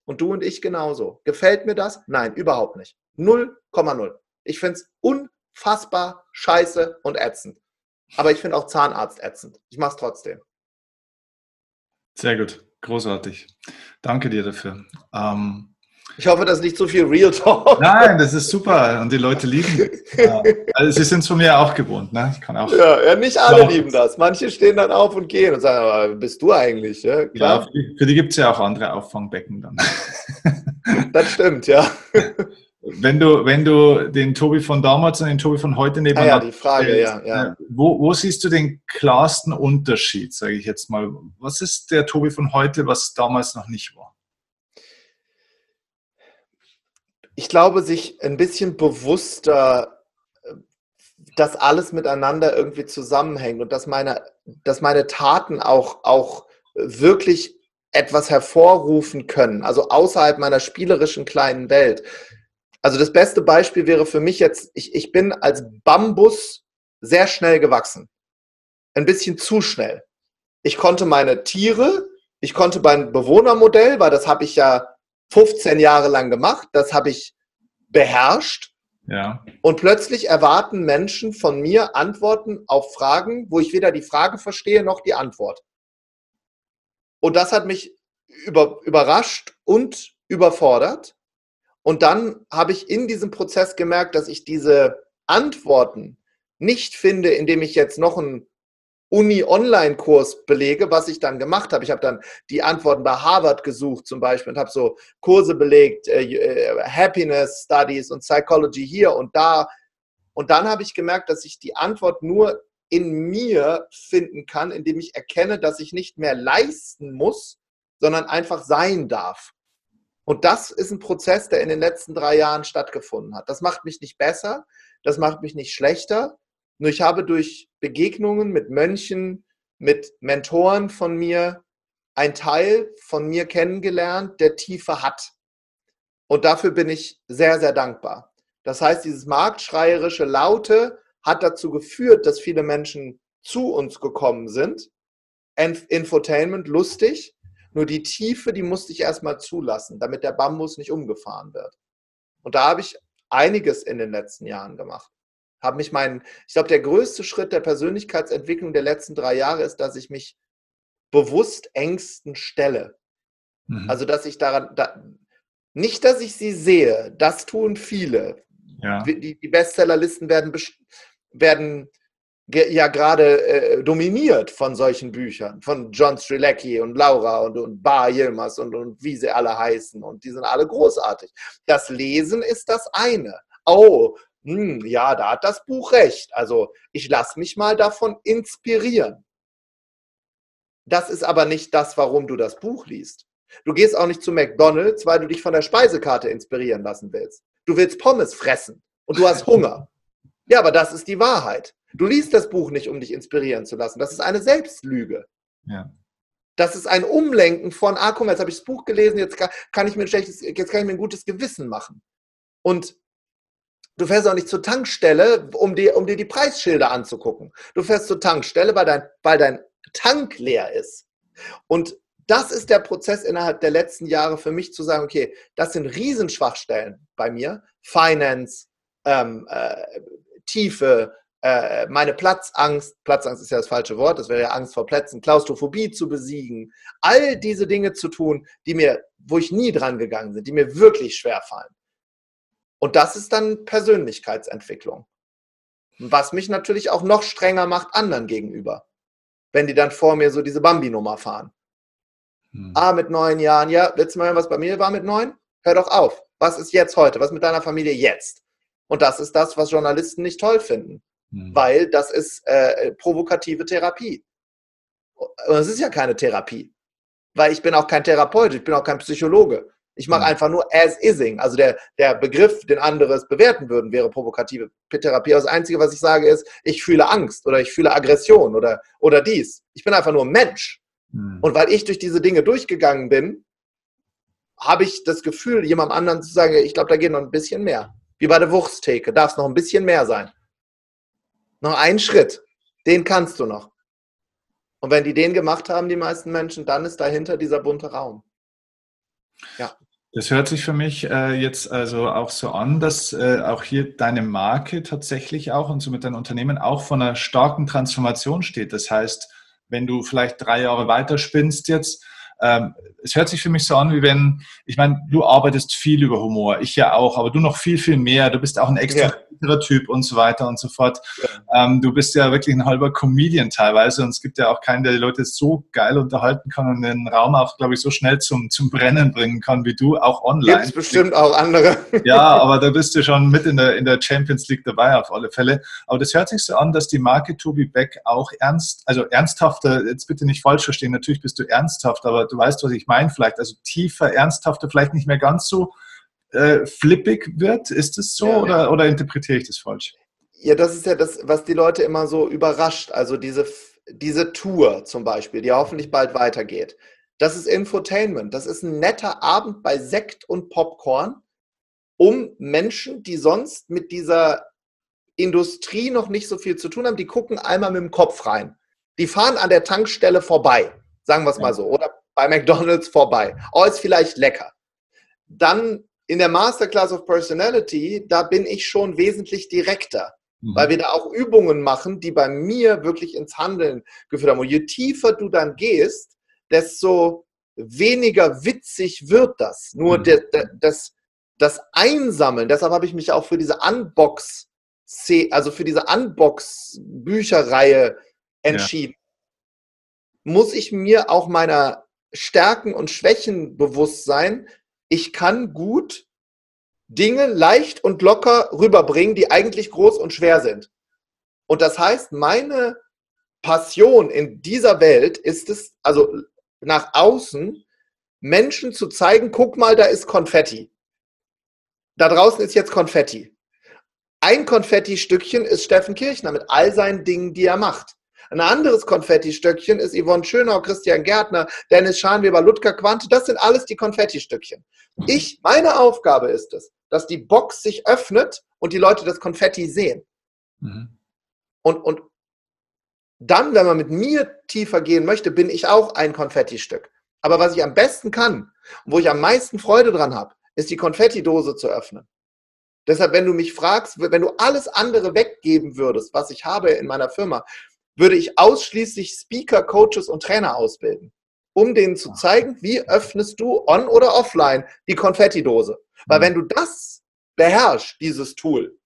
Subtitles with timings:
[0.09, 1.21] Und du und ich genauso.
[1.25, 2.01] Gefällt mir das?
[2.07, 2.97] Nein, überhaupt nicht.
[3.19, 4.19] 0,0.
[4.45, 7.61] Ich finde es unfassbar scheiße und ätzend.
[8.17, 9.61] Aber ich finde auch Zahnarzt ätzend.
[9.69, 10.41] Ich mache es trotzdem.
[12.15, 12.65] Sehr gut.
[12.81, 13.49] Großartig.
[14.01, 14.87] Danke dir dafür.
[15.13, 15.75] Ähm,
[16.17, 17.81] ich hoffe, das ist nicht zu viel Real Talk.
[17.81, 20.43] Nein, das ist super und die Leute lieben ja.
[20.75, 22.13] Also sie sind es von mir auch gewohnt.
[22.13, 22.33] Ne?
[22.35, 22.73] Ich kann auch.
[22.73, 23.69] Ja, ja nicht alle ja.
[23.69, 24.19] lieben das.
[24.19, 27.03] Manche stehen dann auf und gehen und sagen, aber bist du eigentlich?
[27.03, 29.77] Ja, ja für die, die gibt es ja auch andere Auffangbecken dann.
[31.13, 31.87] Das stimmt, ja.
[32.81, 36.39] Wenn du, wenn du den Tobi von damals und den Tobi von heute nebeneinander ah,
[36.39, 37.45] ja, die Frage, stellst, ja, ja.
[37.49, 41.11] Äh, wo, wo siehst du den klarsten Unterschied, sage ich jetzt mal?
[41.39, 44.15] Was ist der Tobi von heute, was damals noch nicht war?
[47.39, 50.03] Ich glaube, sich ein bisschen bewusster,
[50.43, 50.55] äh,
[51.36, 54.24] dass alles miteinander irgendwie zusammenhängt und dass meine,
[54.64, 57.55] dass meine Taten auch, auch wirklich
[57.93, 62.03] etwas hervorrufen können, also außerhalb meiner spielerischen kleinen Welt.
[62.82, 66.64] Also das beste Beispiel wäre für mich jetzt, ich, ich bin als Bambus
[67.01, 68.09] sehr schnell gewachsen.
[68.95, 70.03] Ein bisschen zu schnell.
[70.64, 72.09] Ich konnte meine Tiere,
[72.41, 74.89] ich konnte mein Bewohnermodell, weil das habe ich ja
[75.31, 76.68] 15 Jahre lang gemacht.
[76.72, 77.35] Das habe ich
[77.89, 78.72] beherrscht.
[79.07, 79.43] Ja.
[79.62, 84.83] Und plötzlich erwarten Menschen von mir Antworten auf Fragen, wo ich weder die Frage verstehe
[84.83, 85.62] noch die Antwort.
[87.20, 87.97] Und das hat mich
[88.45, 91.16] über, überrascht und überfordert.
[91.83, 96.18] Und dann habe ich in diesem Prozess gemerkt, dass ich diese Antworten
[96.59, 98.47] nicht finde, indem ich jetzt noch ein
[99.11, 101.85] Uni-Online-Kurs belege, was ich dann gemacht habe.
[101.85, 106.09] Ich habe dann die Antworten bei Harvard gesucht zum Beispiel und habe so Kurse belegt,
[106.09, 109.69] äh, äh, Happiness Studies und Psychology hier und da.
[110.35, 114.99] Und dann habe ich gemerkt, dass ich die Antwort nur in mir finden kann, indem
[114.99, 117.59] ich erkenne, dass ich nicht mehr leisten muss,
[118.01, 119.53] sondern einfach sein darf.
[120.25, 123.49] Und das ist ein Prozess, der in den letzten drei Jahren stattgefunden hat.
[123.49, 124.67] Das macht mich nicht besser,
[125.03, 126.39] das macht mich nicht schlechter,
[126.79, 129.45] nur ich habe durch Begegnungen mit Mönchen,
[129.79, 131.64] mit Mentoren von mir,
[132.14, 135.33] ein Teil von mir kennengelernt, der Tiefe hat.
[136.29, 138.33] Und dafür bin ich sehr, sehr dankbar.
[138.64, 144.91] Das heißt, dieses marktschreierische Laute hat dazu geführt, dass viele Menschen zu uns gekommen sind.
[145.57, 147.35] Infotainment, lustig.
[147.72, 151.76] Nur die Tiefe, die musste ich erstmal zulassen, damit der Bambus nicht umgefahren wird.
[152.43, 152.97] Und da habe ich
[153.31, 155.11] einiges in den letzten Jahren gemacht
[155.61, 159.77] habe mich meinen, ich glaube, der größte Schritt der Persönlichkeitsentwicklung der letzten drei Jahre ist,
[159.77, 160.37] dass ich mich
[161.11, 162.97] bewusst Ängsten stelle.
[163.67, 163.89] Mhm.
[163.89, 165.03] Also, dass ich daran, da,
[165.75, 168.45] nicht, dass ich sie sehe, das tun viele.
[168.83, 169.03] Ja.
[169.03, 170.53] Die, die Bestsellerlisten werden,
[171.33, 171.89] werden
[172.51, 178.11] ja gerade äh, dominiert von solchen Büchern, von John Strilecki und Laura und, und Bar
[178.11, 180.03] Yilmaz und, und wie sie alle heißen.
[180.03, 181.31] Und die sind alle großartig.
[181.67, 183.39] Das Lesen ist das eine.
[183.67, 184.17] Oh,
[184.49, 186.34] hm, ja, da hat das Buch recht.
[186.34, 189.24] Also ich lasse mich mal davon inspirieren.
[190.86, 193.26] Das ist aber nicht das, warum du das Buch liest.
[193.64, 197.42] Du gehst auch nicht zu McDonald's, weil du dich von der Speisekarte inspirieren lassen willst.
[197.66, 199.88] Du willst Pommes fressen und du hast Hunger.
[200.46, 201.74] Ja, aber das ist die Wahrheit.
[201.92, 203.99] Du liest das Buch nicht, um dich inspirieren zu lassen.
[203.99, 205.26] Das ist eine Selbstlüge.
[205.66, 205.92] Ja.
[206.57, 209.36] Das ist ein Umlenken von, ah, guck mal, jetzt habe ich das Buch gelesen, jetzt
[209.36, 212.03] kann ich mir ein schlechtes, jetzt kann ich mir ein gutes Gewissen machen.
[212.62, 212.96] Und
[213.99, 217.53] Du fährst auch nicht zur Tankstelle, um dir, um dir die Preisschilder anzugucken.
[217.74, 219.59] Du fährst zur Tankstelle, weil dein, weil dein
[219.92, 221.07] Tank leer ist.
[221.66, 221.96] Und
[222.28, 225.86] das ist der Prozess innerhalb der letzten Jahre für mich zu sagen, okay, das sind
[225.86, 227.64] Riesenschwachstellen bei mir.
[227.82, 228.66] Finance,
[229.05, 230.01] ähm, äh,
[230.46, 234.86] Tiefe, äh, meine Platzangst, Platzangst ist ja das falsche Wort, das wäre ja Angst vor
[234.86, 239.99] Plätzen, Klaustrophobie zu besiegen, all diese Dinge zu tun, die mir, wo ich nie dran
[239.99, 241.74] gegangen bin, die mir wirklich schwer fallen.
[242.79, 245.07] Und das ist dann Persönlichkeitsentwicklung.
[245.99, 248.87] Was mich natürlich auch noch strenger macht anderen gegenüber.
[249.53, 251.53] Wenn die dann vor mir so diese Bambi-Nummer fahren.
[252.53, 252.72] Hm.
[252.74, 255.35] Ah, mit neun Jahren, ja, willst du mal hören, was bei mir war mit neun?
[255.62, 256.22] Hör doch auf.
[256.39, 257.18] Was ist jetzt heute?
[257.18, 258.43] Was mit deiner Familie jetzt?
[258.87, 261.03] Und das ist das, was Journalisten nicht toll finden.
[261.33, 261.55] Hm.
[261.55, 264.24] Weil das ist äh, provokative Therapie.
[265.14, 266.72] Und es ist ja keine Therapie.
[267.35, 269.68] Weil ich bin auch kein Therapeut, ich bin auch kein Psychologe.
[269.99, 271.40] Ich mache einfach nur as-ising.
[271.40, 275.32] Also der, der Begriff, den anderes bewerten würden, wäre provokative Therapie.
[275.32, 279.20] Das Einzige, was ich sage, ist, ich fühle Angst oder ich fühle Aggression oder, oder
[279.20, 279.64] dies.
[279.74, 280.80] Ich bin einfach nur Mensch.
[281.11, 281.40] Mhm.
[281.42, 283.44] Und weil ich durch diese Dinge durchgegangen bin,
[284.57, 287.64] habe ich das Gefühl, jemandem anderen zu sagen, ich glaube, da geht noch ein bisschen
[287.64, 287.92] mehr.
[288.18, 290.30] Wie bei der Wursttheke, darf es noch ein bisschen mehr sein.
[291.61, 292.40] Noch einen Schritt.
[292.86, 293.72] Den kannst du noch.
[294.78, 298.22] Und wenn die den gemacht haben, die meisten Menschen, dann ist dahinter dieser bunte Raum.
[299.59, 299.76] Ja.
[300.13, 303.95] Das hört sich für mich äh, jetzt also auch so an, dass äh, auch hier
[303.97, 308.73] deine Marke tatsächlich auch und somit dein Unternehmen auch von einer starken Transformation steht.
[308.73, 309.31] Das heißt,
[309.69, 312.05] wenn du vielleicht drei Jahre weiter spinnst jetzt,
[312.41, 316.03] ähm, es hört sich für mich so an, wie wenn, ich meine, du arbeitest viel
[316.03, 318.30] über Humor, ich ja auch, aber du noch viel, viel mehr.
[318.30, 319.57] Du bist auch ein extra ja.
[319.61, 320.99] Typ und so weiter und so fort.
[321.22, 321.64] Ja.
[321.64, 324.82] Ähm, du bist ja wirklich ein halber Comedian teilweise und es gibt ja auch keinen,
[324.82, 328.18] der die Leute so geil unterhalten kann und den Raum auch, glaube ich, so schnell
[328.18, 330.62] zum, zum Brennen bringen kann wie du, auch online.
[330.62, 331.76] Gibt bestimmt auch andere.
[332.05, 335.12] Ja, aber da bist du schon mit in der, in der Champions League dabei auf
[335.12, 335.62] alle Fälle.
[335.86, 339.86] Aber das hört sich so an, dass die Marke Tobi Beck auch ernst, also ernsthafter,
[339.86, 343.11] jetzt bitte nicht falsch verstehen, natürlich bist du ernsthaft, aber du weißt, was ich meine
[343.11, 345.72] vielleicht, also tiefer, ernsthafter, vielleicht nicht mehr ganz so
[346.31, 347.70] äh, flippig wird.
[347.70, 348.70] Ist es so ja, oder, ja.
[348.70, 349.95] oder interpretiere ich das falsch?
[350.41, 352.93] Ja, das ist ja das, was die Leute immer so überrascht.
[352.93, 353.47] Also diese,
[353.91, 356.76] diese Tour zum Beispiel, die hoffentlich bald weitergeht.
[357.18, 358.33] Das ist Infotainment.
[358.33, 361.16] Das ist ein netter Abend bei Sekt und Popcorn,
[361.97, 364.47] um Menschen, die sonst mit dieser
[365.16, 368.57] Industrie noch nicht so viel zu tun haben, die gucken einmal mit dem Kopf rein.
[368.99, 370.72] Die fahren an der Tankstelle vorbei,
[371.03, 373.37] sagen wir es mal so, oder bei McDonald's vorbei.
[373.53, 374.53] Oh, ist vielleicht lecker.
[375.29, 380.57] Dann in der Masterclass of Personality, da bin ich schon wesentlich direkter, mhm.
[380.57, 384.41] weil wir da auch Übungen machen, die bei mir wirklich ins Handeln geführt haben.
[384.41, 386.16] Und je tiefer du dann gehst,
[386.51, 389.71] desto weniger witzig wird das.
[389.75, 390.03] Nur mhm.
[390.03, 390.21] de,
[390.61, 390.95] das,
[391.39, 394.49] das Einsammeln, deshalb habe ich mich auch für diese Unbox,
[395.31, 397.97] also für diese Unbox-Bücherreihe
[398.43, 398.95] entschieden.
[398.95, 398.99] Ja.
[400.33, 404.49] Muss ich mir auch meiner Stärken und Schwächen bewusst sein.
[404.89, 406.07] Ich kann gut
[406.89, 410.71] Dinge leicht und locker rüberbringen, die eigentlich groß und schwer sind.
[411.47, 412.77] Und das heißt, meine
[413.43, 416.23] Passion in dieser Welt ist es, also
[416.61, 417.65] nach außen,
[418.21, 420.73] Menschen zu zeigen, guck mal, da ist Konfetti.
[421.97, 423.37] Da draußen ist jetzt Konfetti.
[424.21, 427.97] Ein Konfetti-Stückchen ist Steffen Kirchner mit all seinen Dingen, die er macht.
[428.31, 433.09] Ein anderes Konfettistöckchen ist Yvonne Schönau, Christian Gärtner, Dennis Schanweber, Ludger Quante.
[433.09, 434.64] Das sind alles die Konfettistöckchen.
[435.07, 439.66] Ich, meine Aufgabe ist es, dass die Box sich öffnet und die Leute das Konfetti
[439.66, 440.05] sehen.
[440.61, 440.99] Mhm.
[441.62, 442.01] Und, und
[443.18, 446.91] dann, wenn man mit mir tiefer gehen möchte, bin ich auch ein Konfettistück.
[447.20, 448.53] Aber was ich am besten kann,
[448.85, 452.07] wo ich am meisten Freude dran habe, ist die Konfettidose zu öffnen.
[452.87, 456.87] Deshalb, wenn du mich fragst, wenn du alles andere weggeben würdest, was ich habe in
[456.87, 457.45] meiner Firma,
[457.99, 461.12] würde ich ausschließlich Speaker, Coaches und Trainer ausbilden,
[461.53, 465.78] um denen zu zeigen, wie öffnest du on oder offline die Konfettidose.
[466.07, 466.22] Weil mhm.
[466.24, 467.03] wenn du das
[467.36, 468.78] beherrschst, dieses Tool,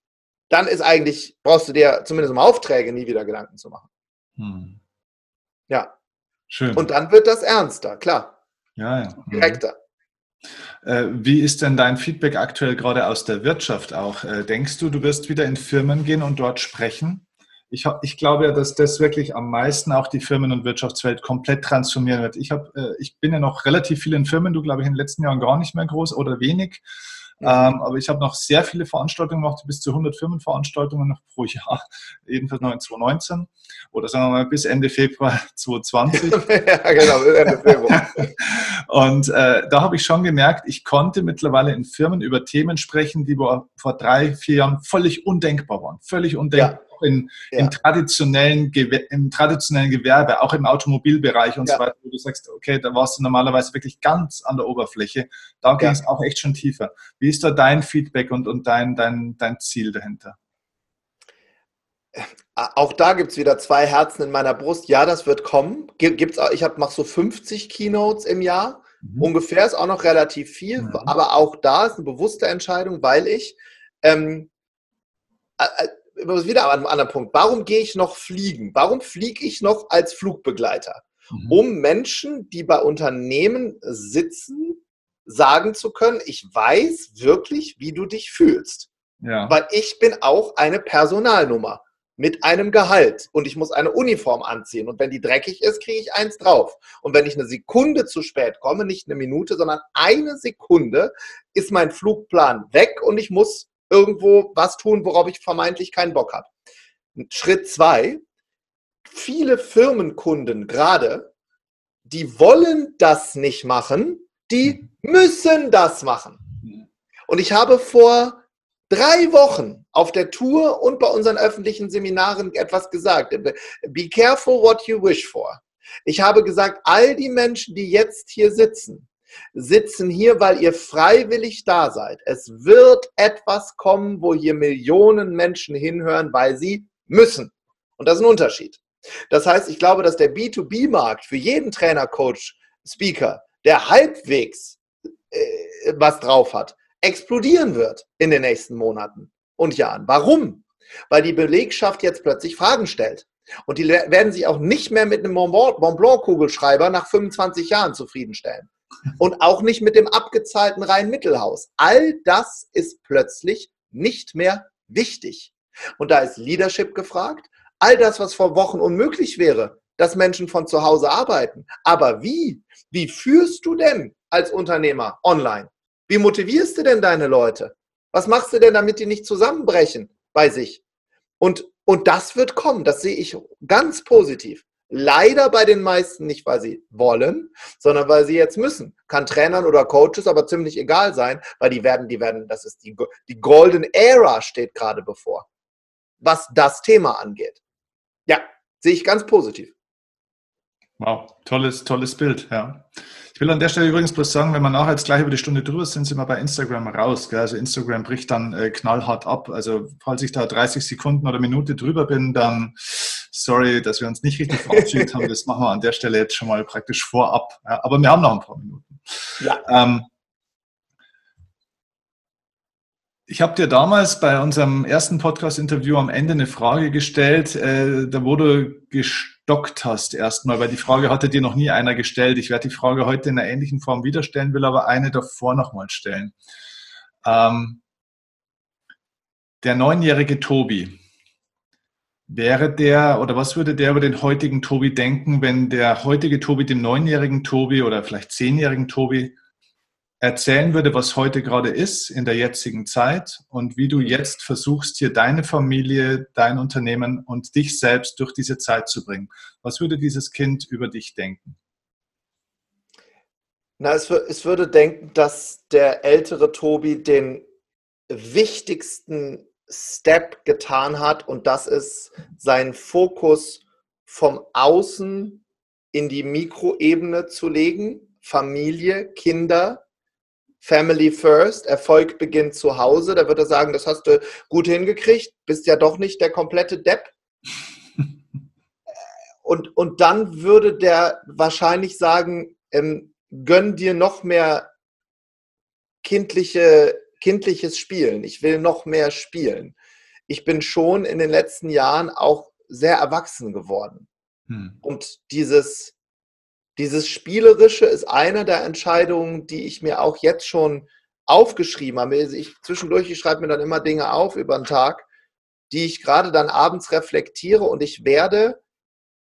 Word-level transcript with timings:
dann 0.49 0.67
ist 0.67 0.83
eigentlich, 0.83 1.39
brauchst 1.43 1.69
du 1.69 1.73
dir 1.73 2.03
zumindest 2.05 2.33
um 2.33 2.39
Aufträge 2.39 2.93
nie 2.93 3.07
wieder 3.07 3.25
Gedanken 3.25 3.57
zu 3.57 3.71
machen. 3.71 3.89
Hm. 4.37 4.81
Ja. 5.69 5.99
Schön. 6.47 6.77
Und 6.77 6.91
dann 6.91 7.11
wird 7.11 7.27
das 7.27 7.43
ernster, 7.43 7.97
klar. 7.97 8.47
Ja, 8.75 9.03
ja. 9.03 9.09
Mhm. 9.27 9.31
Direkter. 9.31 9.77
Äh, 10.83 11.07
wie 11.13 11.41
ist 11.41 11.63
denn 11.63 11.77
dein 11.77 11.97
Feedback 11.97 12.37
aktuell 12.37 12.77
gerade 12.77 13.07
aus 13.07 13.25
der 13.25 13.45
Wirtschaft 13.45 13.95
auch? 13.95 14.25
Äh, 14.25 14.45
denkst 14.45 14.79
du, 14.79 14.91
du 14.91 15.03
wirst 15.03 15.29
wieder 15.29 15.47
in 15.47 15.57
Firmen 15.57 16.05
gehen 16.05 16.23
und 16.23 16.39
dort 16.39 16.61
sprechen? 16.61 17.27
Ich, 17.73 17.87
ich 18.03 18.19
glaube 18.19 18.45
ja, 18.45 18.53
dass 18.53 18.75
das 18.75 19.01
wirklich 19.01 19.35
am 19.35 19.51
meisten 19.51 19.93
auch 19.93 20.07
die 20.07 20.21
Firmen- 20.21 20.53
und 20.53 20.65
Wirtschaftswelt 20.65 21.23
komplett 21.23 21.65
transformieren 21.65 22.23
wird. 22.23 22.37
Ich, 22.37 22.51
hab, 22.51 22.77
äh, 22.77 22.93
ich 22.99 23.17
bin 23.19 23.33
ja 23.33 23.41
noch 23.41 23.65
relativ 23.65 24.01
viel 24.01 24.13
in 24.13 24.27
Firmen, 24.27 24.53
du 24.53 24.61
glaube 24.61 24.83
ich 24.83 24.87
in 24.87 24.93
den 24.93 24.99
letzten 24.99 25.25
Jahren 25.25 25.41
gar 25.41 25.59
nicht 25.59 25.75
mehr 25.75 25.87
groß 25.87 26.15
oder 26.15 26.39
wenig. 26.39 26.83
Ähm, 27.41 27.83
aber 27.83 27.97
ich 27.97 28.09
habe 28.09 28.21
noch 28.21 28.35
sehr 28.35 28.63
viele 28.63 28.87
Veranstaltungen 28.87 29.43
gemacht, 29.43 29.65
bis 29.67 29.81
zu 29.81 29.91
100 29.91 30.17
Firmenveranstaltungen 30.17 31.09
noch 31.09 31.19
pro 31.35 31.45
Jahr, 31.45 31.83
jedenfalls 32.27 32.61
noch 32.61 32.73
in 32.73 32.79
2019 32.79 33.49
oder 33.91 34.07
sagen 34.07 34.27
wir 34.27 34.31
mal 34.31 34.47
bis 34.47 34.67
Ende 34.67 34.91
Februar 34.91 35.41
2020. 35.57 36.31
ja, 36.67 36.93
genau, 36.93 37.23
Ende 37.23 37.59
Februar. 37.59 38.07
Und 38.89 39.29
äh, 39.31 39.67
da 39.71 39.81
habe 39.81 39.97
ich 39.97 40.05
schon 40.05 40.23
gemerkt, 40.23 40.69
ich 40.69 40.85
konnte 40.85 41.23
mittlerweile 41.23 41.73
in 41.73 41.85
Firmen 41.85 42.21
über 42.21 42.45
Themen 42.45 42.77
sprechen, 42.77 43.25
die 43.25 43.35
vor 43.35 43.97
drei, 43.97 44.35
vier 44.35 44.57
Jahren 44.57 44.81
völlig 44.83 45.27
undenkbar 45.27 45.83
waren. 45.83 45.99
Völlig 46.03 46.37
undenkbar. 46.37 46.73
Ja 46.73 46.92
in, 47.03 47.31
ja. 47.51 47.61
im, 47.61 47.71
traditionellen 47.71 48.73
im 49.11 49.31
traditionellen 49.31 49.91
Gewerbe, 49.91 50.43
auch 50.43 50.55
im 50.55 50.67
Automobilbereich 50.67 51.59
und 51.59 51.69
ja. 51.69 51.77
so 51.77 51.81
weiter, 51.81 51.97
wo 52.03 52.11
du 52.11 52.19
sagst, 52.19 52.49
okay, 52.49 52.79
da 52.81 52.95
warst 52.95 53.19
du 53.19 53.23
normalerweise 53.23 53.73
wirklich 53.75 54.01
ganz 54.01 54.43
an 54.43 54.57
der 54.57 54.67
Oberfläche. 54.67 55.29
Da 55.61 55.75
ging 55.75 55.91
es 55.91 56.07
auch 56.07 56.23
echt 56.23 56.39
schon 56.39 56.55
tiefer. 56.55 56.93
Wie 57.19 57.29
ist 57.29 57.45
da 57.45 57.51
dein 57.51 57.83
Feedback 57.83 58.31
und, 58.31 58.49
und 58.49 58.67
dein, 58.67 58.97
dein, 58.97 59.37
dein 59.39 59.59
Ziel 59.61 59.93
dahinter? 59.93 60.37
Auch 62.55 62.93
da 62.93 63.15
gibt 63.15 63.33
es 63.33 63.39
wieder 63.39 63.57
zwei 63.59 63.87
Herzen 63.87 64.23
in 64.25 64.31
meiner 64.31 64.53
Brust. 64.53 64.89
Ja, 64.89 65.07
das 65.07 65.27
wird 65.27 65.45
kommen. 65.45 65.91
Gibt's 65.97 66.39
auch, 66.39 66.51
ich 66.51 66.63
mache 66.77 66.93
so 66.93 67.05
50 67.05 67.71
Keynotes 67.71 68.27
im 68.27 68.43
Jahr. 68.43 68.83
Mhm. 69.01 69.23
Ungefähr 69.23 69.65
ist 69.65 69.75
auch 69.75 69.87
noch 69.87 70.05
relativ 70.05 70.51
viel, 70.51 70.83
mhm. 70.83 70.95
aber 71.07 71.35
auch 71.35 71.57
da 71.57 71.87
ist 71.87 71.95
eine 71.95 72.05
bewusste 72.05 72.47
Entscheidung, 72.47 73.03
weil 73.03 73.27
ich 73.27 73.57
ähm, 74.03 74.51
wieder 76.27 76.65
an 76.65 76.79
einem 76.79 76.87
anderen 76.87 77.11
Punkt. 77.11 77.35
Warum 77.35 77.65
gehe 77.65 77.81
ich 77.81 77.95
noch 77.95 78.17
fliegen? 78.17 78.71
Warum 78.75 79.01
fliege 79.01 79.45
ich 79.45 79.63
noch 79.63 79.91
als 79.91 80.15
Flugbegleiter? 80.15 81.03
Mhm. 81.31 81.53
Um 81.53 81.75
Menschen, 81.77 82.51
die 82.51 82.65
bei 82.65 82.81
Unternehmen 82.81 83.79
sitzen, 83.81 84.85
sagen 85.25 85.75
zu 85.75 85.91
können, 85.91 86.21
ich 86.27 86.47
weiß 86.53 87.13
wirklich, 87.15 87.77
wie 87.79 87.93
du 87.93 88.07
dich 88.07 88.33
fühlst. 88.33 88.89
Ja. 89.21 89.49
Weil 89.49 89.69
ich 89.71 89.99
bin 90.01 90.17
auch 90.21 90.57
eine 90.57 90.81
Personalnummer 90.81 91.81
mit 92.17 92.45
einem 92.45 92.71
Gehalt 92.71 93.29
und 93.33 93.47
ich 93.47 93.57
muss 93.57 93.73
eine 93.73 93.93
Uniform 93.93 94.43
anziehen. 94.43 94.89
Und 94.89 94.99
wenn 95.01 95.11
die 95.11 95.21
dreckig 95.21 95.63
ist, 95.63 95.83
kriege 95.83 96.01
ich 96.01 96.13
eins 96.13 96.37
drauf. 96.37 96.77
Und 97.03 97.15
wenn 97.15 97.27
ich 97.27 97.35
eine 97.35 97.47
Sekunde 97.47 98.05
zu 98.05 98.23
spät 98.23 98.61
komme, 98.61 98.85
nicht 98.85 99.09
eine 99.09 99.15
Minute, 99.15 99.57
sondern 99.57 99.81
eine 99.95 100.37
Sekunde, 100.37 101.13
ist 101.55 101.71
mein 101.71 101.91
Flugplan 101.91 102.65
weg 102.73 103.01
und 103.03 103.19
ich 103.19 103.31
muss 103.31 103.69
irgendwo 103.93 104.53
was 104.55 104.77
tun, 104.77 105.05
worauf 105.05 105.29
ich 105.29 105.41
vermeintlich 105.41 105.93
keinen 105.93 106.15
Bock 106.15 106.33
habe. 106.33 106.47
Schritt 107.29 107.69
zwei, 107.69 108.19
viele 109.05 109.59
Firmenkunden 109.59 110.67
gerade, 110.67 111.35
die 112.03 112.39
wollen 112.41 112.95
das 112.99 113.35
nicht 113.35 113.65
machen, 113.65 114.29
die 114.51 114.89
müssen 115.03 115.71
das 115.71 116.03
machen. 116.03 116.39
Und 117.27 117.39
ich 117.39 117.53
habe 117.53 117.79
vor 117.79 118.43
drei 118.89 119.33
Wochen 119.33 119.87
auf 119.93 120.13
der 120.13 120.31
Tour 120.31 120.83
und 120.83 120.99
bei 120.99 121.07
unseren 121.07 121.39
öffentlichen 121.39 121.91
Seminaren 121.91 122.55
etwas 122.55 122.91
gesagt. 122.91 123.31
Be 123.89 124.09
careful 124.09 124.63
what 124.63 124.87
you 124.87 125.03
wish 125.03 125.27
for. 125.27 125.61
Ich 126.05 126.21
habe 126.21 126.43
gesagt, 126.43 126.81
all 126.85 127.15
die 127.15 127.29
Menschen, 127.29 127.75
die 127.75 127.91
jetzt 127.91 128.31
hier 128.31 128.53
sitzen, 128.53 129.09
sitzen 129.55 130.11
hier, 130.11 130.41
weil 130.41 130.63
ihr 130.63 130.73
freiwillig 130.73 131.65
da 131.65 131.91
seid. 131.91 132.21
Es 132.27 132.49
wird 132.65 133.11
etwas 133.17 133.77
kommen, 133.77 134.21
wo 134.21 134.35
hier 134.35 134.55
Millionen 134.55 135.35
Menschen 135.35 135.75
hinhören, 135.75 136.33
weil 136.33 136.57
sie 136.57 136.87
müssen. 137.07 137.53
Und 137.97 138.09
das 138.09 138.17
ist 138.17 138.23
ein 138.23 138.31
Unterschied. 138.31 138.79
Das 139.31 139.47
heißt, 139.47 139.69
ich 139.69 139.79
glaube, 139.79 140.03
dass 140.03 140.17
der 140.17 140.35
B2B-Markt 140.35 141.25
für 141.25 141.37
jeden 141.37 141.71
Trainer, 141.71 142.07
Coach, 142.07 142.57
Speaker, 142.87 143.43
der 143.65 143.89
halbwegs 143.89 144.79
äh, 145.31 145.95
was 145.97 146.21
drauf 146.21 146.55
hat, 146.55 146.77
explodieren 147.01 147.75
wird 147.75 148.07
in 148.19 148.31
den 148.31 148.43
nächsten 148.43 148.77
Monaten 148.77 149.33
und 149.57 149.77
Jahren. 149.77 150.07
Warum? 150.07 150.65
Weil 151.09 151.23
die 151.23 151.33
Belegschaft 151.33 152.03
jetzt 152.03 152.23
plötzlich 152.23 152.57
Fragen 152.57 152.87
stellt. 152.87 153.27
Und 153.67 153.79
die 153.79 153.89
werden 153.89 154.33
sich 154.33 154.47
auch 154.47 154.59
nicht 154.59 154.91
mehr 154.91 155.07
mit 155.07 155.25
einem 155.25 155.35
Mont 155.35 155.79
Blanc-Kugelschreiber 155.79 156.91
nach 156.91 157.09
25 157.09 157.71
Jahren 157.71 157.95
zufriedenstellen. 157.95 158.71
Und 159.19 159.41
auch 159.41 159.63
nicht 159.63 159.83
mit 159.83 159.97
dem 159.97 160.09
abgezahlten 160.09 160.83
Rhein-Mittelhaus. 160.83 161.71
All 161.77 162.21
das 162.25 162.69
ist 162.73 163.03
plötzlich 163.03 163.71
nicht 163.91 164.35
mehr 164.35 164.67
wichtig. 164.89 165.53
Und 165.99 166.11
da 166.11 166.21
ist 166.21 166.37
Leadership 166.37 166.95
gefragt. 166.95 167.49
All 167.79 167.97
das, 167.97 168.21
was 168.21 168.35
vor 168.35 168.55
Wochen 168.55 168.81
unmöglich 168.81 169.39
wäre, 169.39 169.81
dass 169.97 170.17
Menschen 170.17 170.49
von 170.49 170.67
zu 170.67 170.83
Hause 170.83 171.11
arbeiten. 171.11 171.67
Aber 171.85 172.23
wie? 172.23 172.63
Wie 172.91 173.09
führst 173.09 173.65
du 173.67 173.75
denn 173.75 174.15
als 174.31 174.51
Unternehmer 174.51 175.19
online? 175.25 175.69
Wie 176.09 176.19
motivierst 176.19 176.79
du 176.79 176.83
denn 176.83 177.01
deine 177.01 177.27
Leute? 177.27 177.75
Was 178.13 178.27
machst 178.27 178.53
du 178.53 178.59
denn, 178.59 178.75
damit 178.75 178.99
die 178.99 179.07
nicht 179.07 179.25
zusammenbrechen 179.25 180.11
bei 180.33 180.51
sich? 180.51 180.85
Und, 181.39 181.67
und 181.85 182.07
das 182.07 182.37
wird 182.37 182.55
kommen, 182.55 182.85
das 182.85 183.03
sehe 183.03 183.17
ich 183.17 183.37
ganz 183.67 184.05
positiv. 184.05 184.65
Leider 184.95 185.49
bei 185.49 185.65
den 185.65 185.81
meisten 185.81 186.27
nicht, 186.27 186.45
weil 186.45 186.61
sie 186.61 186.85
wollen, 186.91 187.49
sondern 187.79 188.11
weil 188.11 188.27
sie 188.27 188.37
jetzt 188.37 188.59
müssen. 188.59 188.95
Kann 189.09 189.25
Trainern 189.25 189.65
oder 189.65 189.87
Coaches 189.87 190.27
aber 190.27 190.47
ziemlich 190.47 190.77
egal 190.79 191.15
sein, 191.15 191.41
weil 191.59 191.71
die 191.71 191.83
werden, 191.83 192.09
die 192.09 192.21
werden, 192.21 192.47
das 192.47 192.67
ist 192.67 192.85
die, 192.85 192.95
die 193.27 193.41
Golden 193.41 193.85
Era 193.95 194.43
steht 194.43 194.75
gerade 194.75 195.03
bevor, 195.03 195.49
was 196.19 196.47
das 196.53 196.83
Thema 196.83 197.13
angeht. 197.13 197.63
Ja, 198.27 198.43
sehe 198.81 198.93
ich 198.93 199.03
ganz 199.03 199.25
positiv. 199.25 199.73
Wow, 200.99 201.27
tolles, 201.47 201.85
tolles 201.85 202.15
Bild, 202.15 202.49
ja. 202.51 202.85
Ich 203.35 203.41
will 203.41 203.49
an 203.49 203.61
der 203.61 203.71
Stelle 203.71 203.89
übrigens 203.89 204.13
bloß 204.13 204.31
sagen, 204.31 204.53
wenn 204.53 204.63
wir 204.63 204.69
nachher 204.69 204.91
jetzt 204.91 205.07
gleich 205.07 205.23
über 205.23 205.31
die 205.31 205.39
Stunde 205.39 205.63
drüber 205.63 205.87
sind, 205.87 206.05
sind 206.05 206.19
wir 206.19 206.27
bei 206.27 206.39
Instagram 206.39 206.87
raus. 206.87 207.31
Gell? 207.31 207.41
Also 207.41 207.57
Instagram 207.57 208.03
bricht 208.03 208.31
dann 208.31 208.53
äh, 208.53 208.71
knallhart 208.71 209.27
ab. 209.27 209.49
Also 209.49 209.89
falls 210.05 210.23
ich 210.23 210.33
da 210.33 210.45
30 210.45 210.87
Sekunden 210.87 211.27
oder 211.27 211.41
Minute 211.41 211.75
drüber 211.75 212.07
bin, 212.07 212.35
dann 212.35 212.75
sorry, 213.33 213.83
dass 213.83 214.01
wir 214.01 214.07
uns 214.07 214.23
nicht 214.23 214.39
richtig 214.39 214.61
verabschiedet 214.61 215.15
haben. 215.15 215.29
Das 215.29 215.47
machen 215.47 215.65
wir 215.65 215.71
an 215.71 215.81
der 215.81 215.93
Stelle 215.93 216.19
jetzt 216.19 216.37
schon 216.37 216.49
mal 216.49 216.65
praktisch 216.65 217.05
vorab. 217.05 217.59
Ja, 217.65 217.83
aber 217.83 217.99
wir 217.99 218.11
haben 218.11 218.23
noch 218.23 218.33
ein 218.33 218.41
paar 218.41 218.59
Minuten. 218.59 219.01
Ja. 219.41 219.59
Ähm, 219.69 220.05
Ich 223.33 223.41
habe 223.41 223.55
dir 223.55 223.67
damals 223.67 224.21
bei 224.21 224.39
unserem 224.43 224.85
ersten 224.85 225.17
Podcast-Interview 225.17 225.97
am 225.97 226.11
Ende 226.11 226.35
eine 226.35 226.47
Frage 226.47 226.91
gestellt, 226.91 227.57
äh, 227.57 228.07
da 228.07 228.25
wo 228.25 228.37
du 228.37 228.75
gestockt 228.91 229.87
hast 229.87 230.13
erstmal, 230.13 230.61
weil 230.61 230.69
die 230.69 230.77
Frage 230.77 231.09
hatte 231.09 231.31
dir 231.31 231.41
noch 231.41 231.55
nie 231.55 231.71
einer 231.71 231.95
gestellt. 231.95 232.37
Ich 232.37 232.51
werde 232.51 232.69
die 232.69 232.75
Frage 232.75 233.07
heute 233.07 233.31
in 233.31 233.39
einer 233.39 233.49
ähnlichen 233.49 233.81
Form 233.81 234.05
wieder 234.05 234.23
stellen, 234.23 234.53
will 234.53 234.67
aber 234.67 234.87
eine 234.87 235.11
davor 235.11 235.55
nochmal 235.55 235.87
stellen. 235.89 236.35
Ähm, 237.25 237.81
der 239.65 239.77
neunjährige 239.77 240.39
Tobi, 240.39 241.01
wäre 242.35 242.75
der 242.75 243.21
oder 243.21 243.37
was 243.37 243.57
würde 243.57 243.75
der 243.75 243.91
über 243.91 244.01
den 244.01 244.23
heutigen 244.23 244.63
Tobi 244.63 244.95
denken, 244.95 245.43
wenn 245.43 245.69
der 245.69 246.05
heutige 246.05 246.41
Tobi 246.41 246.65
dem 246.65 246.81
neunjährigen 246.81 247.45
Tobi 247.45 247.83
oder 247.83 248.03
vielleicht 248.03 248.33
zehnjährigen 248.33 248.89
Tobi 248.89 249.37
erzählen 250.19 250.73
würde, 250.73 250.95
was 250.95 251.17
heute 251.17 251.43
gerade 251.43 251.69
ist 251.69 252.09
in 252.09 252.25
der 252.25 252.37
jetzigen 252.37 252.87
Zeit 252.87 253.41
und 253.49 253.77
wie 253.77 253.89
du 253.89 254.01
jetzt 254.01 254.43
versuchst, 254.43 254.99
hier 254.99 255.13
deine 255.13 255.43
Familie, 255.43 256.29
dein 256.35 256.59
Unternehmen 256.59 257.25
und 257.27 257.55
dich 257.57 257.79
selbst 257.81 258.21
durch 258.21 258.33
diese 258.33 258.57
Zeit 258.57 258.89
zu 258.89 259.05
bringen. 259.05 259.29
Was 259.63 259.81
würde 259.81 259.99
dieses 259.99 260.31
Kind 260.31 260.65
über 260.71 260.89
dich 260.89 261.15
denken? 261.15 261.57
Na, 263.79 263.95
es, 263.95 264.09
es 264.11 264.45
würde 264.45 264.69
denken, 264.69 265.11
dass 265.13 265.67
der 265.73 266.05
ältere 266.05 266.53
Tobi 266.53 267.03
den 267.03 267.45
wichtigsten 268.09 269.49
Step 269.73 270.45
getan 270.45 271.01
hat 271.01 271.27
und 271.27 271.47
das 271.47 271.67
ist 271.67 272.13
seinen 272.37 272.75
Fokus 272.75 273.65
vom 274.05 274.41
Außen 274.53 275.45
in 275.93 276.09
die 276.09 276.23
Mikroebene 276.23 277.27
zu 277.27 277.49
legen, 277.49 278.17
Familie, 278.21 279.13
Kinder, 279.13 279.85
Family 280.61 281.11
First, 281.11 281.67
Erfolg 281.67 282.19
beginnt 282.19 282.55
zu 282.55 282.79
Hause. 282.79 283.15
Da 283.15 283.27
wird 283.27 283.39
er 283.39 283.47
sagen, 283.47 283.73
das 283.73 283.87
hast 283.87 284.07
du 284.07 284.21
gut 284.49 284.69
hingekriegt, 284.69 285.35
bist 285.45 285.67
ja 285.67 285.77
doch 285.77 285.99
nicht 285.99 286.21
der 286.21 286.31
komplette 286.31 286.81
Depp. 286.81 287.11
und, 289.43 289.77
und 289.77 290.01
dann 290.01 290.43
würde 290.43 290.79
der 290.79 291.23
wahrscheinlich 291.27 291.99
sagen, 291.99 292.57
ähm, 292.71 293.15
gönn 293.45 293.75
dir 293.75 293.93
noch 293.93 294.23
mehr 294.23 294.71
kindliche, 296.05 296.97
kindliches 297.23 297.79
Spielen. 297.79 298.25
Ich 298.25 298.43
will 298.43 298.59
noch 298.59 298.85
mehr 298.85 299.11
spielen. 299.11 299.75
Ich 300.27 300.45
bin 300.45 300.61
schon 300.61 301.05
in 301.05 301.19
den 301.19 301.31
letzten 301.31 301.71
Jahren 301.71 302.11
auch 302.11 302.51
sehr 302.69 302.97
erwachsen 302.97 303.53
geworden. 303.53 304.09
Hm. 304.49 304.79
Und 304.83 305.21
dieses, 305.31 305.95
dieses 306.79 307.09
Spielerische 307.09 307.87
ist 307.87 308.05
eine 308.05 308.45
der 308.45 308.65
Entscheidungen, 308.65 309.47
die 309.47 309.67
ich 309.67 309.83
mir 309.83 310.01
auch 310.01 310.17
jetzt 310.19 310.47
schon 310.47 310.89
aufgeschrieben 311.25 312.01
habe. 312.01 312.17
Ich 312.17 312.55
zwischendurch, 312.63 313.11
ich 313.11 313.19
schreibe 313.19 313.43
mir 313.43 313.49
dann 313.49 313.61
immer 313.61 313.81
Dinge 313.81 314.13
auf 314.13 314.37
über 314.37 314.59
den 314.59 314.65
Tag, 314.65 315.07
die 315.71 315.85
ich 315.85 316.03
gerade 316.03 316.33
dann 316.33 316.49
abends 316.49 316.91
reflektiere 316.91 317.65
und 317.65 317.83
ich 317.83 318.05
werde 318.05 318.61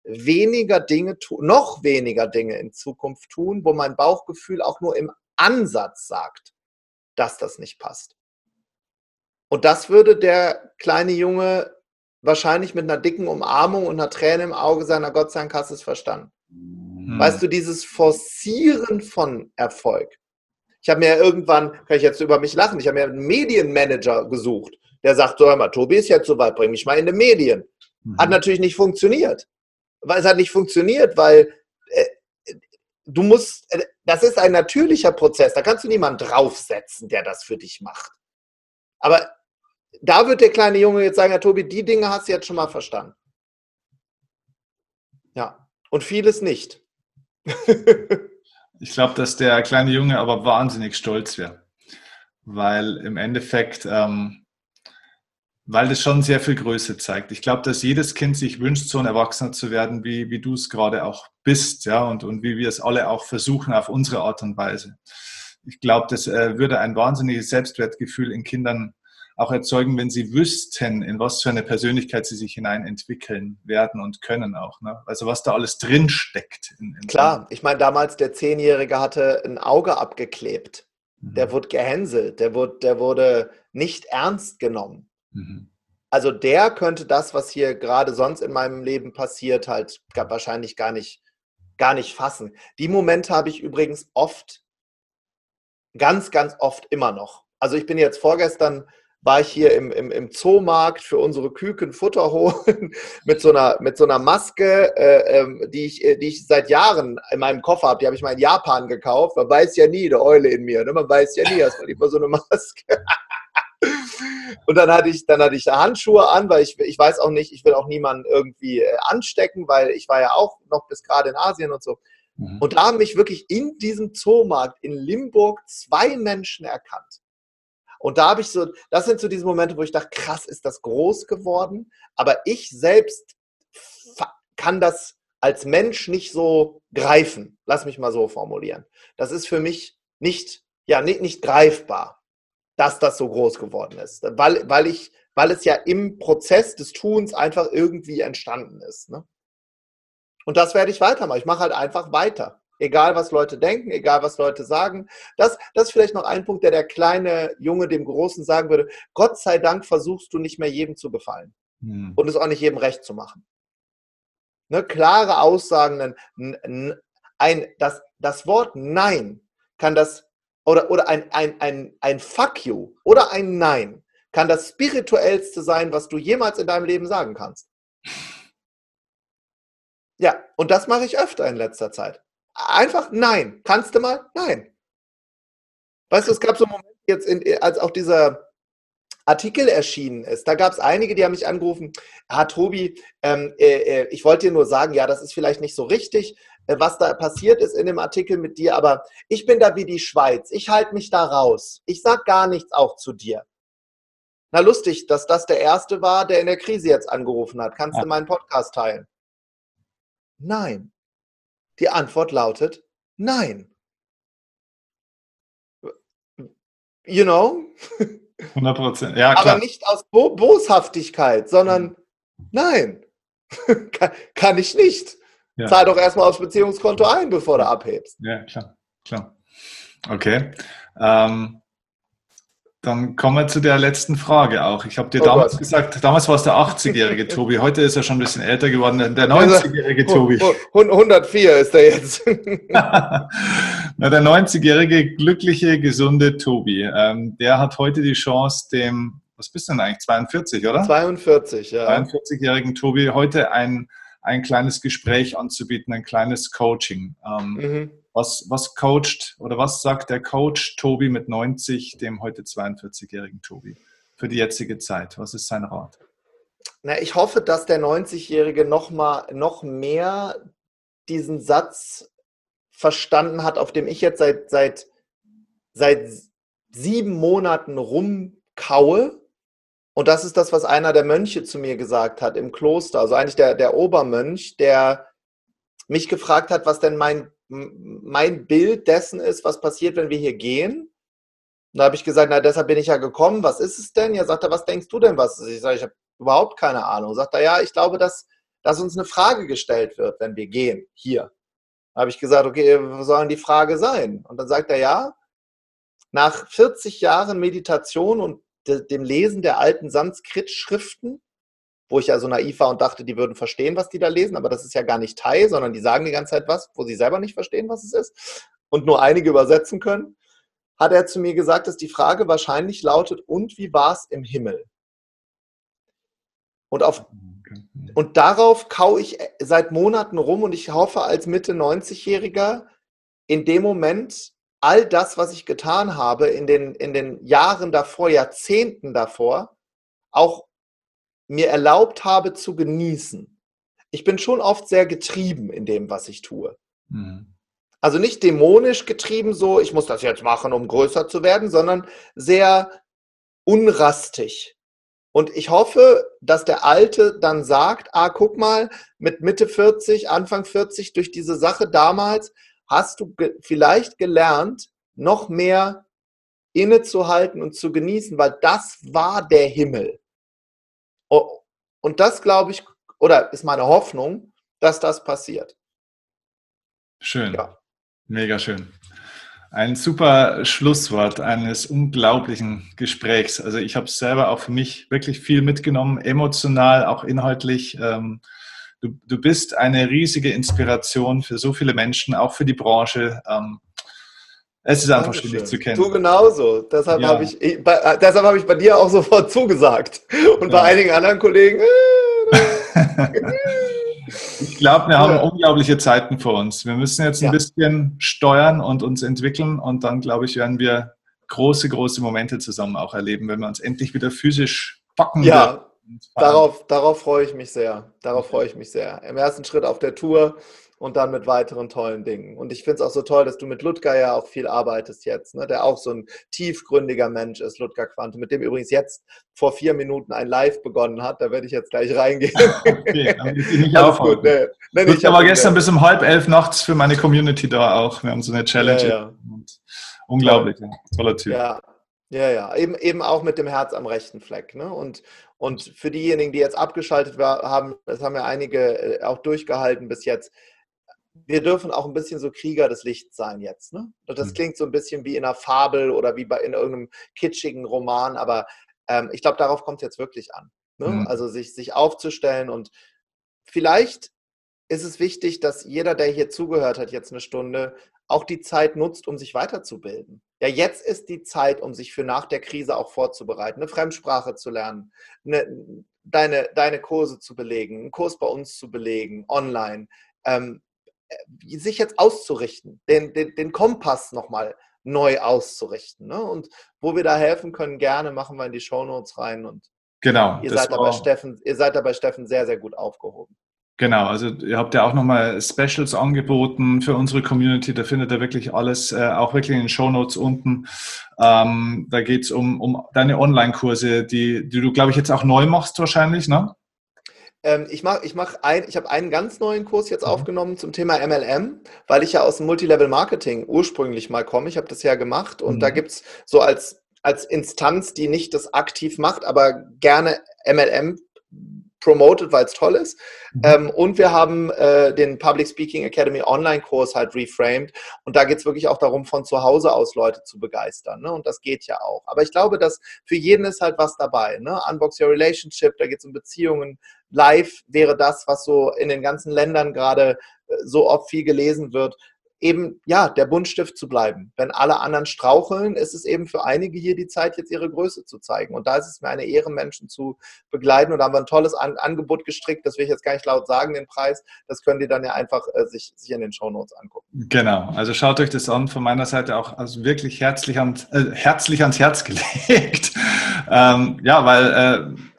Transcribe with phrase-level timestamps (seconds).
[0.04, 5.12] weniger Dinge tun, noch weniger Dinge in Zukunft tun, wo mein Bauchgefühl auch nur im
[5.36, 6.52] Ansatz sagt,
[7.16, 8.16] dass das nicht passt.
[9.48, 11.70] Und das würde der kleine Junge
[12.22, 15.82] wahrscheinlich mit einer dicken Umarmung und einer Träne im Auge seiner Gott sein Kass ist
[15.82, 16.32] verstanden.
[16.48, 17.18] Hm.
[17.18, 20.08] Weißt du, dieses Forcieren von Erfolg.
[20.80, 24.28] Ich habe mir irgendwann, kann ich jetzt über mich lachen, ich habe mir einen Medienmanager
[24.28, 27.12] gesucht, der sagt, so hör mal, Tobi ist jetzt soweit, bring mich mal in die
[27.12, 27.64] Medien.
[28.04, 28.16] Mhm.
[28.18, 29.46] Hat natürlich nicht funktioniert.
[30.00, 31.52] Weil es hat nicht funktioniert, weil
[31.86, 32.04] äh,
[33.04, 37.44] du musst, äh, das ist ein natürlicher Prozess, da kannst du niemanden draufsetzen, der das
[37.44, 38.12] für dich macht.
[38.98, 39.30] Aber
[40.00, 42.56] da wird der kleine Junge jetzt sagen, ja, Tobi, die Dinge hast du jetzt schon
[42.56, 43.14] mal verstanden.
[45.34, 46.82] Ja, und vieles nicht
[48.80, 51.62] ich glaube, dass der kleine Junge aber wahnsinnig stolz wäre,
[52.44, 54.41] weil im Endeffekt, ähm,
[55.66, 57.30] weil das schon sehr viel Größe zeigt.
[57.30, 60.54] Ich glaube, dass jedes Kind sich wünscht, so ein Erwachsener zu werden, wie, wie du
[60.54, 64.20] es gerade auch bist, ja, und, und wie wir es alle auch versuchen auf unsere
[64.20, 64.96] Art und Weise.
[65.64, 68.94] Ich glaube, das äh, würde ein wahnsinniges Selbstwertgefühl in Kindern
[69.36, 74.02] auch erzeugen, wenn sie wüssten, in was für eine Persönlichkeit sie sich hinein entwickeln werden
[74.02, 74.80] und können auch.
[74.82, 75.00] Ne?
[75.06, 76.74] Also was da alles drin steckt.
[76.78, 80.86] In, in Klar, ich meine, damals der Zehnjährige hatte ein Auge abgeklebt.
[81.20, 81.34] Mhm.
[81.34, 85.08] Der wurde gehänselt, der wurde, der wurde nicht ernst genommen.
[85.32, 85.70] Mhm.
[86.10, 90.92] Also der könnte das, was hier gerade sonst in meinem Leben passiert, halt wahrscheinlich gar
[90.92, 91.22] nicht,
[91.78, 92.54] gar nicht fassen.
[92.78, 94.62] Die Momente habe ich übrigens oft,
[95.96, 97.44] ganz, ganz oft immer noch.
[97.60, 98.86] Also ich bin jetzt vorgestern
[99.22, 102.92] war ich hier im, im, im Zoomarkt für unsere Küken Futter holen
[103.24, 107.20] mit so einer, mit so einer Maske, äh, ähm, die, ich, die ich seit Jahren
[107.30, 108.00] in meinem Koffer habe.
[108.00, 109.36] Die habe ich mal in Japan gekauft.
[109.36, 110.84] Man weiß ja nie, der Eule in mir.
[110.84, 110.92] Ne?
[110.92, 112.84] Man weiß ja nie, hast man immer so eine Maske.
[114.66, 117.52] Und dann hatte ich, dann hatte ich Handschuhe an, weil ich, ich weiß auch nicht,
[117.52, 121.30] ich will auch niemanden irgendwie äh, anstecken, weil ich war ja auch noch bis gerade
[121.30, 121.98] in Asien und so.
[122.36, 122.58] Mhm.
[122.60, 127.20] Und da haben mich wirklich in diesem Zoomarkt in Limburg zwei Menschen erkannt.
[127.98, 130.64] Und da habe ich so, das sind so diese Momente, wo ich dachte, krass, ist
[130.64, 131.92] das groß geworden.
[132.16, 133.36] Aber ich selbst
[134.56, 137.58] kann das als Mensch nicht so greifen.
[137.64, 138.84] Lass mich mal so formulieren.
[139.16, 142.21] Das ist für mich nicht, ja, nicht, nicht greifbar
[142.82, 144.24] dass das so groß geworden ist.
[144.24, 149.08] Weil, weil, ich, weil es ja im Prozess des Tuns einfach irgendwie entstanden ist.
[149.08, 149.24] Ne?
[150.46, 151.38] Und das werde ich weitermachen.
[151.38, 152.60] Ich mache halt einfach weiter.
[152.80, 155.08] Egal, was Leute denken, egal, was Leute sagen.
[155.36, 158.88] Das, das ist vielleicht noch ein Punkt, der der kleine Junge dem Großen sagen würde.
[159.14, 161.54] Gott sei Dank versuchst du nicht mehr jedem zu gefallen.
[161.82, 162.14] Hm.
[162.16, 163.46] Und es auch nicht jedem recht zu machen.
[164.70, 166.16] Ne, klare Aussagen,
[167.38, 169.40] ein, das, das Wort Nein
[169.78, 170.31] kann das
[170.64, 174.02] oder, oder ein, ein, ein, ein Fuck you oder ein Nein
[174.32, 177.68] kann das spirituellste sein, was du jemals in deinem Leben sagen kannst.
[180.18, 182.22] Ja, und das mache ich öfter in letzter Zeit.
[182.54, 183.62] Einfach Nein.
[183.64, 184.30] Kannst du mal?
[184.34, 184.74] Nein.
[186.10, 188.52] Weißt du, es gab so einen Moment jetzt, in, als auch dieser
[189.24, 191.92] Artikel erschienen ist, da gab es einige, die haben mich angerufen,
[192.28, 195.76] ah, Tobi, ähm, äh, äh, ich wollte dir nur sagen, ja, das ist vielleicht nicht
[195.76, 196.36] so richtig,
[196.66, 199.98] was da passiert ist in dem Artikel mit dir, aber ich bin da wie die
[199.98, 200.50] Schweiz.
[200.50, 201.82] Ich halte mich da raus.
[201.86, 203.44] Ich sag gar nichts auch zu dir.
[204.52, 207.74] Na, lustig, dass das der erste war, der in der Krise jetzt angerufen hat.
[207.74, 208.02] Kannst ja.
[208.02, 209.06] du meinen Podcast teilen?
[210.38, 210.92] Nein.
[211.78, 212.84] Die Antwort lautet
[213.16, 213.74] nein.
[217.04, 217.64] You know?
[218.54, 219.54] 100 Prozent, ja, klar.
[219.54, 221.96] Aber nicht aus Bo Boshaftigkeit, sondern
[222.50, 223.04] nein.
[223.92, 225.16] kann, kann ich nicht.
[225.56, 225.66] Ja.
[225.66, 228.18] Zahl doch erstmal aufs Beziehungskonto ein, bevor du abhebst.
[228.20, 229.36] Ja, klar, klar.
[230.08, 230.52] Okay.
[230.98, 231.62] Ähm,
[232.84, 234.84] dann kommen wir zu der letzten Frage auch.
[234.86, 235.60] Ich habe dir oh damals Gott.
[235.60, 238.98] gesagt, damals war es der 80-jährige Tobi, heute ist er schon ein bisschen älter geworden,
[238.98, 240.40] der 90-jährige Tobi.
[240.74, 242.22] 104 ist er jetzt.
[242.68, 243.28] Na,
[243.98, 249.74] der 90-jährige, glückliche, gesunde Tobi, ähm, der hat heute die Chance, dem, was bist du
[249.74, 250.82] denn eigentlich, 42, oder?
[250.82, 251.86] 42, ja.
[251.88, 253.86] 42-jährigen Tobi heute ein
[254.22, 257.16] ein kleines Gespräch anzubieten, ein kleines Coaching.
[257.26, 257.90] Ähm, mhm.
[258.12, 263.76] was, was coacht oder was sagt der Coach Tobi mit 90 dem heute 42-jährigen Tobi
[264.16, 265.18] für die jetzige Zeit?
[265.18, 265.98] Was ist sein Rat?
[266.82, 270.52] Na, ich hoffe, dass der 90-Jährige noch mal noch mehr
[271.08, 272.08] diesen Satz
[272.70, 274.86] verstanden hat, auf dem ich jetzt seit, seit,
[275.74, 276.10] seit
[276.70, 279.21] sieben Monaten rumkaue
[279.94, 283.14] und das ist das, was einer der Mönche zu mir gesagt hat im Kloster, also
[283.14, 285.06] eigentlich der, der Obermönch, der
[285.88, 290.34] mich gefragt hat, was denn mein, mein Bild dessen ist, was passiert, wenn wir hier
[290.34, 290.92] gehen.
[291.74, 294.14] Und da habe ich gesagt, na, deshalb bin ich ja gekommen, was ist es denn?
[294.14, 295.48] Ja, sagt er, was denkst du denn, was ist?
[295.48, 297.14] Ich sage, ich habe überhaupt keine Ahnung.
[297.14, 298.26] Sagt er, ja, ich glaube, dass,
[298.62, 301.30] dass uns eine Frage gestellt wird, wenn wir gehen, hier.
[301.94, 304.24] Da habe ich gesagt, okay, was soll denn die Frage sein?
[304.26, 305.14] Und dann sagt er, ja,
[306.10, 311.20] nach 40 Jahren Meditation und dem Lesen der alten Sanskrit-Schriften,
[311.88, 314.36] wo ich ja so naiv war und dachte, die würden verstehen, was die da lesen,
[314.36, 316.84] aber das ist ja gar nicht Thai, sondern die sagen die ganze Zeit was, wo
[316.84, 320.16] sie selber nicht verstehen, was es ist und nur einige übersetzen können,
[320.78, 324.24] hat er zu mir gesagt, dass die Frage wahrscheinlich lautet, und wie war es im
[324.24, 324.64] Himmel?
[326.70, 327.04] Und, auf,
[327.94, 332.66] und darauf kau ich seit Monaten rum und ich hoffe als Mitte 90-Jähriger
[333.26, 334.32] in dem Moment
[334.62, 339.56] all das, was ich getan habe in den, in den Jahren davor, Jahrzehnten davor,
[340.12, 340.46] auch
[341.28, 343.40] mir erlaubt habe zu genießen.
[343.90, 346.56] Ich bin schon oft sehr getrieben in dem, was ich tue.
[346.88, 347.34] Mhm.
[347.80, 351.88] Also nicht dämonisch getrieben, so ich muss das jetzt machen, um größer zu werden, sondern
[352.14, 352.70] sehr
[353.44, 354.56] unrastig.
[355.10, 360.44] Und ich hoffe, dass der Alte dann sagt, ah, guck mal, mit Mitte 40, Anfang
[360.44, 362.32] 40, durch diese Sache damals,
[362.72, 365.86] hast du ge vielleicht gelernt, noch mehr
[366.54, 370.00] innezuhalten und zu genießen, weil das war der Himmel.
[371.08, 372.64] Und das glaube ich,
[372.98, 375.56] oder ist meine Hoffnung, dass das passiert.
[377.00, 377.34] Schön.
[377.34, 377.58] Ja.
[378.06, 378.72] Mega schön.
[379.50, 383.40] Ein super Schlusswort eines unglaublichen Gesprächs.
[383.40, 387.76] Also ich habe selber auch für mich wirklich viel mitgenommen, emotional, auch inhaltlich.
[387.78, 388.22] Ähm,
[388.82, 393.22] du, du bist eine riesige Inspiration für so viele Menschen, auch für die Branche.
[393.28, 393.60] Ähm,
[394.64, 395.76] Es ist einfach schön, dich zu kennen.
[395.76, 396.62] Du genauso.
[396.62, 397.08] Deshalb ja.
[397.08, 400.02] habe ich, ich, bei, äh, deshalb habe ich bei dir auch sofort zugesagt.
[400.40, 400.60] Und ja.
[400.60, 401.60] bei einigen anderen Kollegen.
[401.60, 401.64] Äh,
[404.40, 406.66] ich glaube, wir haben unglaubliche Zeiten vor uns.
[406.66, 407.30] Wir müssen jetzt ein ja.
[407.30, 410.94] bisschen steuern und uns entwickeln und dann, glaube ich, werden wir
[411.28, 415.22] große, große Momente zusammen auch erleben, wenn wir uns endlich wieder physisch packen.
[415.22, 415.71] Ja,
[416.14, 417.92] darauf, darauf freue ich mich sehr.
[418.02, 419.02] Darauf freue ich mich sehr.
[419.02, 420.36] Im ersten Schritt auf der Tour
[420.82, 422.36] und dann mit weiteren tollen Dingen.
[422.36, 425.04] Und ich finde es auch so toll, dass du mit Ludger ja auch viel arbeitest
[425.04, 425.46] jetzt, ne?
[425.46, 429.74] der auch so ein tiefgründiger Mensch ist, Ludger Quante, mit dem übrigens jetzt vor vier
[429.74, 431.20] Minuten ein Live begonnen hat.
[431.20, 432.32] Da werde ich jetzt gleich reingehen.
[432.66, 434.22] Okay, dann ich nicht aufhalten.
[434.72, 438.02] Nee, nee, Ludger war gestern bis um halb elf nachts für meine Community da auch.
[438.02, 438.82] Wir haben so eine Challenge.
[438.82, 439.12] Ja, ja.
[440.08, 440.56] Unglaublich,
[440.96, 441.32] toller Typ.
[441.32, 441.60] Ja,
[442.12, 444.54] ja, ja, eben, eben auch mit dem Herz am rechten Fleck.
[444.54, 444.70] Ne?
[444.70, 445.02] Und,
[445.42, 450.04] und für diejenigen, die jetzt abgeschaltet haben, es haben ja einige äh, auch durchgehalten bis
[450.04, 450.30] jetzt,
[451.14, 453.72] wir dürfen auch ein bisschen so Krieger des Lichts sein jetzt.
[453.72, 453.92] Ne?
[454.06, 454.34] Das mhm.
[454.34, 458.16] klingt so ein bisschen wie in einer Fabel oder wie bei, in irgendeinem kitschigen Roman,
[458.16, 458.46] aber
[458.86, 460.52] ähm, ich glaube, darauf kommt es jetzt wirklich an.
[460.78, 460.86] Ne?
[460.86, 461.06] Mhm.
[461.08, 462.70] Also sich, sich aufzustellen und
[463.44, 464.12] vielleicht
[464.68, 467.74] ist es wichtig, dass jeder, der hier zugehört hat, jetzt eine Stunde,
[468.06, 470.22] auch die Zeit nutzt, um sich weiterzubilden.
[470.42, 474.34] Ja, jetzt ist die Zeit, um sich für nach der Krise auch vorzubereiten, eine Fremdsprache
[474.34, 474.92] zu lernen,
[475.24, 475.46] eine,
[476.02, 479.86] deine, deine Kurse zu belegen, einen Kurs bei uns zu belegen, online.
[480.26, 480.60] Ähm,
[481.08, 486.08] äh, sich jetzt auszurichten, den, den, den Kompass nochmal neu auszurichten.
[486.08, 486.20] Ne?
[486.20, 486.48] Und
[486.80, 489.46] wo wir da helfen können, gerne machen wir in die Shownotes rein.
[489.46, 489.64] Und
[490.00, 493.36] genau, ihr seid, dabei Steffen, ihr seid dabei Steffen sehr, sehr gut aufgehoben.
[493.82, 497.74] Genau, also ihr habt ja auch nochmal Specials angeboten für unsere Community.
[497.74, 500.68] Da findet ihr wirklich alles, äh, auch wirklich in den Shownotes unten.
[501.18, 505.24] Ähm, da geht es um, um deine Online-Kurse, die, die du, glaube ich, jetzt auch
[505.24, 506.54] neu machst wahrscheinlich, ne?
[507.42, 510.12] Ähm, ich mache ich mach ein, ich habe einen ganz neuen Kurs jetzt mhm.
[510.12, 511.58] aufgenommen zum Thema MLM,
[511.88, 514.48] weil ich ja aus dem Multilevel-Marketing ursprünglich mal komme.
[514.48, 515.60] Ich habe das ja gemacht und mhm.
[515.60, 521.00] da gibt es so als, als Instanz, die nicht das aktiv macht, aber gerne MLM
[521.82, 522.98] promoted, weil es toll ist.
[523.32, 523.40] Mhm.
[523.44, 527.72] Ähm, und wir haben äh, den Public Speaking Academy Online-Kurs halt reframed.
[528.04, 531.02] Und da geht es wirklich auch darum, von zu Hause aus Leute zu begeistern.
[531.02, 531.12] Ne?
[531.12, 532.02] Und das geht ja auch.
[532.06, 534.38] Aber ich glaube, dass für jeden ist halt was dabei.
[534.38, 534.60] Ne?
[534.70, 536.78] Unbox Your Relationship, da geht es um Beziehungen.
[537.10, 540.18] Live wäre das, was so in den ganzen Ländern gerade
[540.48, 541.96] äh, so oft viel gelesen wird
[542.42, 544.32] eben, ja, der Buntstift zu bleiben.
[544.36, 548.04] Wenn alle anderen straucheln, ist es eben für einige hier die Zeit, jetzt ihre Größe
[548.04, 548.54] zu zeigen.
[548.54, 550.18] Und da ist es mir eine Ehre, Menschen zu
[550.50, 550.92] begleiten.
[550.92, 553.24] Und da haben wir ein tolles An Angebot gestrickt, das will ich jetzt gar nicht
[553.26, 554.24] laut sagen, den Preis.
[554.48, 557.06] Das könnt ihr dann ja einfach äh, sich, sich in den Shownotes angucken.
[557.12, 558.68] Genau, also schaut euch das an.
[558.68, 562.04] Von meiner Seite auch also wirklich herzlich, an, äh, herzlich ans Herz
[562.48, 562.92] gelegt.
[563.50, 564.96] ähm, ja, weil...
[564.96, 565.11] Äh,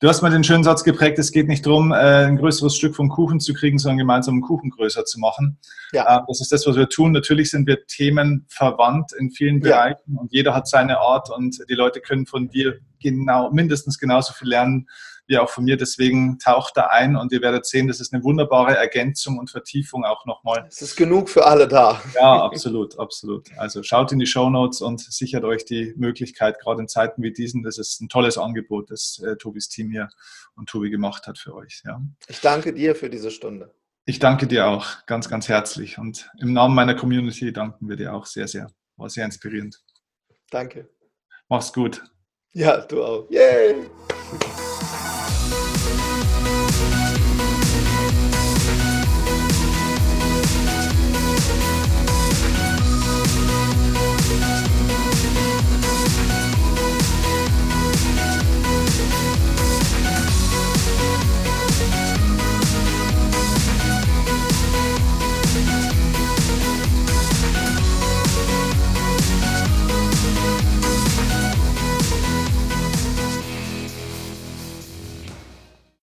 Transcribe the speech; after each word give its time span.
Du 0.00 0.06
hast 0.08 0.22
mal 0.22 0.30
den 0.30 0.44
schönen 0.44 0.62
Satz 0.62 0.84
geprägt, 0.84 1.18
es 1.18 1.32
geht 1.32 1.48
nicht 1.48 1.66
darum, 1.66 1.90
äh, 1.90 1.96
ein 1.96 2.36
größeres 2.36 2.76
Stück 2.76 2.94
vom 2.94 3.08
Kuchen 3.08 3.40
zu 3.40 3.52
kriegen, 3.52 3.80
sondern 3.80 3.98
gemeinsam 3.98 4.34
einen 4.34 4.42
Kuchen 4.42 4.70
größer 4.70 5.04
zu 5.04 5.18
machen. 5.18 5.58
Ja. 5.90 6.18
Äh, 6.18 6.20
das 6.28 6.40
ist 6.40 6.52
das, 6.52 6.64
was 6.68 6.76
wir 6.76 6.88
tun. 6.88 7.10
Natürlich 7.10 7.50
sind 7.50 7.66
wir 7.66 7.84
themenverwandt 7.84 9.12
in 9.18 9.32
vielen 9.32 9.58
Bereichen 9.58 10.14
ja. 10.14 10.20
und 10.20 10.32
jeder 10.32 10.54
hat 10.54 10.68
seine 10.68 10.98
Art 11.00 11.30
und 11.30 11.58
die 11.68 11.74
Leute 11.74 12.00
können 12.00 12.26
von 12.26 12.48
dir 12.48 12.78
genau, 13.02 13.50
mindestens 13.50 13.98
genauso 13.98 14.34
viel 14.34 14.48
lernen 14.50 14.86
wie 15.28 15.38
auch 15.38 15.50
von 15.50 15.64
mir. 15.64 15.76
Deswegen 15.76 16.38
taucht 16.38 16.76
da 16.76 16.86
ein 16.86 17.14
und 17.14 17.32
ihr 17.32 17.40
werdet 17.42 17.66
sehen, 17.66 17.86
das 17.86 18.00
ist 18.00 18.12
eine 18.12 18.24
wunderbare 18.24 18.76
Ergänzung 18.76 19.38
und 19.38 19.50
Vertiefung 19.50 20.04
auch 20.04 20.26
nochmal. 20.26 20.66
Es 20.68 20.82
ist 20.82 20.96
genug 20.96 21.28
für 21.28 21.46
alle 21.46 21.68
da. 21.68 22.02
Ja, 22.14 22.42
absolut, 22.42 22.98
absolut. 22.98 23.46
Also 23.56 23.82
schaut 23.82 24.10
in 24.10 24.18
die 24.18 24.26
Show 24.26 24.50
Notes 24.50 24.80
und 24.80 25.00
sichert 25.00 25.44
euch 25.44 25.64
die 25.64 25.94
Möglichkeit, 25.96 26.58
gerade 26.58 26.80
in 26.80 26.88
Zeiten 26.88 27.22
wie 27.22 27.32
diesen. 27.32 27.62
Das 27.62 27.78
ist 27.78 28.00
ein 28.00 28.08
tolles 28.08 28.38
Angebot, 28.38 28.90
das 28.90 29.22
äh, 29.24 29.36
Tobis 29.36 29.68
Team 29.68 29.90
hier 29.90 30.08
und 30.56 30.68
Tobi 30.68 30.90
gemacht 30.90 31.26
hat 31.26 31.38
für 31.38 31.54
euch. 31.54 31.82
Ja. 31.84 32.00
Ich 32.26 32.40
danke 32.40 32.72
dir 32.72 32.94
für 32.94 33.10
diese 33.10 33.30
Stunde. 33.30 33.72
Ich 34.06 34.18
danke 34.18 34.46
dir 34.46 34.66
auch 34.66 35.04
ganz, 35.04 35.28
ganz 35.28 35.48
herzlich. 35.48 35.98
Und 35.98 36.30
im 36.38 36.54
Namen 36.54 36.74
meiner 36.74 36.94
Community 36.94 37.52
danken 37.52 37.90
wir 37.90 37.96
dir 37.96 38.14
auch 38.14 38.24
sehr, 38.24 38.48
sehr. 38.48 38.68
War 38.96 39.10
sehr 39.10 39.26
inspirierend. 39.26 39.82
Danke. 40.50 40.88
Mach's 41.48 41.72
gut. 41.72 42.02
Ja, 42.52 42.78
du 42.78 43.04
auch. 43.04 43.30
Yay! 43.30 43.86